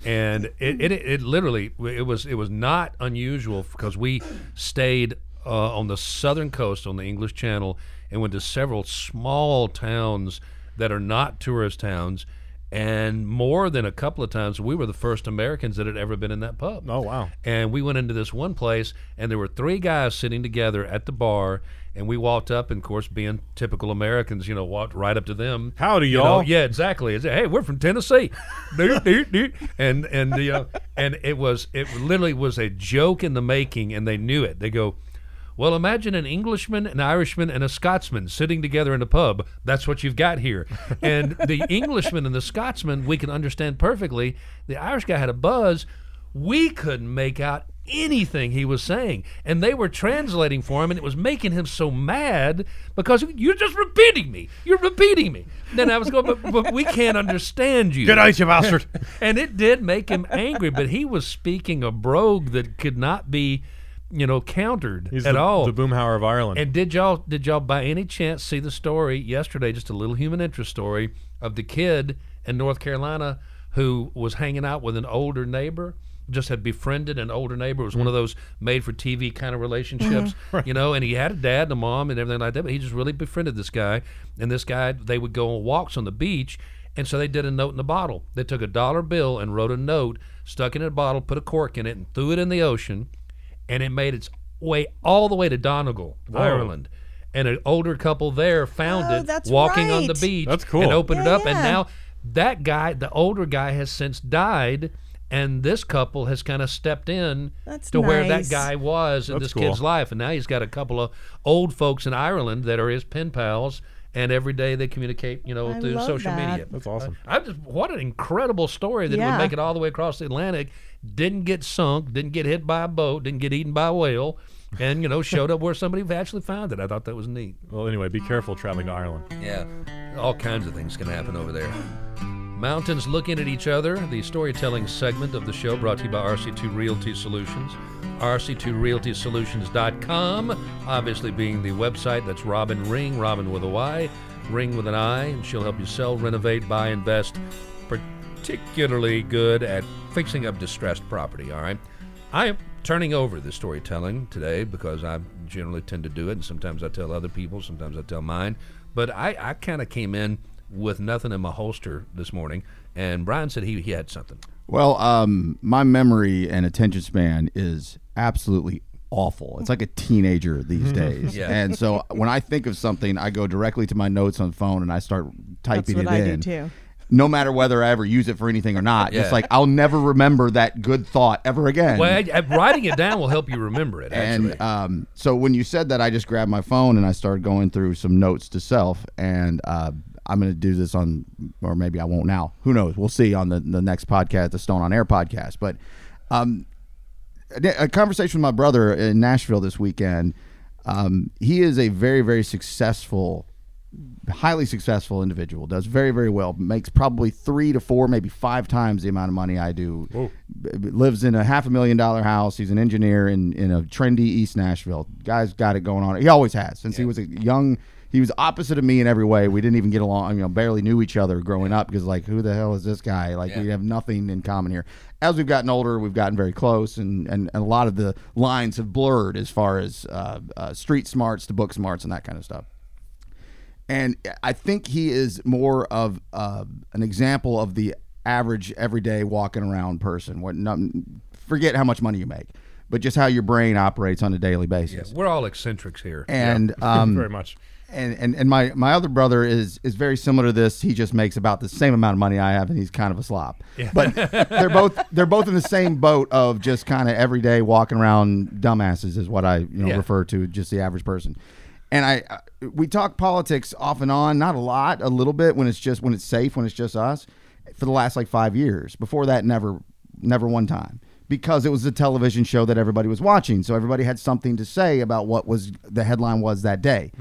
and 0.05 0.47
it, 0.59 0.81
it 0.81 0.93
it 0.93 1.23
literally 1.23 1.73
it 1.79 2.07
was 2.07 2.25
it 2.27 2.35
was 2.35 2.49
not 2.49 2.95
unusual 3.01 3.67
because 3.73 3.97
we 3.97 4.23
stayed 4.55 5.17
uh, 5.45 5.77
on 5.77 5.89
the 5.89 5.97
southern 5.97 6.51
coast 6.51 6.87
on 6.87 6.97
the 6.97 7.05
English 7.05 7.35
Channel 7.35 7.79
and 8.11 8.21
went 8.21 8.33
to 8.33 8.41
several 8.41 8.85
small 8.85 9.67
towns 9.69 10.41
that 10.77 10.93
are 10.93 11.01
not 11.01 11.41
tourist 11.41 11.81
towns. 11.81 12.27
And 12.71 13.29
more 13.29 13.69
than 13.69 13.85
a 13.85 13.93
couple 13.93 14.25
of 14.25 14.31
times, 14.31 14.59
we 14.59 14.75
were 14.75 14.87
the 14.87 14.95
first 14.95 15.27
Americans 15.27 15.77
that 15.77 15.87
had 15.87 15.99
ever 15.99 16.17
been 16.17 16.31
in 16.31 16.41
that 16.41 16.57
pub. 16.57 16.89
Oh, 16.89 17.01
wow. 17.03 17.29
And 17.45 17.71
we 17.71 17.83
went 17.83 17.99
into 17.99 18.15
this 18.15 18.33
one 18.33 18.55
place, 18.55 18.95
and 19.19 19.31
there 19.31 19.37
were 19.37 19.49
three 19.49 19.79
guys 19.79 20.15
sitting 20.15 20.43
together 20.43 20.87
at 20.87 21.05
the 21.05 21.13
bar. 21.13 21.61
And 21.95 22.09
we 22.09 22.17
walked 22.17 22.51
up, 22.51 22.71
and 22.71 22.79
of 22.79 22.85
course, 22.85 23.07
being 23.07 23.41
typical 23.55 23.91
Americans, 23.91 24.49
you 24.49 24.55
know, 24.55 24.65
walked 24.65 24.95
right 24.95 25.15
up 25.17 25.27
to 25.27 25.35
them. 25.35 25.75
Howdy, 25.77 26.09
You 26.09 26.19
know, 26.19 26.25
y'all. 26.25 26.43
yeah, 26.43 26.65
exactly. 26.65 27.15
It's, 27.15 27.25
hey, 27.25 27.47
we're 27.47 27.63
from 27.63 27.79
Tennessee, 27.79 28.31
Doot, 28.79 29.05
doot, 29.05 29.31
doot. 29.31 29.55
and 29.79 30.07
and 30.07 30.35
you 30.37 30.55
uh, 30.55 30.59
know, 30.61 30.67
and 30.97 31.19
it 31.23 31.37
was 31.37 31.67
it 31.75 31.87
literally 32.01 32.33
was 32.33 32.59
a 32.59 32.71
joke 32.71 33.23
in 33.23 33.35
the 33.35 33.43
making, 33.43 33.93
and 33.93 34.09
they 34.09 34.17
knew 34.17 34.43
it. 34.43 34.59
They 34.59 34.71
go, 34.71 34.95
well, 35.55 35.77
imagine 35.77 36.15
an 36.15 36.25
Englishman, 36.25 36.87
an 36.87 36.99
Irishman, 36.99 37.51
and 37.51 37.63
a 37.63 37.69
Scotsman 37.69 38.27
sitting 38.29 38.63
together 38.63 38.95
in 38.95 39.03
a 39.03 39.07
pub. 39.07 39.47
That's 39.67 39.87
what 39.87 40.03
you've 40.03 40.17
got 40.17 40.39
here. 40.39 40.67
And 41.03 41.33
the 41.33 41.67
Englishman 41.69 42.25
and 42.25 42.35
the 42.35 42.41
Scotsman 42.41 43.05
we 43.05 43.19
can 43.19 43.29
understand 43.29 43.79
perfectly. 43.79 44.35
The 44.67 44.79
Irish 44.79 45.05
guy 45.05 45.19
had 45.19 45.29
a 45.29 45.35
buzz. 45.35 45.85
We 46.33 46.71
couldn't 46.71 47.13
make 47.13 47.39
out 47.39 47.67
anything 47.87 48.53
he 48.53 48.65
was 48.65 48.83
saying. 48.83 49.25
And 49.45 49.63
they 49.63 49.75
were 49.75 49.89
translating 49.89 50.63
for 50.63 50.85
him, 50.85 50.91
and 50.91 50.99
it 50.99 51.03
was 51.03 51.17
making 51.17 51.53
him 51.53 51.67
so 51.67 51.91
mad 51.91 52.65
because 52.95 53.25
you're 53.35 53.55
just 53.55 53.77
repeating 53.77 54.31
me. 54.31 54.49
You're 54.65 54.79
repeating 54.79 55.33
me. 55.33 55.47
Then 55.75 55.91
I 55.91 55.99
was 55.99 56.11
going, 56.11 56.27
but, 56.27 56.43
but 56.53 56.73
we 56.73 56.85
can't 56.85 57.17
understand 57.17 57.95
you. 57.95 58.07
Good 58.07 58.17
night, 58.17 58.39
you 58.39 58.47
bastard. 58.47 58.87
And 59.21 59.39
it 59.39 59.57
did 59.57 59.83
make 59.83 60.09
him 60.09 60.27
angry, 60.31 60.71
but 60.71 60.89
he 60.89 61.05
was 61.05 61.27
speaking 61.27 61.83
a 61.85 61.91
brogue 61.91 62.51
that 62.51 62.77
could 62.79 62.99
not 62.99 63.31
be, 63.31 63.63
you 64.11 64.27
know, 64.27 64.41
countered 64.41 65.09
He's 65.11 65.27
at 65.27 65.35
the, 65.35 65.41
all. 65.41 65.65
the 65.65 65.73
Boomhauer 65.73 66.17
of 66.17 66.25
Ireland. 66.25 66.59
And 66.59 66.73
did 66.73 66.93
y'all 66.95 67.25
did 67.29 67.47
y'all 67.47 67.61
by 67.61 67.85
any 67.85 68.05
chance 68.05 68.43
see 68.43 68.59
the 68.59 68.71
story 68.71 69.17
yesterday? 69.19 69.73
Just 69.73 69.91
a 69.91 69.93
little 69.93 70.17
human 70.17 70.41
interest 70.41 70.71
story 70.71 71.15
of 71.41 71.55
the 71.55 71.63
kid 71.63 72.19
in 72.45 72.57
North 72.57 72.81
Carolina 72.81 73.39
who 73.71 74.11
was 74.15 74.35
hanging 74.35 74.65
out 74.65 74.83
with 74.83 74.97
an 74.97 75.07
older 75.07 75.47
neighbor. 75.47 75.95
Just 76.33 76.49
had 76.49 76.63
befriended 76.63 77.19
an 77.19 77.31
older 77.31 77.57
neighbor. 77.57 77.83
It 77.83 77.87
was 77.87 77.97
one 77.97 78.07
of 78.07 78.13
mm. 78.13 78.17
those 78.17 78.37
made 78.61 78.85
for 78.85 78.93
TV 78.93 79.35
kind 79.35 79.55
of 79.55 79.61
relationships, 79.61 80.35
mm-hmm. 80.51 80.61
you 80.69 80.75
know. 80.75 80.95
And 80.95 81.05
he 81.05 81.15
had 81.15 81.33
a 81.33 81.35
dad 81.37 81.65
and 81.65 81.73
a 81.73 81.77
mom 81.77 82.11
and 82.11 82.19
everything 82.19 82.41
like 82.41 82.55
that. 82.55 82.63
But 82.63 82.73
he 82.73 82.79
just 82.79 82.93
really 82.95 83.13
befriended 83.13 83.55
this 83.55 83.71
guy. 83.71 84.03
And 84.39 84.51
this 84.51 84.65
guy, 84.65 84.93
they 84.93 85.19
would 85.19 85.33
go 85.33 85.57
on 85.57 85.63
walks 85.63 85.97
on 85.97 86.05
the 86.05 86.13
beach, 86.13 86.59
and 86.97 87.07
so 87.07 87.19
they 87.19 87.29
did 87.29 87.45
a 87.45 87.51
note 87.51 87.71
in 87.71 87.77
the 87.77 87.85
bottle. 87.85 88.25
They 88.35 88.45
took 88.45 88.63
a 88.63 88.67
dollar 88.67 89.03
bill 89.03 89.39
and 89.39 89.55
wrote 89.55 89.71
a 89.71 89.77
note, 89.77 90.19
stuck 90.45 90.75
it 90.75 90.83
in 90.83 90.89
a 90.89 90.91
bottle, 90.91 91.21
put 91.21 91.39
a 91.39 91.43
cork 91.43 91.79
in 91.79 91.87
it, 91.87 91.97
and 91.97 92.13
threw 92.15 92.33
it 92.33 92.39
in 92.39 92.49
the 92.49 92.63
ocean 92.63 93.09
and 93.69 93.83
it 93.83 93.91
made 93.91 94.15
its 94.15 94.29
way 94.61 94.87
all 95.03 95.29
the 95.29 95.35
way 95.35 95.49
to 95.49 95.57
Donegal, 95.57 96.19
Ireland. 96.35 96.89
And 97.35 97.49
an 97.49 97.59
older 97.65 97.97
couple 97.97 98.31
there 98.31 98.67
found 98.67 99.07
Oh, 99.09 99.35
it 99.35 99.47
walking 99.47 99.91
on 99.91 100.07
the 100.07 100.15
beach 100.15 100.47
That's 100.47 100.65
cool. 100.65 100.83
and 100.83 100.93
opened 100.93 101.21
it 101.21 101.27
Yeah, 101.27 101.37
up. 101.37 101.47
And 101.47 101.59
now 101.59 101.87
that 102.23 102.63
guy, 102.63 102.93
the 102.93 103.09
older 103.11 103.47
guy, 103.47 103.71
has 103.71 103.91
since 103.91 104.21
died. 104.21 104.91
And 105.33 105.63
this 105.63 105.83
couple 105.83 106.27
has 106.27 106.43
kind 106.43 106.61
of 106.63 106.69
stepped 106.71 107.09
in 107.09 107.53
That's 107.65 107.91
to 107.93 108.01
where 108.01 108.29
that 108.29 108.49
guy 108.51 108.77
was 108.77 109.29
in 109.31 109.35
That's 109.37 109.47
this 109.47 109.53
cool. 109.55 109.63
kid's 109.63 109.81
life. 109.81 110.13
And 110.13 110.19
now 110.19 110.31
he's 110.31 110.47
got 110.47 110.61
a 110.63 110.67
couple 110.67 111.01
of 111.01 111.11
old 111.45 111.75
folks 111.75 112.07
in 112.07 112.13
Ireland 112.13 112.65
that 112.65 112.79
are 112.79 112.91
his 112.91 113.03
pen 113.03 113.31
pals. 113.31 113.81
And 114.15 114.31
every 114.31 114.53
day 114.53 114.75
they 114.75 114.89
communicate, 114.89 115.41
you 115.47 115.55
know, 115.55 115.71
I 115.71 115.81
through 115.81 115.95
social 116.01 116.33
that. 116.33 116.51
media. 116.51 116.67
That's 116.71 116.87
awesome. 116.87 117.17
I 117.27 117.39
just 117.39 117.57
what 117.61 117.91
an 117.91 117.99
incredible 117.99 118.69
story 118.69 119.09
that 119.09 119.17
Yeah. 119.17 119.31
would 119.39 119.43
make 119.43 119.55
it 119.55 119.59
all 119.59 119.73
the 119.73 119.81
way 119.81 119.89
across 119.89 120.19
the 120.19 120.27
Atlantic. 120.27 120.69
Didn't 121.15 121.45
get 121.45 121.65
sunk, 121.65 122.13
didn't 122.13 122.33
get 122.33 122.45
hit 122.45 122.67
by 122.67 122.83
a 122.83 122.89
boat, 122.89 123.23
didn't 123.23 123.41
get 123.41 123.55
eaten 123.55 123.73
by 123.73 123.87
a 123.87 123.95
whale, 123.95 124.37
and 124.79 125.03
you 125.03 125.09
know 125.09 125.23
showed 125.23 125.51
up 125.51 125.61
where 125.61 125.73
somebody 125.73 126.05
actually 126.15 126.43
found 126.43 126.73
it. 126.73 126.79
I 126.79 126.87
thought 126.87 127.07
that 127.07 127.17
was 127.17 127.27
neat. 127.27 127.57
well, 127.71 127.89
anyway, 127.89 128.09
be 128.11 128.21
careful 128.21 128.55
traveling 128.55 128.87
to 128.87 128.93
Ireland. 128.93 129.25
Yeah, 129.41 129.65
all 130.19 130.35
kinds 130.35 130.67
of 130.67 130.75
things 130.75 130.99
can 130.99 131.07
happen 131.09 131.35
over 131.35 131.51
there. 131.51 131.73
Mountains 132.63 133.07
looking 133.09 133.41
at 133.41 133.49
each 133.49 133.67
other, 133.67 133.97
the 134.07 134.23
storytelling 134.23 134.87
segment 134.87 135.35
of 135.35 135.47
the 135.47 135.53
show 135.53 135.77
brought 135.77 135.99
to 135.99 136.05
you 136.05 136.11
by 136.11 136.25
RC2 136.25 136.73
Realty 136.73 137.13
Solutions. 137.13 137.73
RC2RealtySolutions.com, 138.21 140.85
obviously 140.87 141.33
being 141.33 141.61
the 141.61 141.71
website 141.71 142.25
that's 142.25 142.45
Robin 142.45 142.89
Ring, 142.89 143.19
Robin 143.19 143.51
with 143.51 143.65
a 143.65 143.69
Y, 143.69 144.09
Ring 144.49 144.77
with 144.77 144.87
an 144.87 144.95
I, 144.95 145.25
and 145.25 145.45
she'll 145.45 145.65
help 145.65 145.81
you 145.81 145.87
sell, 145.87 146.17
renovate, 146.17 146.69
buy, 146.69 146.91
invest, 146.91 147.35
particularly 147.89 149.25
good 149.25 149.65
at 149.65 149.83
fixing 150.13 150.47
up 150.47 150.61
distressed 150.61 151.03
property, 151.09 151.51
all 151.51 151.63
right? 151.63 151.81
I 152.33 152.47
am 152.47 152.59
turning 152.85 153.13
over 153.13 153.41
the 153.41 153.51
storytelling 153.51 154.29
today 154.29 154.63
because 154.63 155.03
I 155.03 155.19
generally 155.49 155.83
tend 155.83 156.05
to 156.05 156.09
do 156.09 156.29
it, 156.29 156.35
and 156.35 156.45
sometimes 156.45 156.85
I 156.85 156.89
tell 156.91 157.11
other 157.11 157.29
people, 157.29 157.61
sometimes 157.61 157.99
I 157.99 158.03
tell 158.03 158.23
mine. 158.23 158.57
But 158.95 159.11
I, 159.11 159.35
I 159.37 159.55
kind 159.55 159.83
of 159.83 159.89
came 159.89 160.15
in 160.15 160.39
with 160.73 160.99
nothing 161.01 161.33
in 161.33 161.41
my 161.41 161.51
holster 161.51 162.07
this 162.15 162.33
morning, 162.33 162.63
and 162.97 163.25
Brian 163.25 163.51
said 163.51 163.65
he, 163.65 163.81
he 163.81 163.91
had 163.93 164.11
something. 164.11 164.39
Well, 164.67 164.97
um, 164.97 165.59
my 165.61 165.83
memory 165.85 166.49
and 166.49 166.65
attention 166.65 167.03
span 167.03 167.51
is 167.55 167.99
absolutely 168.17 168.83
awful. 169.11 169.59
It's 169.61 169.69
like 169.69 169.83
a 169.83 169.87
teenager 169.87 170.63
these 170.63 170.93
days. 170.95 171.37
Yeah. 171.37 171.51
And 171.51 171.77
so 171.77 172.03
when 172.11 172.29
I 172.29 172.41
think 172.41 172.67
of 172.67 172.77
something, 172.77 173.19
I 173.19 173.31
go 173.31 173.47
directly 173.47 173.87
to 173.89 173.95
my 173.95 174.09
notes 174.09 174.41
on 174.41 174.53
phone 174.53 174.81
and 174.83 174.91
I 174.93 175.01
start 175.01 175.27
typing 175.63 175.97
That's 175.97 176.07
what 176.07 176.15
it 176.15 176.23
I 176.23 176.37
do 176.37 176.43
too. 176.43 176.71
No 177.11 177.29
matter 177.29 177.53
whether 177.53 177.85
I 177.85 177.91
ever 177.91 178.07
use 178.07 178.29
it 178.29 178.39
for 178.39 178.49
anything 178.49 178.75
or 178.79 178.81
not. 178.81 179.13
Yeah. 179.13 179.21
It's 179.23 179.33
like 179.33 179.45
I'll 179.51 179.67
never 179.67 180.01
remember 180.01 180.51
that 180.53 180.81
good 180.81 181.07
thought 181.07 181.43
ever 181.45 181.67
again. 181.67 181.99
Well, 181.99 182.11
I, 182.11 182.25
I- 182.33 182.41
writing 182.41 182.87
it 182.87 182.97
down 182.97 183.19
will 183.21 183.29
help 183.29 183.51
you 183.51 183.59
remember 183.59 184.01
it, 184.01 184.15
actually. 184.15 184.53
and 184.53 184.61
um, 184.63 185.07
so 185.13 185.37
when 185.37 185.53
you 185.53 185.63
said 185.65 185.91
that, 185.91 186.01
I 186.01 186.09
just 186.09 186.27
grabbed 186.27 186.51
my 186.51 186.63
phone 186.63 186.97
and 186.97 187.05
I 187.05 187.13
started 187.13 187.43
going 187.43 187.69
through 187.69 187.95
some 187.97 188.19
notes 188.19 188.49
to 188.51 188.61
self. 188.61 189.05
And 189.19 189.61
uh, 189.65 189.91
I'm 190.27 190.41
going 190.41 190.53
to 190.53 190.59
do 190.59 190.75
this 190.75 190.95
on, 190.95 191.25
or 191.63 191.75
maybe 191.75 191.99
I 191.99 192.05
won't 192.05 192.27
now. 192.27 192.53
Who 192.63 192.73
knows? 192.73 192.97
We'll 192.97 193.09
see 193.09 193.35
on 193.35 193.49
the, 193.49 193.61
the 193.61 193.83
next 193.83 194.07
podcast, 194.07 194.53
the 194.53 194.59
Stone 194.59 194.83
on 194.83 194.93
Air 194.93 195.05
podcast. 195.05 195.57
But 195.59 195.77
um, 196.31 196.67
a 197.51 197.85
a 197.85 197.89
conversation 197.89 198.39
with 198.41 198.43
my 198.43 198.51
brother 198.53 198.95
in 198.95 199.21
Nashville 199.21 199.61
this 199.61 199.79
weekend. 199.79 200.35
Um, 200.85 201.31
he 201.39 201.63
is 201.63 201.79
a 201.79 201.89
very, 201.89 202.23
very 202.23 202.43
successful 202.43 203.47
highly 204.31 204.65
successful 204.65 205.23
individual, 205.23 205.67
does 205.67 205.87
very 205.87 206.11
very 206.11 206.31
well, 206.31 206.55
makes 206.59 206.89
probably 206.89 207.31
three 207.31 207.73
to 207.73 207.81
four, 207.81 208.09
maybe 208.09 208.29
five 208.29 208.67
times 208.67 209.03
the 209.03 209.09
amount 209.09 209.29
of 209.29 209.35
money 209.35 209.59
I 209.59 209.73
do. 209.73 210.09
B- 210.61 210.91
lives 210.91 211.25
in 211.25 211.35
a 211.35 211.45
half 211.45 211.67
a 211.67 211.71
million 211.71 211.97
dollar 211.97 212.23
house. 212.23 212.57
He's 212.57 212.71
an 212.71 212.79
engineer 212.79 213.29
in 213.29 213.53
in 213.53 213.71
a 213.71 213.83
trendy 213.83 214.21
East 214.21 214.57
Nashville. 214.57 215.09
Guy's 215.25 215.53
got 215.53 215.77
it 215.77 215.81
going 215.81 216.05
on. 216.05 216.21
He 216.21 216.29
always 216.29 216.53
has 216.55 216.79
since 216.79 216.97
he 216.97 217.05
was 217.05 217.19
a 217.19 217.27
young. 217.27 217.79
He 218.13 218.21
was 218.21 218.31
opposite 218.39 218.79
of 218.79 218.85
me 218.85 219.01
in 219.01 219.07
every 219.07 219.25
way. 219.25 219.49
We 219.49 219.61
didn't 219.61 219.77
even 219.77 219.91
get 219.91 220.03
along. 220.03 220.37
You 220.37 220.43
know, 220.43 220.49
barely 220.49 220.83
knew 220.83 221.03
each 221.03 221.17
other 221.17 221.41
growing 221.41 221.73
up 221.73 221.89
because 221.89 222.05
like, 222.05 222.25
who 222.25 222.43
the 222.43 222.55
hell 222.55 222.75
is 222.75 222.85
this 222.85 223.01
guy? 223.01 223.35
Like, 223.35 223.57
we 223.57 223.69
have 223.69 223.83
nothing 223.83 224.29
in 224.29 224.43
common 224.43 224.71
here. 224.71 224.85
As 225.21 225.37
we've 225.37 225.47
gotten 225.47 225.71
older, 225.71 225.99
we've 225.99 226.13
gotten 226.13 226.37
very 226.37 226.53
close, 226.53 226.99
and 226.99 227.27
and, 227.27 227.51
and 227.55 227.63
a 227.63 227.67
lot 227.67 227.89
of 227.89 227.97
the 227.97 228.15
lines 228.35 228.77
have 228.77 228.93
blurred 228.93 229.37
as 229.37 229.51
far 229.51 229.79
as 229.79 230.05
uh, 230.07 230.41
uh, 230.57 230.75
street 230.75 231.09
smarts 231.09 231.47
to 231.47 231.53
book 231.53 231.73
smarts 231.73 232.05
and 232.05 232.13
that 232.13 232.25
kind 232.25 232.39
of 232.39 232.45
stuff 232.45 232.67
and 233.93 234.17
I 234.43 234.55
think 234.55 234.87
he 234.87 235.11
is 235.11 235.45
more 235.45 235.87
of 235.87 236.21
uh, 236.33 236.65
an 236.95 237.03
example 237.03 237.61
of 237.61 237.75
the 237.75 237.95
average 238.25 238.73
everyday 238.73 239.25
walking 239.25 239.63
around 239.63 240.01
person. 240.01 240.41
What 240.41 240.55
not, 240.55 240.79
forget 241.33 241.75
how 241.75 241.85
much 241.85 242.01
money 242.01 242.19
you 242.19 242.27
make, 242.27 242.47
but 242.89 243.01
just 243.01 243.17
how 243.17 243.27
your 243.27 243.43
brain 243.43 243.77
operates 243.77 244.23
on 244.23 244.33
a 244.33 244.39
daily 244.39 244.67
basis. 244.67 245.13
We're 245.13 245.27
all 245.27 245.45
eccentrics 245.45 246.03
here. 246.03 246.25
And 246.29 246.75
um, 246.83 247.17
Very 247.17 247.29
much. 247.29 247.57
And, 247.93 248.17
and 248.19 248.35
and 248.35 248.49
my 248.51 248.73
my 248.75 248.93
other 248.95 249.09
brother 249.09 249.45
is 249.45 249.79
is 249.83 249.95
very 249.95 250.17
similar 250.17 250.49
to 250.49 250.53
this. 250.53 250.81
He 250.83 250.95
just 250.95 251.13
makes 251.15 251.37
about 251.37 251.61
the 251.61 251.69
same 251.69 251.95
amount 251.95 252.15
of 252.15 252.19
money 252.19 252.39
I 252.39 252.53
have, 252.53 252.71
and 252.71 252.79
he's 252.79 252.91
kind 252.91 253.13
of 253.13 253.19
a 253.19 253.23
slop. 253.23 253.63
But 253.93 254.15
they're 254.51 254.71
both 254.71 254.99
they're 255.13 255.27
both 255.27 255.49
in 255.49 255.55
the 255.55 255.61
same 255.63 255.97
boat 255.97 256.29
of 256.31 256.61
just 256.61 256.87
kind 256.87 257.09
of 257.09 257.15
everyday 257.17 257.63
walking 257.63 257.99
around 257.99 258.49
dumbasses 258.61 259.17
is 259.19 259.29
what 259.29 259.45
I 259.45 259.59
you 259.59 259.69
know 259.71 259.89
Yeah. 259.89 259.97
refer 259.97 260.25
to 260.25 260.47
just 260.47 260.71
the 260.71 260.81
average 260.81 261.05
person. 261.05 261.37
And 261.91 262.05
I 262.07 262.23
uh, 262.31 262.39
we 262.75 262.87
talk 262.87 263.19
politics 263.19 263.75
off 263.79 264.01
and 264.01 264.11
on, 264.11 264.39
not 264.39 264.55
a 264.55 264.59
lot, 264.61 265.03
a 265.03 265.09
little 265.09 265.35
bit 265.35 265.57
when 265.57 265.67
it's 265.67 265.79
just 265.79 266.03
when 266.03 266.15
it's 266.15 266.25
safe, 266.25 266.57
when 266.57 266.65
it's 266.65 266.75
just 266.75 266.97
us. 266.97 267.27
For 267.77 267.85
the 267.87 267.93
last 267.93 268.17
like 268.17 268.29
five 268.29 268.57
years. 268.57 268.97
Before 268.97 269.27
that, 269.27 269.45
never 269.45 269.81
never 270.21 270.47
one 270.49 270.67
time 270.67 271.01
because 271.29 271.65
it 271.65 271.71
was 271.71 271.85
a 271.87 271.91
television 271.93 272.45
show 272.45 272.65
that 272.67 272.77
everybody 272.77 273.09
was 273.09 273.21
watching. 273.21 273.63
So 273.63 273.75
everybody 273.75 274.05
had 274.05 274.19
something 274.19 274.57
to 274.59 274.65
say 274.65 275.01
about 275.01 275.27
what 275.27 275.47
was 275.47 275.73
the 275.83 276.05
headline 276.05 276.41
was 276.43 276.63
that 276.63 276.83
day. 276.83 277.13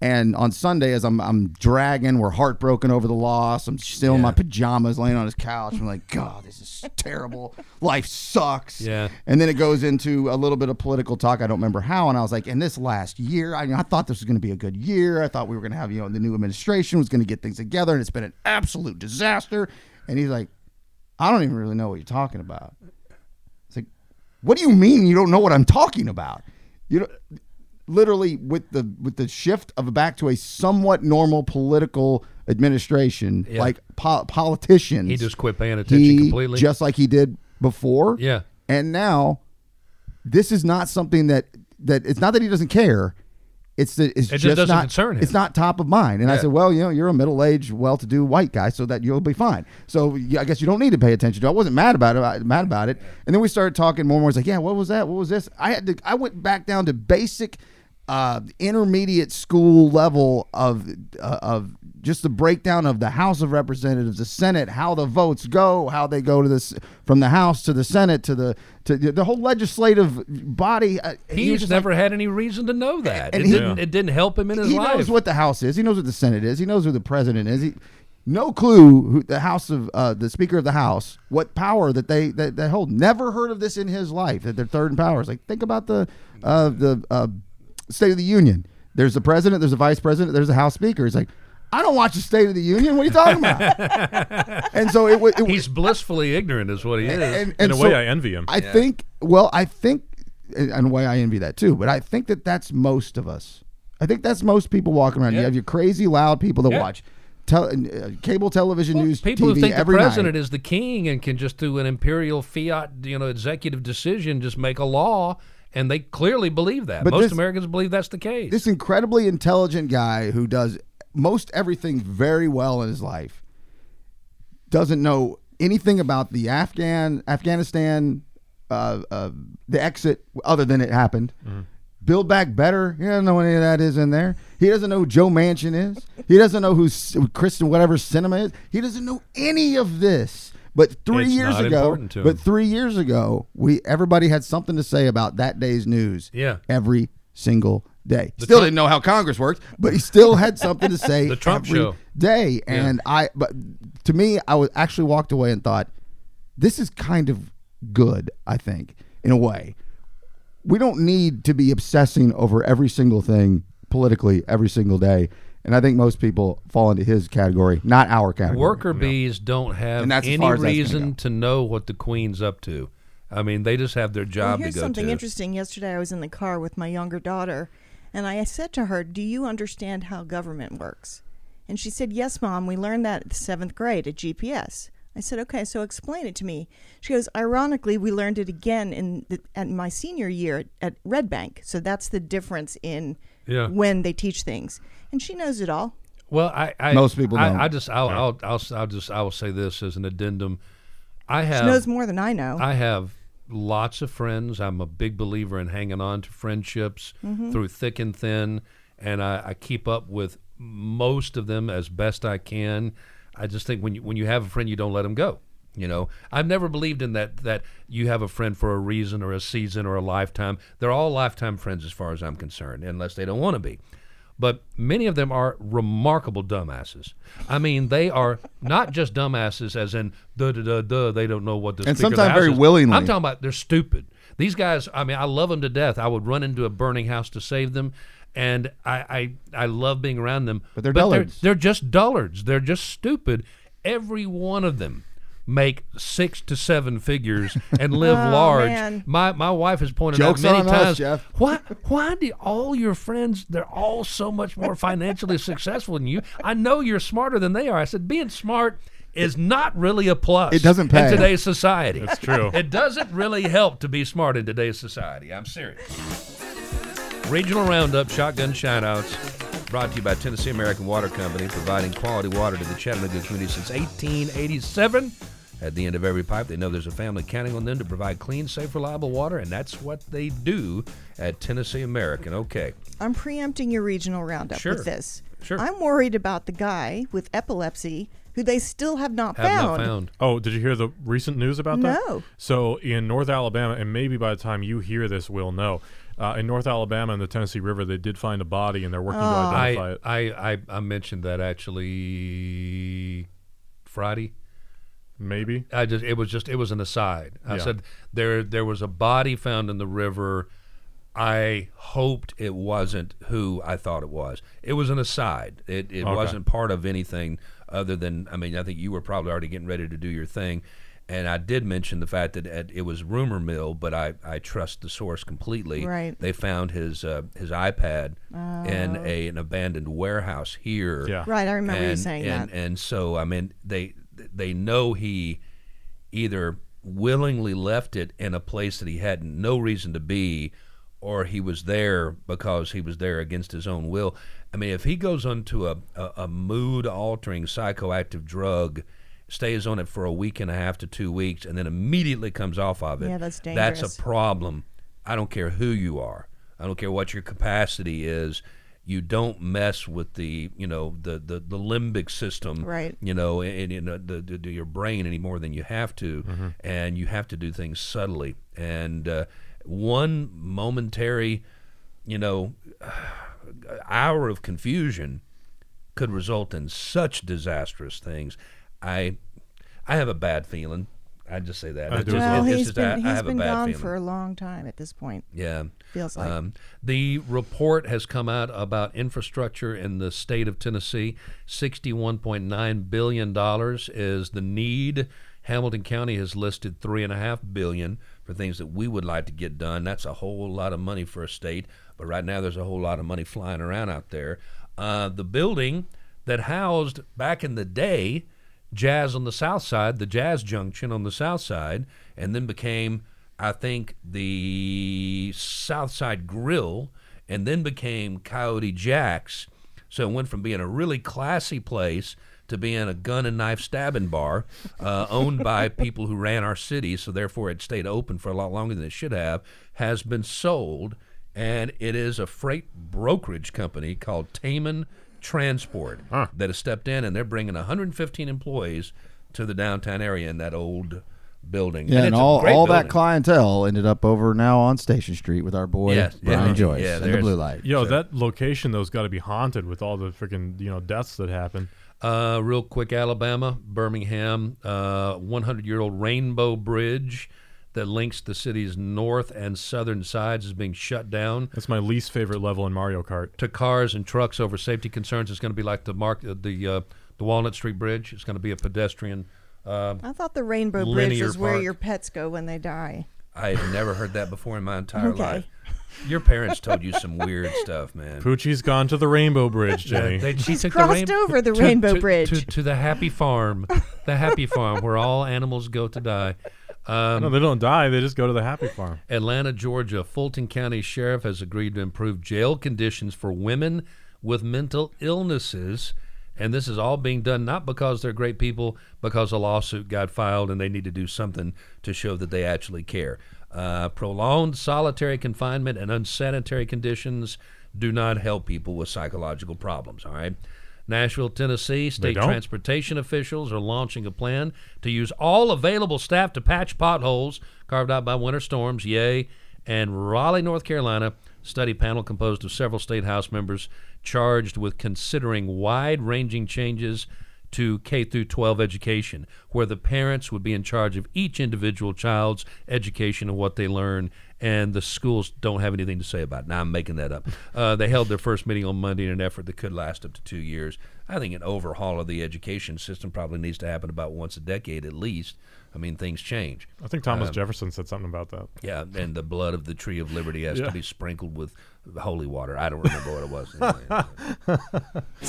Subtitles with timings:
[0.00, 3.66] And on Sunday, as I'm, I'm dragging, we're heartbroken over the loss.
[3.66, 5.74] I'm still in my pajamas, laying on his couch.
[5.74, 7.56] I'm like, God, this is terrible.
[7.80, 8.80] Life sucks.
[8.80, 9.08] Yeah.
[9.26, 11.40] And then it goes into a little bit of political talk.
[11.40, 12.08] I don't remember how.
[12.08, 14.40] And I was like, in this last year, I, I thought this was going to
[14.40, 15.20] be a good year.
[15.20, 17.26] I thought we were going to have, you know, the new administration was going to
[17.26, 19.68] get things together, and it's been an absolute disaster.
[20.06, 20.48] And he's like,
[21.18, 22.76] I don't even really know what you're talking about.
[23.66, 23.86] It's like,
[24.42, 26.42] what do you mean you don't know what I'm talking about?
[26.88, 27.08] You know,
[27.88, 33.60] literally with the with the shift of back to a somewhat normal political administration, Yeah.
[33.60, 35.08] like po- politicians.
[35.10, 36.58] He just quit paying attention he- completely.
[36.60, 38.16] just like he did before.
[38.20, 38.40] Yeah.
[38.68, 39.40] and now
[40.24, 41.46] this is not something that
[41.78, 43.14] that it's not that he doesn't care.
[43.76, 45.22] It's that it's It just just, doesn't not concern him.
[45.22, 46.20] It's not top of mind.
[46.20, 49.20] And I said, well, you know, you're a middle-aged, well-to-do white guy, so that you'll
[49.20, 49.64] be fine.
[49.86, 51.46] So yeah, I guess you don't need to pay attention to.
[51.46, 51.50] it.
[51.50, 52.20] I wasn't mad about it.
[52.20, 53.00] I- Mad about it.
[53.26, 54.30] And then we started talking more and more.
[54.30, 55.06] It's like, yeah, what was that?
[55.06, 55.48] What was this?
[55.60, 55.94] I had to.
[56.04, 57.58] I went back down to basic,
[58.08, 60.88] uh, intermediate school level of
[61.20, 65.46] uh, of just the breakdown of the House of Representatives, the Senate, how the votes
[65.46, 66.72] go, how they go to this
[67.04, 68.54] from the House to the Senate to the
[68.84, 71.00] to the whole legislative body.
[71.00, 73.34] Uh, He's just never like- had any reason to know that.
[73.34, 74.92] And it, he- didn't, it didn't help him in his he life.
[74.92, 75.76] He knows what the House is.
[75.76, 76.58] He knows what the Senate is.
[76.58, 77.60] He knows who the president is.
[77.62, 77.74] He
[78.24, 82.08] no clue who the House of uh, the Speaker of the House, what power that
[82.08, 82.90] they that they hold.
[82.90, 84.42] Never heard of this in his life.
[84.42, 85.20] That they're third in power.
[85.20, 86.06] It's like think about the
[86.42, 87.28] uh, the uh,
[87.90, 88.66] State of the Union.
[88.94, 89.60] There's a president.
[89.60, 90.34] There's a vice president.
[90.34, 91.04] There's a House Speaker.
[91.04, 91.28] He's like.
[91.70, 92.96] I don't watch the State of the Union.
[92.96, 94.70] What are you talking about?
[94.74, 97.20] and so it, wa- it, He's blissfully ignorant, is what he is.
[97.20, 98.46] and, In a so way, I envy him.
[98.48, 99.04] I think.
[99.20, 100.02] Well, I think,
[100.56, 101.76] in in a way, I envy that too.
[101.76, 103.64] But I think that that's most of us.
[104.00, 105.34] I think that's most people walking around.
[105.34, 106.80] You have your crazy loud people that Yeah.
[106.80, 107.02] watch
[107.44, 110.40] tel- uh, cable television Well, news, people TV who think the every president night.
[110.40, 114.56] is the king and can just do an imperial fiat, you know, executive decision, just
[114.56, 115.36] make a law,
[115.74, 117.04] and they clearly believe that.
[117.04, 118.50] But Most this- Americans believe that's the case.
[118.50, 120.78] this incredibly intelligent guy who does
[121.14, 123.42] most everything very well in his life
[124.70, 128.22] doesn't know anything about the Afghan Afghanistan
[128.70, 129.30] uh, uh,
[129.68, 131.32] the exit other than it happened.
[132.04, 132.92] Build back better.
[132.92, 134.36] He doesn't know any of that is in there.
[134.60, 136.06] He doesn't know who Joe Manchin is.
[136.26, 136.88] He doesn't know who
[137.34, 138.52] Kristen whatever Sinema is.
[138.70, 140.52] He doesn't know any of this.
[140.78, 145.08] But three It's years ago, but three years ago, we everybody had something to say
[145.08, 146.30] about that day's news.
[146.32, 146.58] Yeah.
[146.68, 148.32] every single day.
[148.38, 151.26] The still Trump- didn't know how Congress worked, but he still had something to say.
[151.28, 151.96] The Trump every show.
[152.16, 153.28] day, and I.
[153.34, 153.50] But
[154.04, 155.90] to me, I was actually walked away and thought,
[156.56, 157.50] this is kind of
[157.92, 158.30] good.
[158.46, 159.74] I think in a way,
[160.62, 165.28] we don't need to be obsessing over every single thing politically every single day.
[165.68, 168.58] And I think most people fall into his category, not our category.
[168.58, 171.14] Worker bees don't have And that's as any far as that's gonna reason go.
[171.16, 172.88] to know what the queen's up to.
[173.30, 175.12] I mean, they just have their Well, job here's to go something to.
[175.12, 175.52] interesting.
[175.52, 177.68] Yesterday, I was in the car with my younger daughter,
[178.14, 181.20] and I said to her, "Do you understand how government works?"
[181.68, 182.66] And she said, "Yes, mom.
[182.66, 186.34] We learned that at the seventh grade at GPS." I said, "Okay, so explain it
[186.36, 186.66] to me."
[187.02, 191.28] She goes, "Ironically, we learned it again in the, at my senior year at Red
[191.28, 191.60] Bank.
[191.62, 193.18] So that's the difference in
[193.48, 193.66] Yeah.
[193.68, 194.80] when they teach things."
[195.10, 195.96] And she knows it all.
[196.30, 197.60] Well, I, I Most people I, don't.
[197.60, 200.58] I just I'll, I'll I'll I'll just I will say this as an addendum.
[201.28, 202.58] I have She knows more than I know.
[202.60, 203.14] I have
[203.48, 204.60] lots of friends.
[204.60, 207.50] I'm a big believer in hanging on to friendships Mm-hmm.
[207.52, 208.60] through thick and thin,
[208.98, 212.92] and I, I keep up with most of them as best I can.
[213.34, 215.38] I just think when you when you have a friend, you don't let them go.
[215.74, 219.22] You know, I've never believed in that that you have a friend for a reason
[219.22, 220.58] or a season or a lifetime.
[220.80, 223.78] They're all lifetime friends as far as I'm concerned, unless they don't want to be.
[224.40, 227.12] but many of them are remarkable dumbasses.
[227.48, 231.12] I mean, they are not just dumbasses, as in duh duh duh duh.
[231.12, 232.58] They don't know what the And sometimes very is.
[232.58, 232.96] willingly.
[232.96, 234.06] I'm talking about they're stupid.
[234.36, 234.88] These guys.
[234.94, 235.98] I mean, I love them to death.
[235.98, 237.92] I would run into a burning house to save them.
[238.34, 240.62] And I, I, I love being around them.
[240.74, 241.40] But they're dullards.
[241.40, 242.44] They're, just dullards.
[242.44, 243.42] They're just stupid.
[243.84, 245.04] Every one of them
[245.48, 248.68] make six to seven figures and live Oh, large.
[248.68, 249.02] man.
[249.06, 250.98] My my wife has pointed Joke's out many on us, times.
[250.98, 251.28] Jeff.
[251.38, 256.20] Why why do all your friends they're all so much more financially successful than you?
[256.44, 257.78] I know you're smarter than they are.
[257.78, 258.78] I said being smart
[259.14, 260.54] is not really a plus.
[260.54, 261.06] It doesn't pay.
[261.06, 262.00] in today's society.
[262.00, 262.50] That's true.
[262.54, 265.32] It doesn't really help to be smart in today's society.
[265.32, 265.80] I'm serious.
[267.28, 272.56] Regional Roundup Shotgun Shoutouts brought to you by Tennessee American Water Company, providing quality water
[272.56, 275.10] to the Chattanooga community since 1887.
[275.60, 277.84] At the end of every pipe, they know there's a family counting on them to
[277.84, 280.84] provide clean, safe, reliable water, and that's what they do
[281.18, 282.32] at Tennessee American.
[282.32, 282.74] Okay.
[283.00, 284.74] I'm preempting your regional roundup Sure.
[284.74, 285.22] with this.
[285.42, 285.58] Sure.
[285.58, 289.78] I'm worried about the guy with epilepsy who they still have not Have found.
[289.78, 290.10] not found.
[290.20, 292.00] Oh, did you hear the recent news about that?
[292.08, 292.22] No.
[292.36, 295.80] So in North Alabama, and maybe by the time you hear this, we'll know.
[296.16, 299.02] Uh, in North Alabama and the Tennessee River, they did find a body, and they're
[299.02, 300.00] working to identify I, it.
[300.04, 303.28] I, I, I mentioned that actually
[303.84, 304.32] Friday.
[305.18, 305.64] Maybe.
[305.72, 307.38] I just it was just it was an aside.
[307.46, 307.62] I Yeah.
[307.64, 310.48] said there there was a body found in the river.
[311.14, 314.40] I hoped it wasn't who I thought it was.
[314.62, 315.62] It was an aside.
[315.66, 316.14] It it Okay.
[316.14, 317.38] wasn't part of anything
[317.68, 320.26] other than I mean I think you were probably already getting ready to do your
[320.26, 320.62] thing.
[321.10, 324.38] And I did mention the fact that it, it was rumor mill, but I, I
[324.40, 325.86] trust the source completely.
[325.86, 326.14] Right.
[326.20, 331.06] They found his uh, his iPad in a, an abandoned warehouse here.
[331.08, 331.24] Yeah.
[331.26, 332.54] Right, I remember you saying and, that.
[332.54, 333.94] And so I mean they
[334.34, 335.40] they know he
[336.12, 340.52] either willingly left it in a place that he had no reason to be,
[341.00, 344.16] or he was there because he was there against his own will.
[344.52, 348.82] I mean, if he goes onto a, a, a mood altering psychoactive drug,
[349.28, 352.30] stays on it for a week and a half to two weeks, and then immediately
[352.30, 354.64] comes off of it, Yeah, that's That's a problem.
[355.04, 356.28] I don't care who you are.
[356.58, 358.42] I don't care what your capacity is.
[358.88, 362.96] You don't mess with the, you know, the, the, the limbic system, Right.
[363.02, 365.94] You know, and, and uh, the, the, the, your brain any more than you have
[365.96, 368.34] to, and you have to do things subtly.
[368.56, 369.26] And uh,
[369.66, 371.44] one momentary,
[372.06, 372.54] you know,
[373.90, 375.20] hour of confusion
[375.94, 378.38] could result in such disastrous things.
[378.80, 379.18] I,
[379.86, 380.86] I have a bad feeling.
[381.30, 381.92] I just say that.
[381.92, 383.52] I It's do well, it's he's just been I- I he's have a been bad
[383.52, 383.80] gone feeling.
[383.82, 385.24] for a long time at this point.
[385.32, 385.64] Yeah.
[385.92, 386.30] Feels like.
[386.30, 386.52] Um,
[386.82, 391.16] the report has come out about infrastructure in the state of Tennessee.
[391.46, 393.34] $61.9 billion
[393.94, 395.08] is the need.
[395.42, 399.84] Hamilton County has listed 3.5 billion for things that we would like to get done.
[399.84, 401.66] That's a whole lot of money for a state,
[401.96, 404.38] but right now there's a whole lot of money flying around out there.
[404.76, 405.86] Uh, the building
[406.26, 408.26] that housed back in the day
[408.72, 413.02] Jazz on the south side, the Jazz Junction on the south side, and then became,
[413.38, 416.90] I think, the South Side Grill,
[417.28, 419.46] and then became Coyote Jack's.
[419.88, 422.14] So it went from being a really classy place
[422.48, 424.46] to being a gun and knife stabbing bar
[424.80, 428.34] uh, owned by people who ran our city, so therefore it stayed open for a
[428.34, 429.42] lot longer than it should have,
[429.74, 430.96] has been sold,
[431.34, 434.86] and it is a freight brokerage company called Taman
[435.20, 438.92] Transport that has stepped in, and they're bringing 115 employees
[439.32, 441.02] to the downtown area in that old
[441.50, 441.88] building.
[441.88, 445.14] Yeah, and, it's a all, great all that clientele ended up over now on Station
[445.14, 447.64] Street with our boy Yes, Brian yeah, Joyce yeah, and the blue light.
[447.64, 450.80] Yo, So- that location though's got to be haunted with all the freaking you know
[450.80, 451.68] deaths that happen.
[452.00, 457.28] Uh, real quick, Alabama, Birmingham, uh, 100 year old Rainbow Bridge
[457.78, 462.10] that links the city's north and southern sides is being shut down That's my least
[462.12, 463.36] favorite level in Mario Kart.
[463.36, 465.30] to cars and trucks over safety concerns.
[465.30, 466.80] It's going to be like the mark uh, the uh,
[467.18, 468.12] the Walnut Street Bridge.
[468.12, 469.26] It's going to be a pedestrian.
[469.66, 471.62] Uh, I thought the Rainbow Bridge is was where park.
[471.64, 473.06] your pets go when they die.
[473.34, 475.22] I have never heard that before in my entire Okay.
[475.22, 475.46] life.
[476.06, 478.20] Your parents told you some weird stuff, man.
[478.22, 480.18] Poochie's gone to the Rainbow Bridge, Jenny.
[480.18, 482.30] They, she He's took crossed the rain- over the to- Rainbow to- Bridge.
[482.30, 483.66] to, to the happy farm,
[484.06, 486.34] the happy farm where all animals go to die.
[486.88, 487.90] Um, no, they don't die.
[487.90, 489.00] They just go to the happy farm.
[489.10, 493.84] Atlanta, Georgia, Fulton County Sheriff has agreed to improve jail conditions for women
[494.22, 495.92] with mental illnesses.
[496.38, 500.10] And this is all being done not because they're great people, because a lawsuit got
[500.10, 501.52] filed and they need to do something
[501.82, 503.18] to show that they actually care.
[503.52, 507.38] Uh, prolonged solitary confinement and unsanitary conditions
[507.76, 510.34] do not help people with psychological problems, all right?
[510.88, 516.40] Nashville, Tennessee, state transportation officials are launching a plan to use all available staff to
[516.40, 518.84] patch potholes carved out by winter storms.
[518.86, 519.28] Yay.
[519.66, 521.12] And Raleigh, North Carolina,
[521.42, 523.68] study panel composed of several state House members
[524.02, 527.06] charged with considering wide ranging changes
[527.50, 531.92] to K through 12 education, where the parents would be in charge of each individual
[531.92, 534.10] child's education and what they learn,
[534.40, 536.48] and the schools don't have anything to say about it.
[536.48, 537.26] Now, I'm making that up.
[537.54, 540.12] Uh, they held their first meeting on Monday in an effort that could last up
[540.14, 540.78] to two years.
[541.08, 544.40] I think an overhaul of the education system probably needs to happen about once a
[544.40, 545.36] decade at least.
[545.74, 546.66] I mean, things change.
[546.82, 548.48] I think Thomas Um, Jefferson said something about that.
[548.62, 550.66] Yeah, and the blood of the tree of liberty has Yeah.
[550.66, 551.54] to be sprinkled with
[551.98, 552.56] holy water.
[552.58, 553.54] I don't remember what it was.
[553.60, 554.04] Anyway.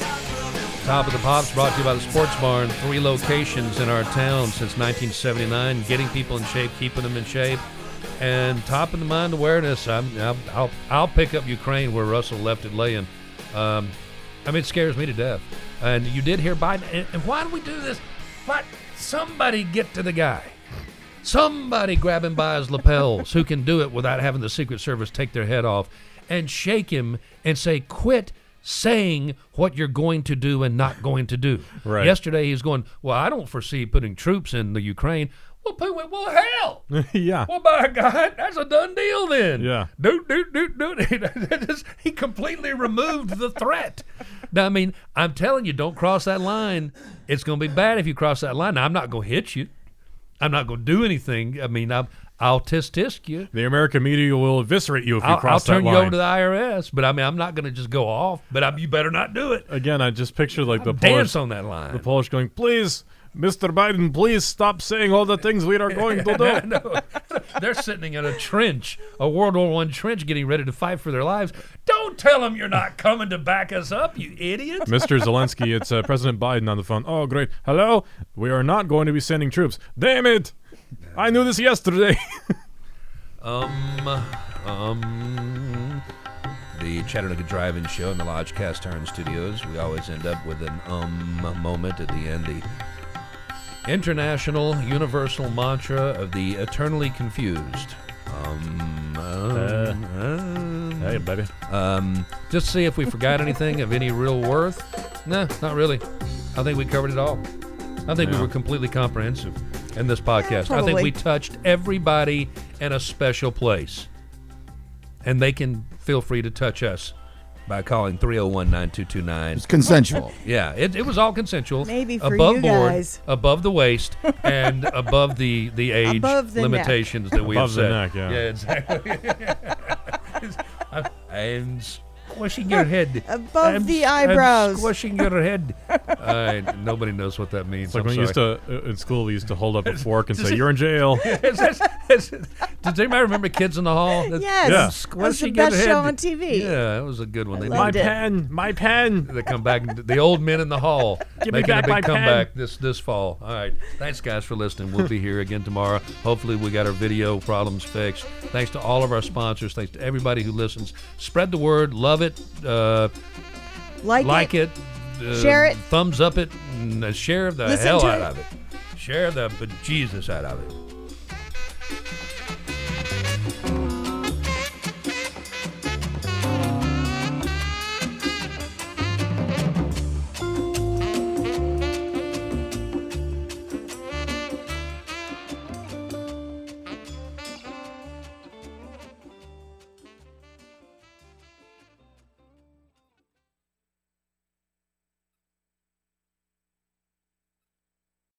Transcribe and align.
Top 0.86 1.06
of 1.08 1.14
the 1.14 1.20
Pops 1.20 1.54
brought 1.54 1.72
to 1.74 1.78
you 1.80 1.84
by 1.84 1.94
the 1.94 2.00
Sports 2.00 2.36
Barn. 2.40 2.70
Three 2.70 3.00
locations 3.00 3.80
in 3.80 3.90
our 3.90 4.04
town 4.04 4.48
since 4.48 4.76
1979, 4.78 5.84
getting 5.84 6.08
people 6.10 6.38
in 6.38 6.44
shape, 6.46 6.72
keeping 6.80 7.04
them 7.04 7.16
in 7.18 7.26
shape. 7.26 7.60
And 8.20 8.66
top 8.66 8.94
of 8.94 9.00
the 9.00 9.06
mind 9.06 9.34
awareness, 9.34 9.88
I'm, 9.88 10.10
I'll, 10.20 10.38
I'll, 10.54 10.72
I'll 10.90 11.08
pick 11.08 11.34
up 11.34 11.48
Ukraine 11.48 11.94
where 11.94 12.06
Russell 12.06 12.38
left 12.40 12.66
it 12.66 12.74
laying. 12.74 13.08
Um, 13.54 13.90
I 14.46 14.52
mean, 14.52 14.62
it 14.62 14.66
scares 14.66 14.98
me 14.98 15.06
to 15.06 15.14
death. 15.14 15.42
And 15.82 16.06
you 16.08 16.22
did 16.22 16.40
hear 16.40 16.56
Biden. 16.56 16.84
And, 16.94 17.08
and 17.14 17.26
why 17.26 17.44
do 17.44 17.50
we 17.50 17.62
do 17.62 17.80
this? 17.82 18.00
Why, 18.46 18.64
somebody 18.96 19.64
get 19.64 19.94
to 19.94 20.04
the 20.04 20.12
guy. 20.12 20.44
Somebody 21.24 21.96
grab 21.96 22.24
him 22.24 22.36
by 22.36 22.58
his 22.58 22.72
lapels 22.72 23.34
who 23.34 23.44
can 23.44 23.64
do 23.64 23.82
it 23.82 23.92
without 23.92 24.22
having 24.22 24.42
the 24.42 24.50
Secret 24.50 24.80
Service 24.80 25.10
take 25.10 25.34
their 25.34 25.46
head 25.46 25.66
off 25.66 25.90
and 26.30 26.50
shake 26.50 26.90
him 26.90 27.20
and 27.44 27.58
say, 27.58 27.82
quit 27.82 28.32
saying 28.62 29.36
what 29.54 29.76
you're 29.76 29.88
going 29.88 30.24
to 30.24 30.36
do 30.36 30.64
and 30.64 30.76
not 30.76 31.02
going 31.02 31.28
to 31.28 31.38
do. 31.38 31.64
Right. 31.86 32.06
Yesterday 32.06 32.46
he's 32.46 32.62
going, 32.62 32.86
well, 33.02 33.16
I 33.18 33.30
don't 33.30 33.48
foresee 33.48 33.86
putting 33.86 34.16
troops 34.16 34.54
in 34.54 34.74
the 34.74 34.82
Ukraine. 34.82 35.30
Well, 35.66 35.74
put, 35.76 36.12
well, 36.12 36.30
hell. 36.30 36.84
yeah. 37.14 37.46
Well, 37.48 37.60
by 37.60 37.88
God, 37.88 38.34
that's 38.38 38.58
a 38.58 38.66
done 38.66 38.96
deal 38.96 39.28
then. 39.28 39.62
Yeah. 39.62 39.88
Do, 40.00 40.26
do, 40.28 40.46
do, 40.52 40.70
do. 40.70 41.76
he 42.04 42.12
completely 42.12 42.74
removed 42.74 43.38
the 43.38 43.52
threat. 43.52 44.04
Now, 44.52 44.66
I 44.66 44.70
mean, 44.70 44.94
I'm 45.16 45.34
telling 45.34 45.66
you, 45.66 45.74
don't 45.74 45.96
cross 45.96 46.26
that 46.26 46.42
line. 46.42 46.92
It's 47.28 47.44
going 47.44 47.60
to 47.60 47.68
be 47.68 47.74
bad 47.74 48.00
if 48.00 48.08
you 48.08 48.14
cross 48.14 48.42
that 48.42 48.56
line. 48.56 48.76
Now, 48.76 48.86
I'm 48.86 48.94
not 48.94 49.10
going 49.10 49.28
to 49.28 49.36
hit 49.36 49.56
you. 49.56 49.68
I'm 50.42 50.52
not 50.52 50.68
going 50.68 50.80
to 50.80 50.86
do 50.86 51.04
anything. 51.04 51.62
I 51.62 51.68
mean, 51.68 51.92
I'm, 51.92 52.08
I'll 52.40 52.62
tisk 52.62 52.92
tisk 52.92 53.28
you. 53.28 53.50
The 53.52 53.66
American 53.66 54.02
media 54.02 54.36
will 54.38 54.62
eviscerate 54.62 55.04
you 55.04 55.18
if 55.18 55.24
you 55.24 55.28
I'll, 55.28 55.36
I'll 55.36 55.42
cross 55.42 55.66
turn 55.66 55.86
you 55.86 55.92
over 55.92 56.10
to 56.10 56.18
the 56.18 56.24
IRS. 56.24 56.90
But 56.94 57.04
I 57.04 57.12
mean, 57.12 57.26
I'm 57.26 57.36
not 57.36 57.56
going 57.56 57.66
to 57.66 57.72
just 57.72 57.90
go 57.90 58.08
off. 58.08 58.42
But 58.52 58.64
I, 58.64 58.76
you 58.78 58.88
better 58.88 59.12
not 59.12 59.34
do 59.34 59.52
it. 59.52 59.66
Again, 59.70 60.02
I 60.02 60.12
just 60.12 60.36
picture 60.36 60.64
like 60.64 60.86
the 60.86 60.94
Dance 60.94 61.34
Polish, 61.34 61.36
on 61.36 61.50
that 61.50 61.66
line. 61.66 61.94
the 61.94 62.00
Polish 62.00 62.30
going, 62.30 62.50
please, 62.50 63.04
Mr. 63.40 63.70
Biden, 63.70 64.14
please 64.14 64.44
stop 64.44 64.82
saying 64.82 65.14
all 65.14 65.24
the 65.24 65.38
things 65.38 65.64
we 65.64 65.78
are 65.78 65.90
going 65.90 66.24
to 66.26 66.38
do. 66.62 66.68
no, 66.68 66.96
they're 67.62 67.74
sitting 67.74 68.14
in 68.14 68.26
a 68.26 68.34
trench, 68.38 69.00
a 69.20 69.30
World 69.30 69.56
War 69.56 69.72
One 69.72 69.90
trench, 69.92 70.26
getting 70.26 70.46
ready 70.46 70.66
to 70.66 70.72
fight 70.74 71.00
for 71.00 71.12
their 71.12 71.24
lives. 71.24 71.54
Don't 71.86 72.18
tell 72.18 72.42
them 72.42 72.58
you're 72.58 72.68
not 72.68 72.98
coming 72.98 73.30
to 73.30 73.38
back 73.38 73.72
us 73.72 73.92
up, 73.94 74.20
you 74.20 74.36
idiot. 74.38 74.82
Mr. 74.88 75.20
Zelensky, 75.20 75.74
it's 75.74 75.92
uh, 75.92 76.02
President 76.04 76.40
Biden 76.40 76.70
on 76.70 76.76
the 76.76 76.84
phone. 76.84 77.06
Oh, 77.08 77.26
great. 77.28 77.50
Hello? 77.66 78.04
We 78.36 78.50
are 78.50 78.64
not 78.64 78.88
going 78.90 79.06
to 79.06 79.14
be 79.14 79.22
sending 79.22 79.50
troops. 79.50 79.80
Damn 79.98 80.26
it! 80.26 80.52
I 81.16 81.30
knew 81.30 81.44
this 81.46 81.60
yesterday. 81.60 82.18
Um, 83.42 83.72
um, 84.66 86.02
the 86.82 87.04
Chattanooga 87.04 87.44
Drive-In 87.44 87.86
Show 87.88 88.12
in 88.12 88.18
the 88.18 88.26
Lodge 88.26 88.54
Cast 88.54 88.86
Iron 88.86 89.06
Studios. 89.06 89.66
We 89.66 89.78
always 89.78 90.10
end 90.10 90.26
up 90.26 90.46
with 90.46 90.62
an 90.62 90.80
um 90.88 91.40
moment 91.62 92.02
at 92.02 92.10
the 92.10 92.16
end. 92.16 92.46
The 92.46 92.62
international 93.88 94.80
universal 94.82 95.50
mantra 95.50 96.02
of 96.02 96.32
the 96.32 96.54
eternally 96.54 97.10
confused. 97.12 97.96
Um, 98.44 99.18
um, 99.18 100.04
um, 100.20 101.02
hey, 101.02 101.18
baby. 101.18 101.46
um, 101.72 102.26
just 102.50 102.72
see 102.72 102.86
if 102.86 102.98
we 102.98 103.06
forgot 103.06 103.42
anything 103.42 103.82
of 103.82 103.92
any 103.92 104.12
real 104.12 104.42
worth. 104.42 105.26
No, 105.26 105.48
not 105.62 105.76
really. 105.76 106.00
I 106.58 106.64
think 106.64 106.78
we 106.78 106.86
covered 106.86 107.12
it 107.12 107.18
all. 107.18 107.40
I 108.08 108.16
think 108.16 108.32
we 108.32 108.40
were 108.40 108.48
completely 108.48 108.88
comprehensive 108.88 109.56
in 109.98 110.08
this 110.08 110.20
podcast. 110.20 110.72
I 110.72 110.84
think 110.84 111.02
we 111.02 111.12
touched 111.12 111.58
everybody 111.66 112.50
in 112.80 112.92
a 112.92 113.00
special 113.00 113.52
place. 113.52 114.08
And 115.26 115.42
they 115.42 115.52
can 115.52 115.86
feel 116.00 116.22
free 116.22 116.42
to 116.42 116.50
touch 116.50 116.82
us 116.82 117.14
by 117.70 117.82
calling 117.84 118.18
301 118.18 118.70
9229. 118.72 119.56
It's 119.58 119.66
consensual. 119.66 120.34
Yeah, 120.46 120.74
it, 120.76 120.96
it 120.96 121.06
was 121.06 121.18
all 121.18 121.32
consensual. 121.32 121.86
Maybe 121.86 122.18
for 122.18 122.34
above 122.34 122.56
you 122.58 122.62
board, 122.64 122.92
guys. 122.92 123.22
above 123.28 123.64
the 123.64 123.72
waist, 123.72 124.18
and 124.44 124.84
above 124.94 125.38
the 125.38 125.70
the 125.70 125.92
age 125.92 126.18
Above 126.18 126.54
the 126.54 126.62
neck. 126.64 126.72
limitations 126.72 127.30
that 127.30 127.46
we 127.46 127.56
Above 127.56 127.76
have 127.76 127.84
the 127.84 127.90
neck, 127.90 128.14
yeah. 128.16 128.30
exactly. 128.50 129.18
I'm, 130.92 131.06
I'm 131.32 131.80
squishing 132.32 132.70
your 132.70 132.84
head. 132.96 133.24
Above 133.28 133.76
I'm 133.76 133.86
the 133.86 134.04
s- 134.04 134.12
I'm 134.12 134.30
eyebrows. 134.30 134.78
squishing 134.78 135.18
your 135.18 135.42
head. 135.44 135.76
I, 135.90 136.62
nobody 136.84 137.12
knows 137.12 137.38
what 137.40 137.52
that 137.52 137.68
means. 137.68 137.90
It's 137.90 137.96
like 137.96 138.02
I'm 138.02 138.08
when 138.08 138.16
you 138.16 138.22
used 138.22 138.34
to, 138.36 138.60
uh, 138.70 138.82
in 138.90 138.98
school, 138.98 139.26
we 139.26 139.34
used 139.34 139.48
to 139.50 139.56
hold 139.56 139.76
up 139.76 139.86
a 139.88 139.96
fork 139.98 140.30
and 140.30 140.38
say, 140.38 140.56
You're 140.56 140.70
in 140.70 140.76
jail. 140.76 141.20
Is 141.24 141.58
this- 141.58 141.82
is 142.10 142.34
it- 142.34 142.46
Does 142.82 143.00
anybody 143.00 143.22
remember 143.22 143.50
Kids 143.50 143.78
in 143.78 143.84
the 143.84 143.94
Hall? 143.94 144.24
That's- 144.24 144.42
Yes. 144.42 144.70
Yeah. 144.70 144.70
That 144.70 144.86
was 144.86 144.94
the 144.96 145.00
Squishing 145.02 145.56
your 145.56 145.66
best 145.70 145.76
head. 145.78 145.86
show 145.86 146.00
on 146.00 146.16
TV. 146.16 146.62
Yeah, 146.62 146.96
that 146.98 147.04
was 147.04 147.20
a 147.20 147.26
good 147.26 147.48
one. 147.48 147.60
They 147.60 147.70
My 147.70 147.90
it. 147.90 147.94
pen, 147.96 148.48
my 148.52 148.72
pen. 148.72 149.26
They 149.32 149.44
come 149.44 149.64
back. 149.64 149.84
The 150.08 150.18
old 150.18 150.42
men 150.42 150.60
in 150.62 150.70
the 150.70 150.80
hall 150.80 151.20
Give 151.44 151.54
me 151.54 151.60
making 151.60 151.68
back 151.76 151.84
a 151.84 151.88
big 151.88 151.92
my 151.94 152.02
pen. 152.02 152.16
comeback 152.16 152.54
this 152.54 152.78
this 152.78 153.00
fall. 153.00 153.38
All 153.42 153.54
right, 153.54 153.74
thanks 153.98 154.22
guys 154.22 154.44
for 154.46 154.56
listening. 154.56 154.92
We'll 154.94 155.08
be 155.08 155.20
here 155.20 155.40
again 155.42 155.64
tomorrow. 155.64 156.00
Hopefully, 156.24 156.56
we 156.56 156.72
got 156.72 156.86
our 156.86 156.92
video 156.92 157.40
problems 157.40 157.84
fixed. 157.84 158.24
Thanks 158.52 158.72
to 158.72 158.80
all 158.80 159.04
of 159.04 159.12
our 159.12 159.22
sponsors. 159.22 159.74
Thanks 159.74 159.92
to 159.92 160.02
everybody 160.02 160.42
who 160.44 160.52
listens. 160.52 160.94
Spread 161.18 161.52
the 161.52 161.58
word. 161.58 161.94
Love 161.94 162.19
love 162.20 162.34
it. 162.62 162.66
Uh, 162.66 163.10
like, 164.04 164.26
like 164.26 164.54
it. 164.54 164.70
it 165.20 165.28
uh, 165.28 165.42
share 165.42 165.66
it. 165.66 165.78
Thumbs 165.90 166.22
up 166.22 166.38
it. 166.38 166.52
And 166.80 167.04
uh, 167.04 167.12
share 167.12 167.52
the 167.52 167.68
Listen 167.68 167.88
hell 167.88 168.06
out 168.06 168.20
it. 168.20 168.24
of 168.24 168.38
it. 168.38 168.46
Share 168.98 169.32
the 169.32 169.50
bejesus 169.50 170.30
out 170.30 170.46
of 170.46 170.62
it. 170.62 170.74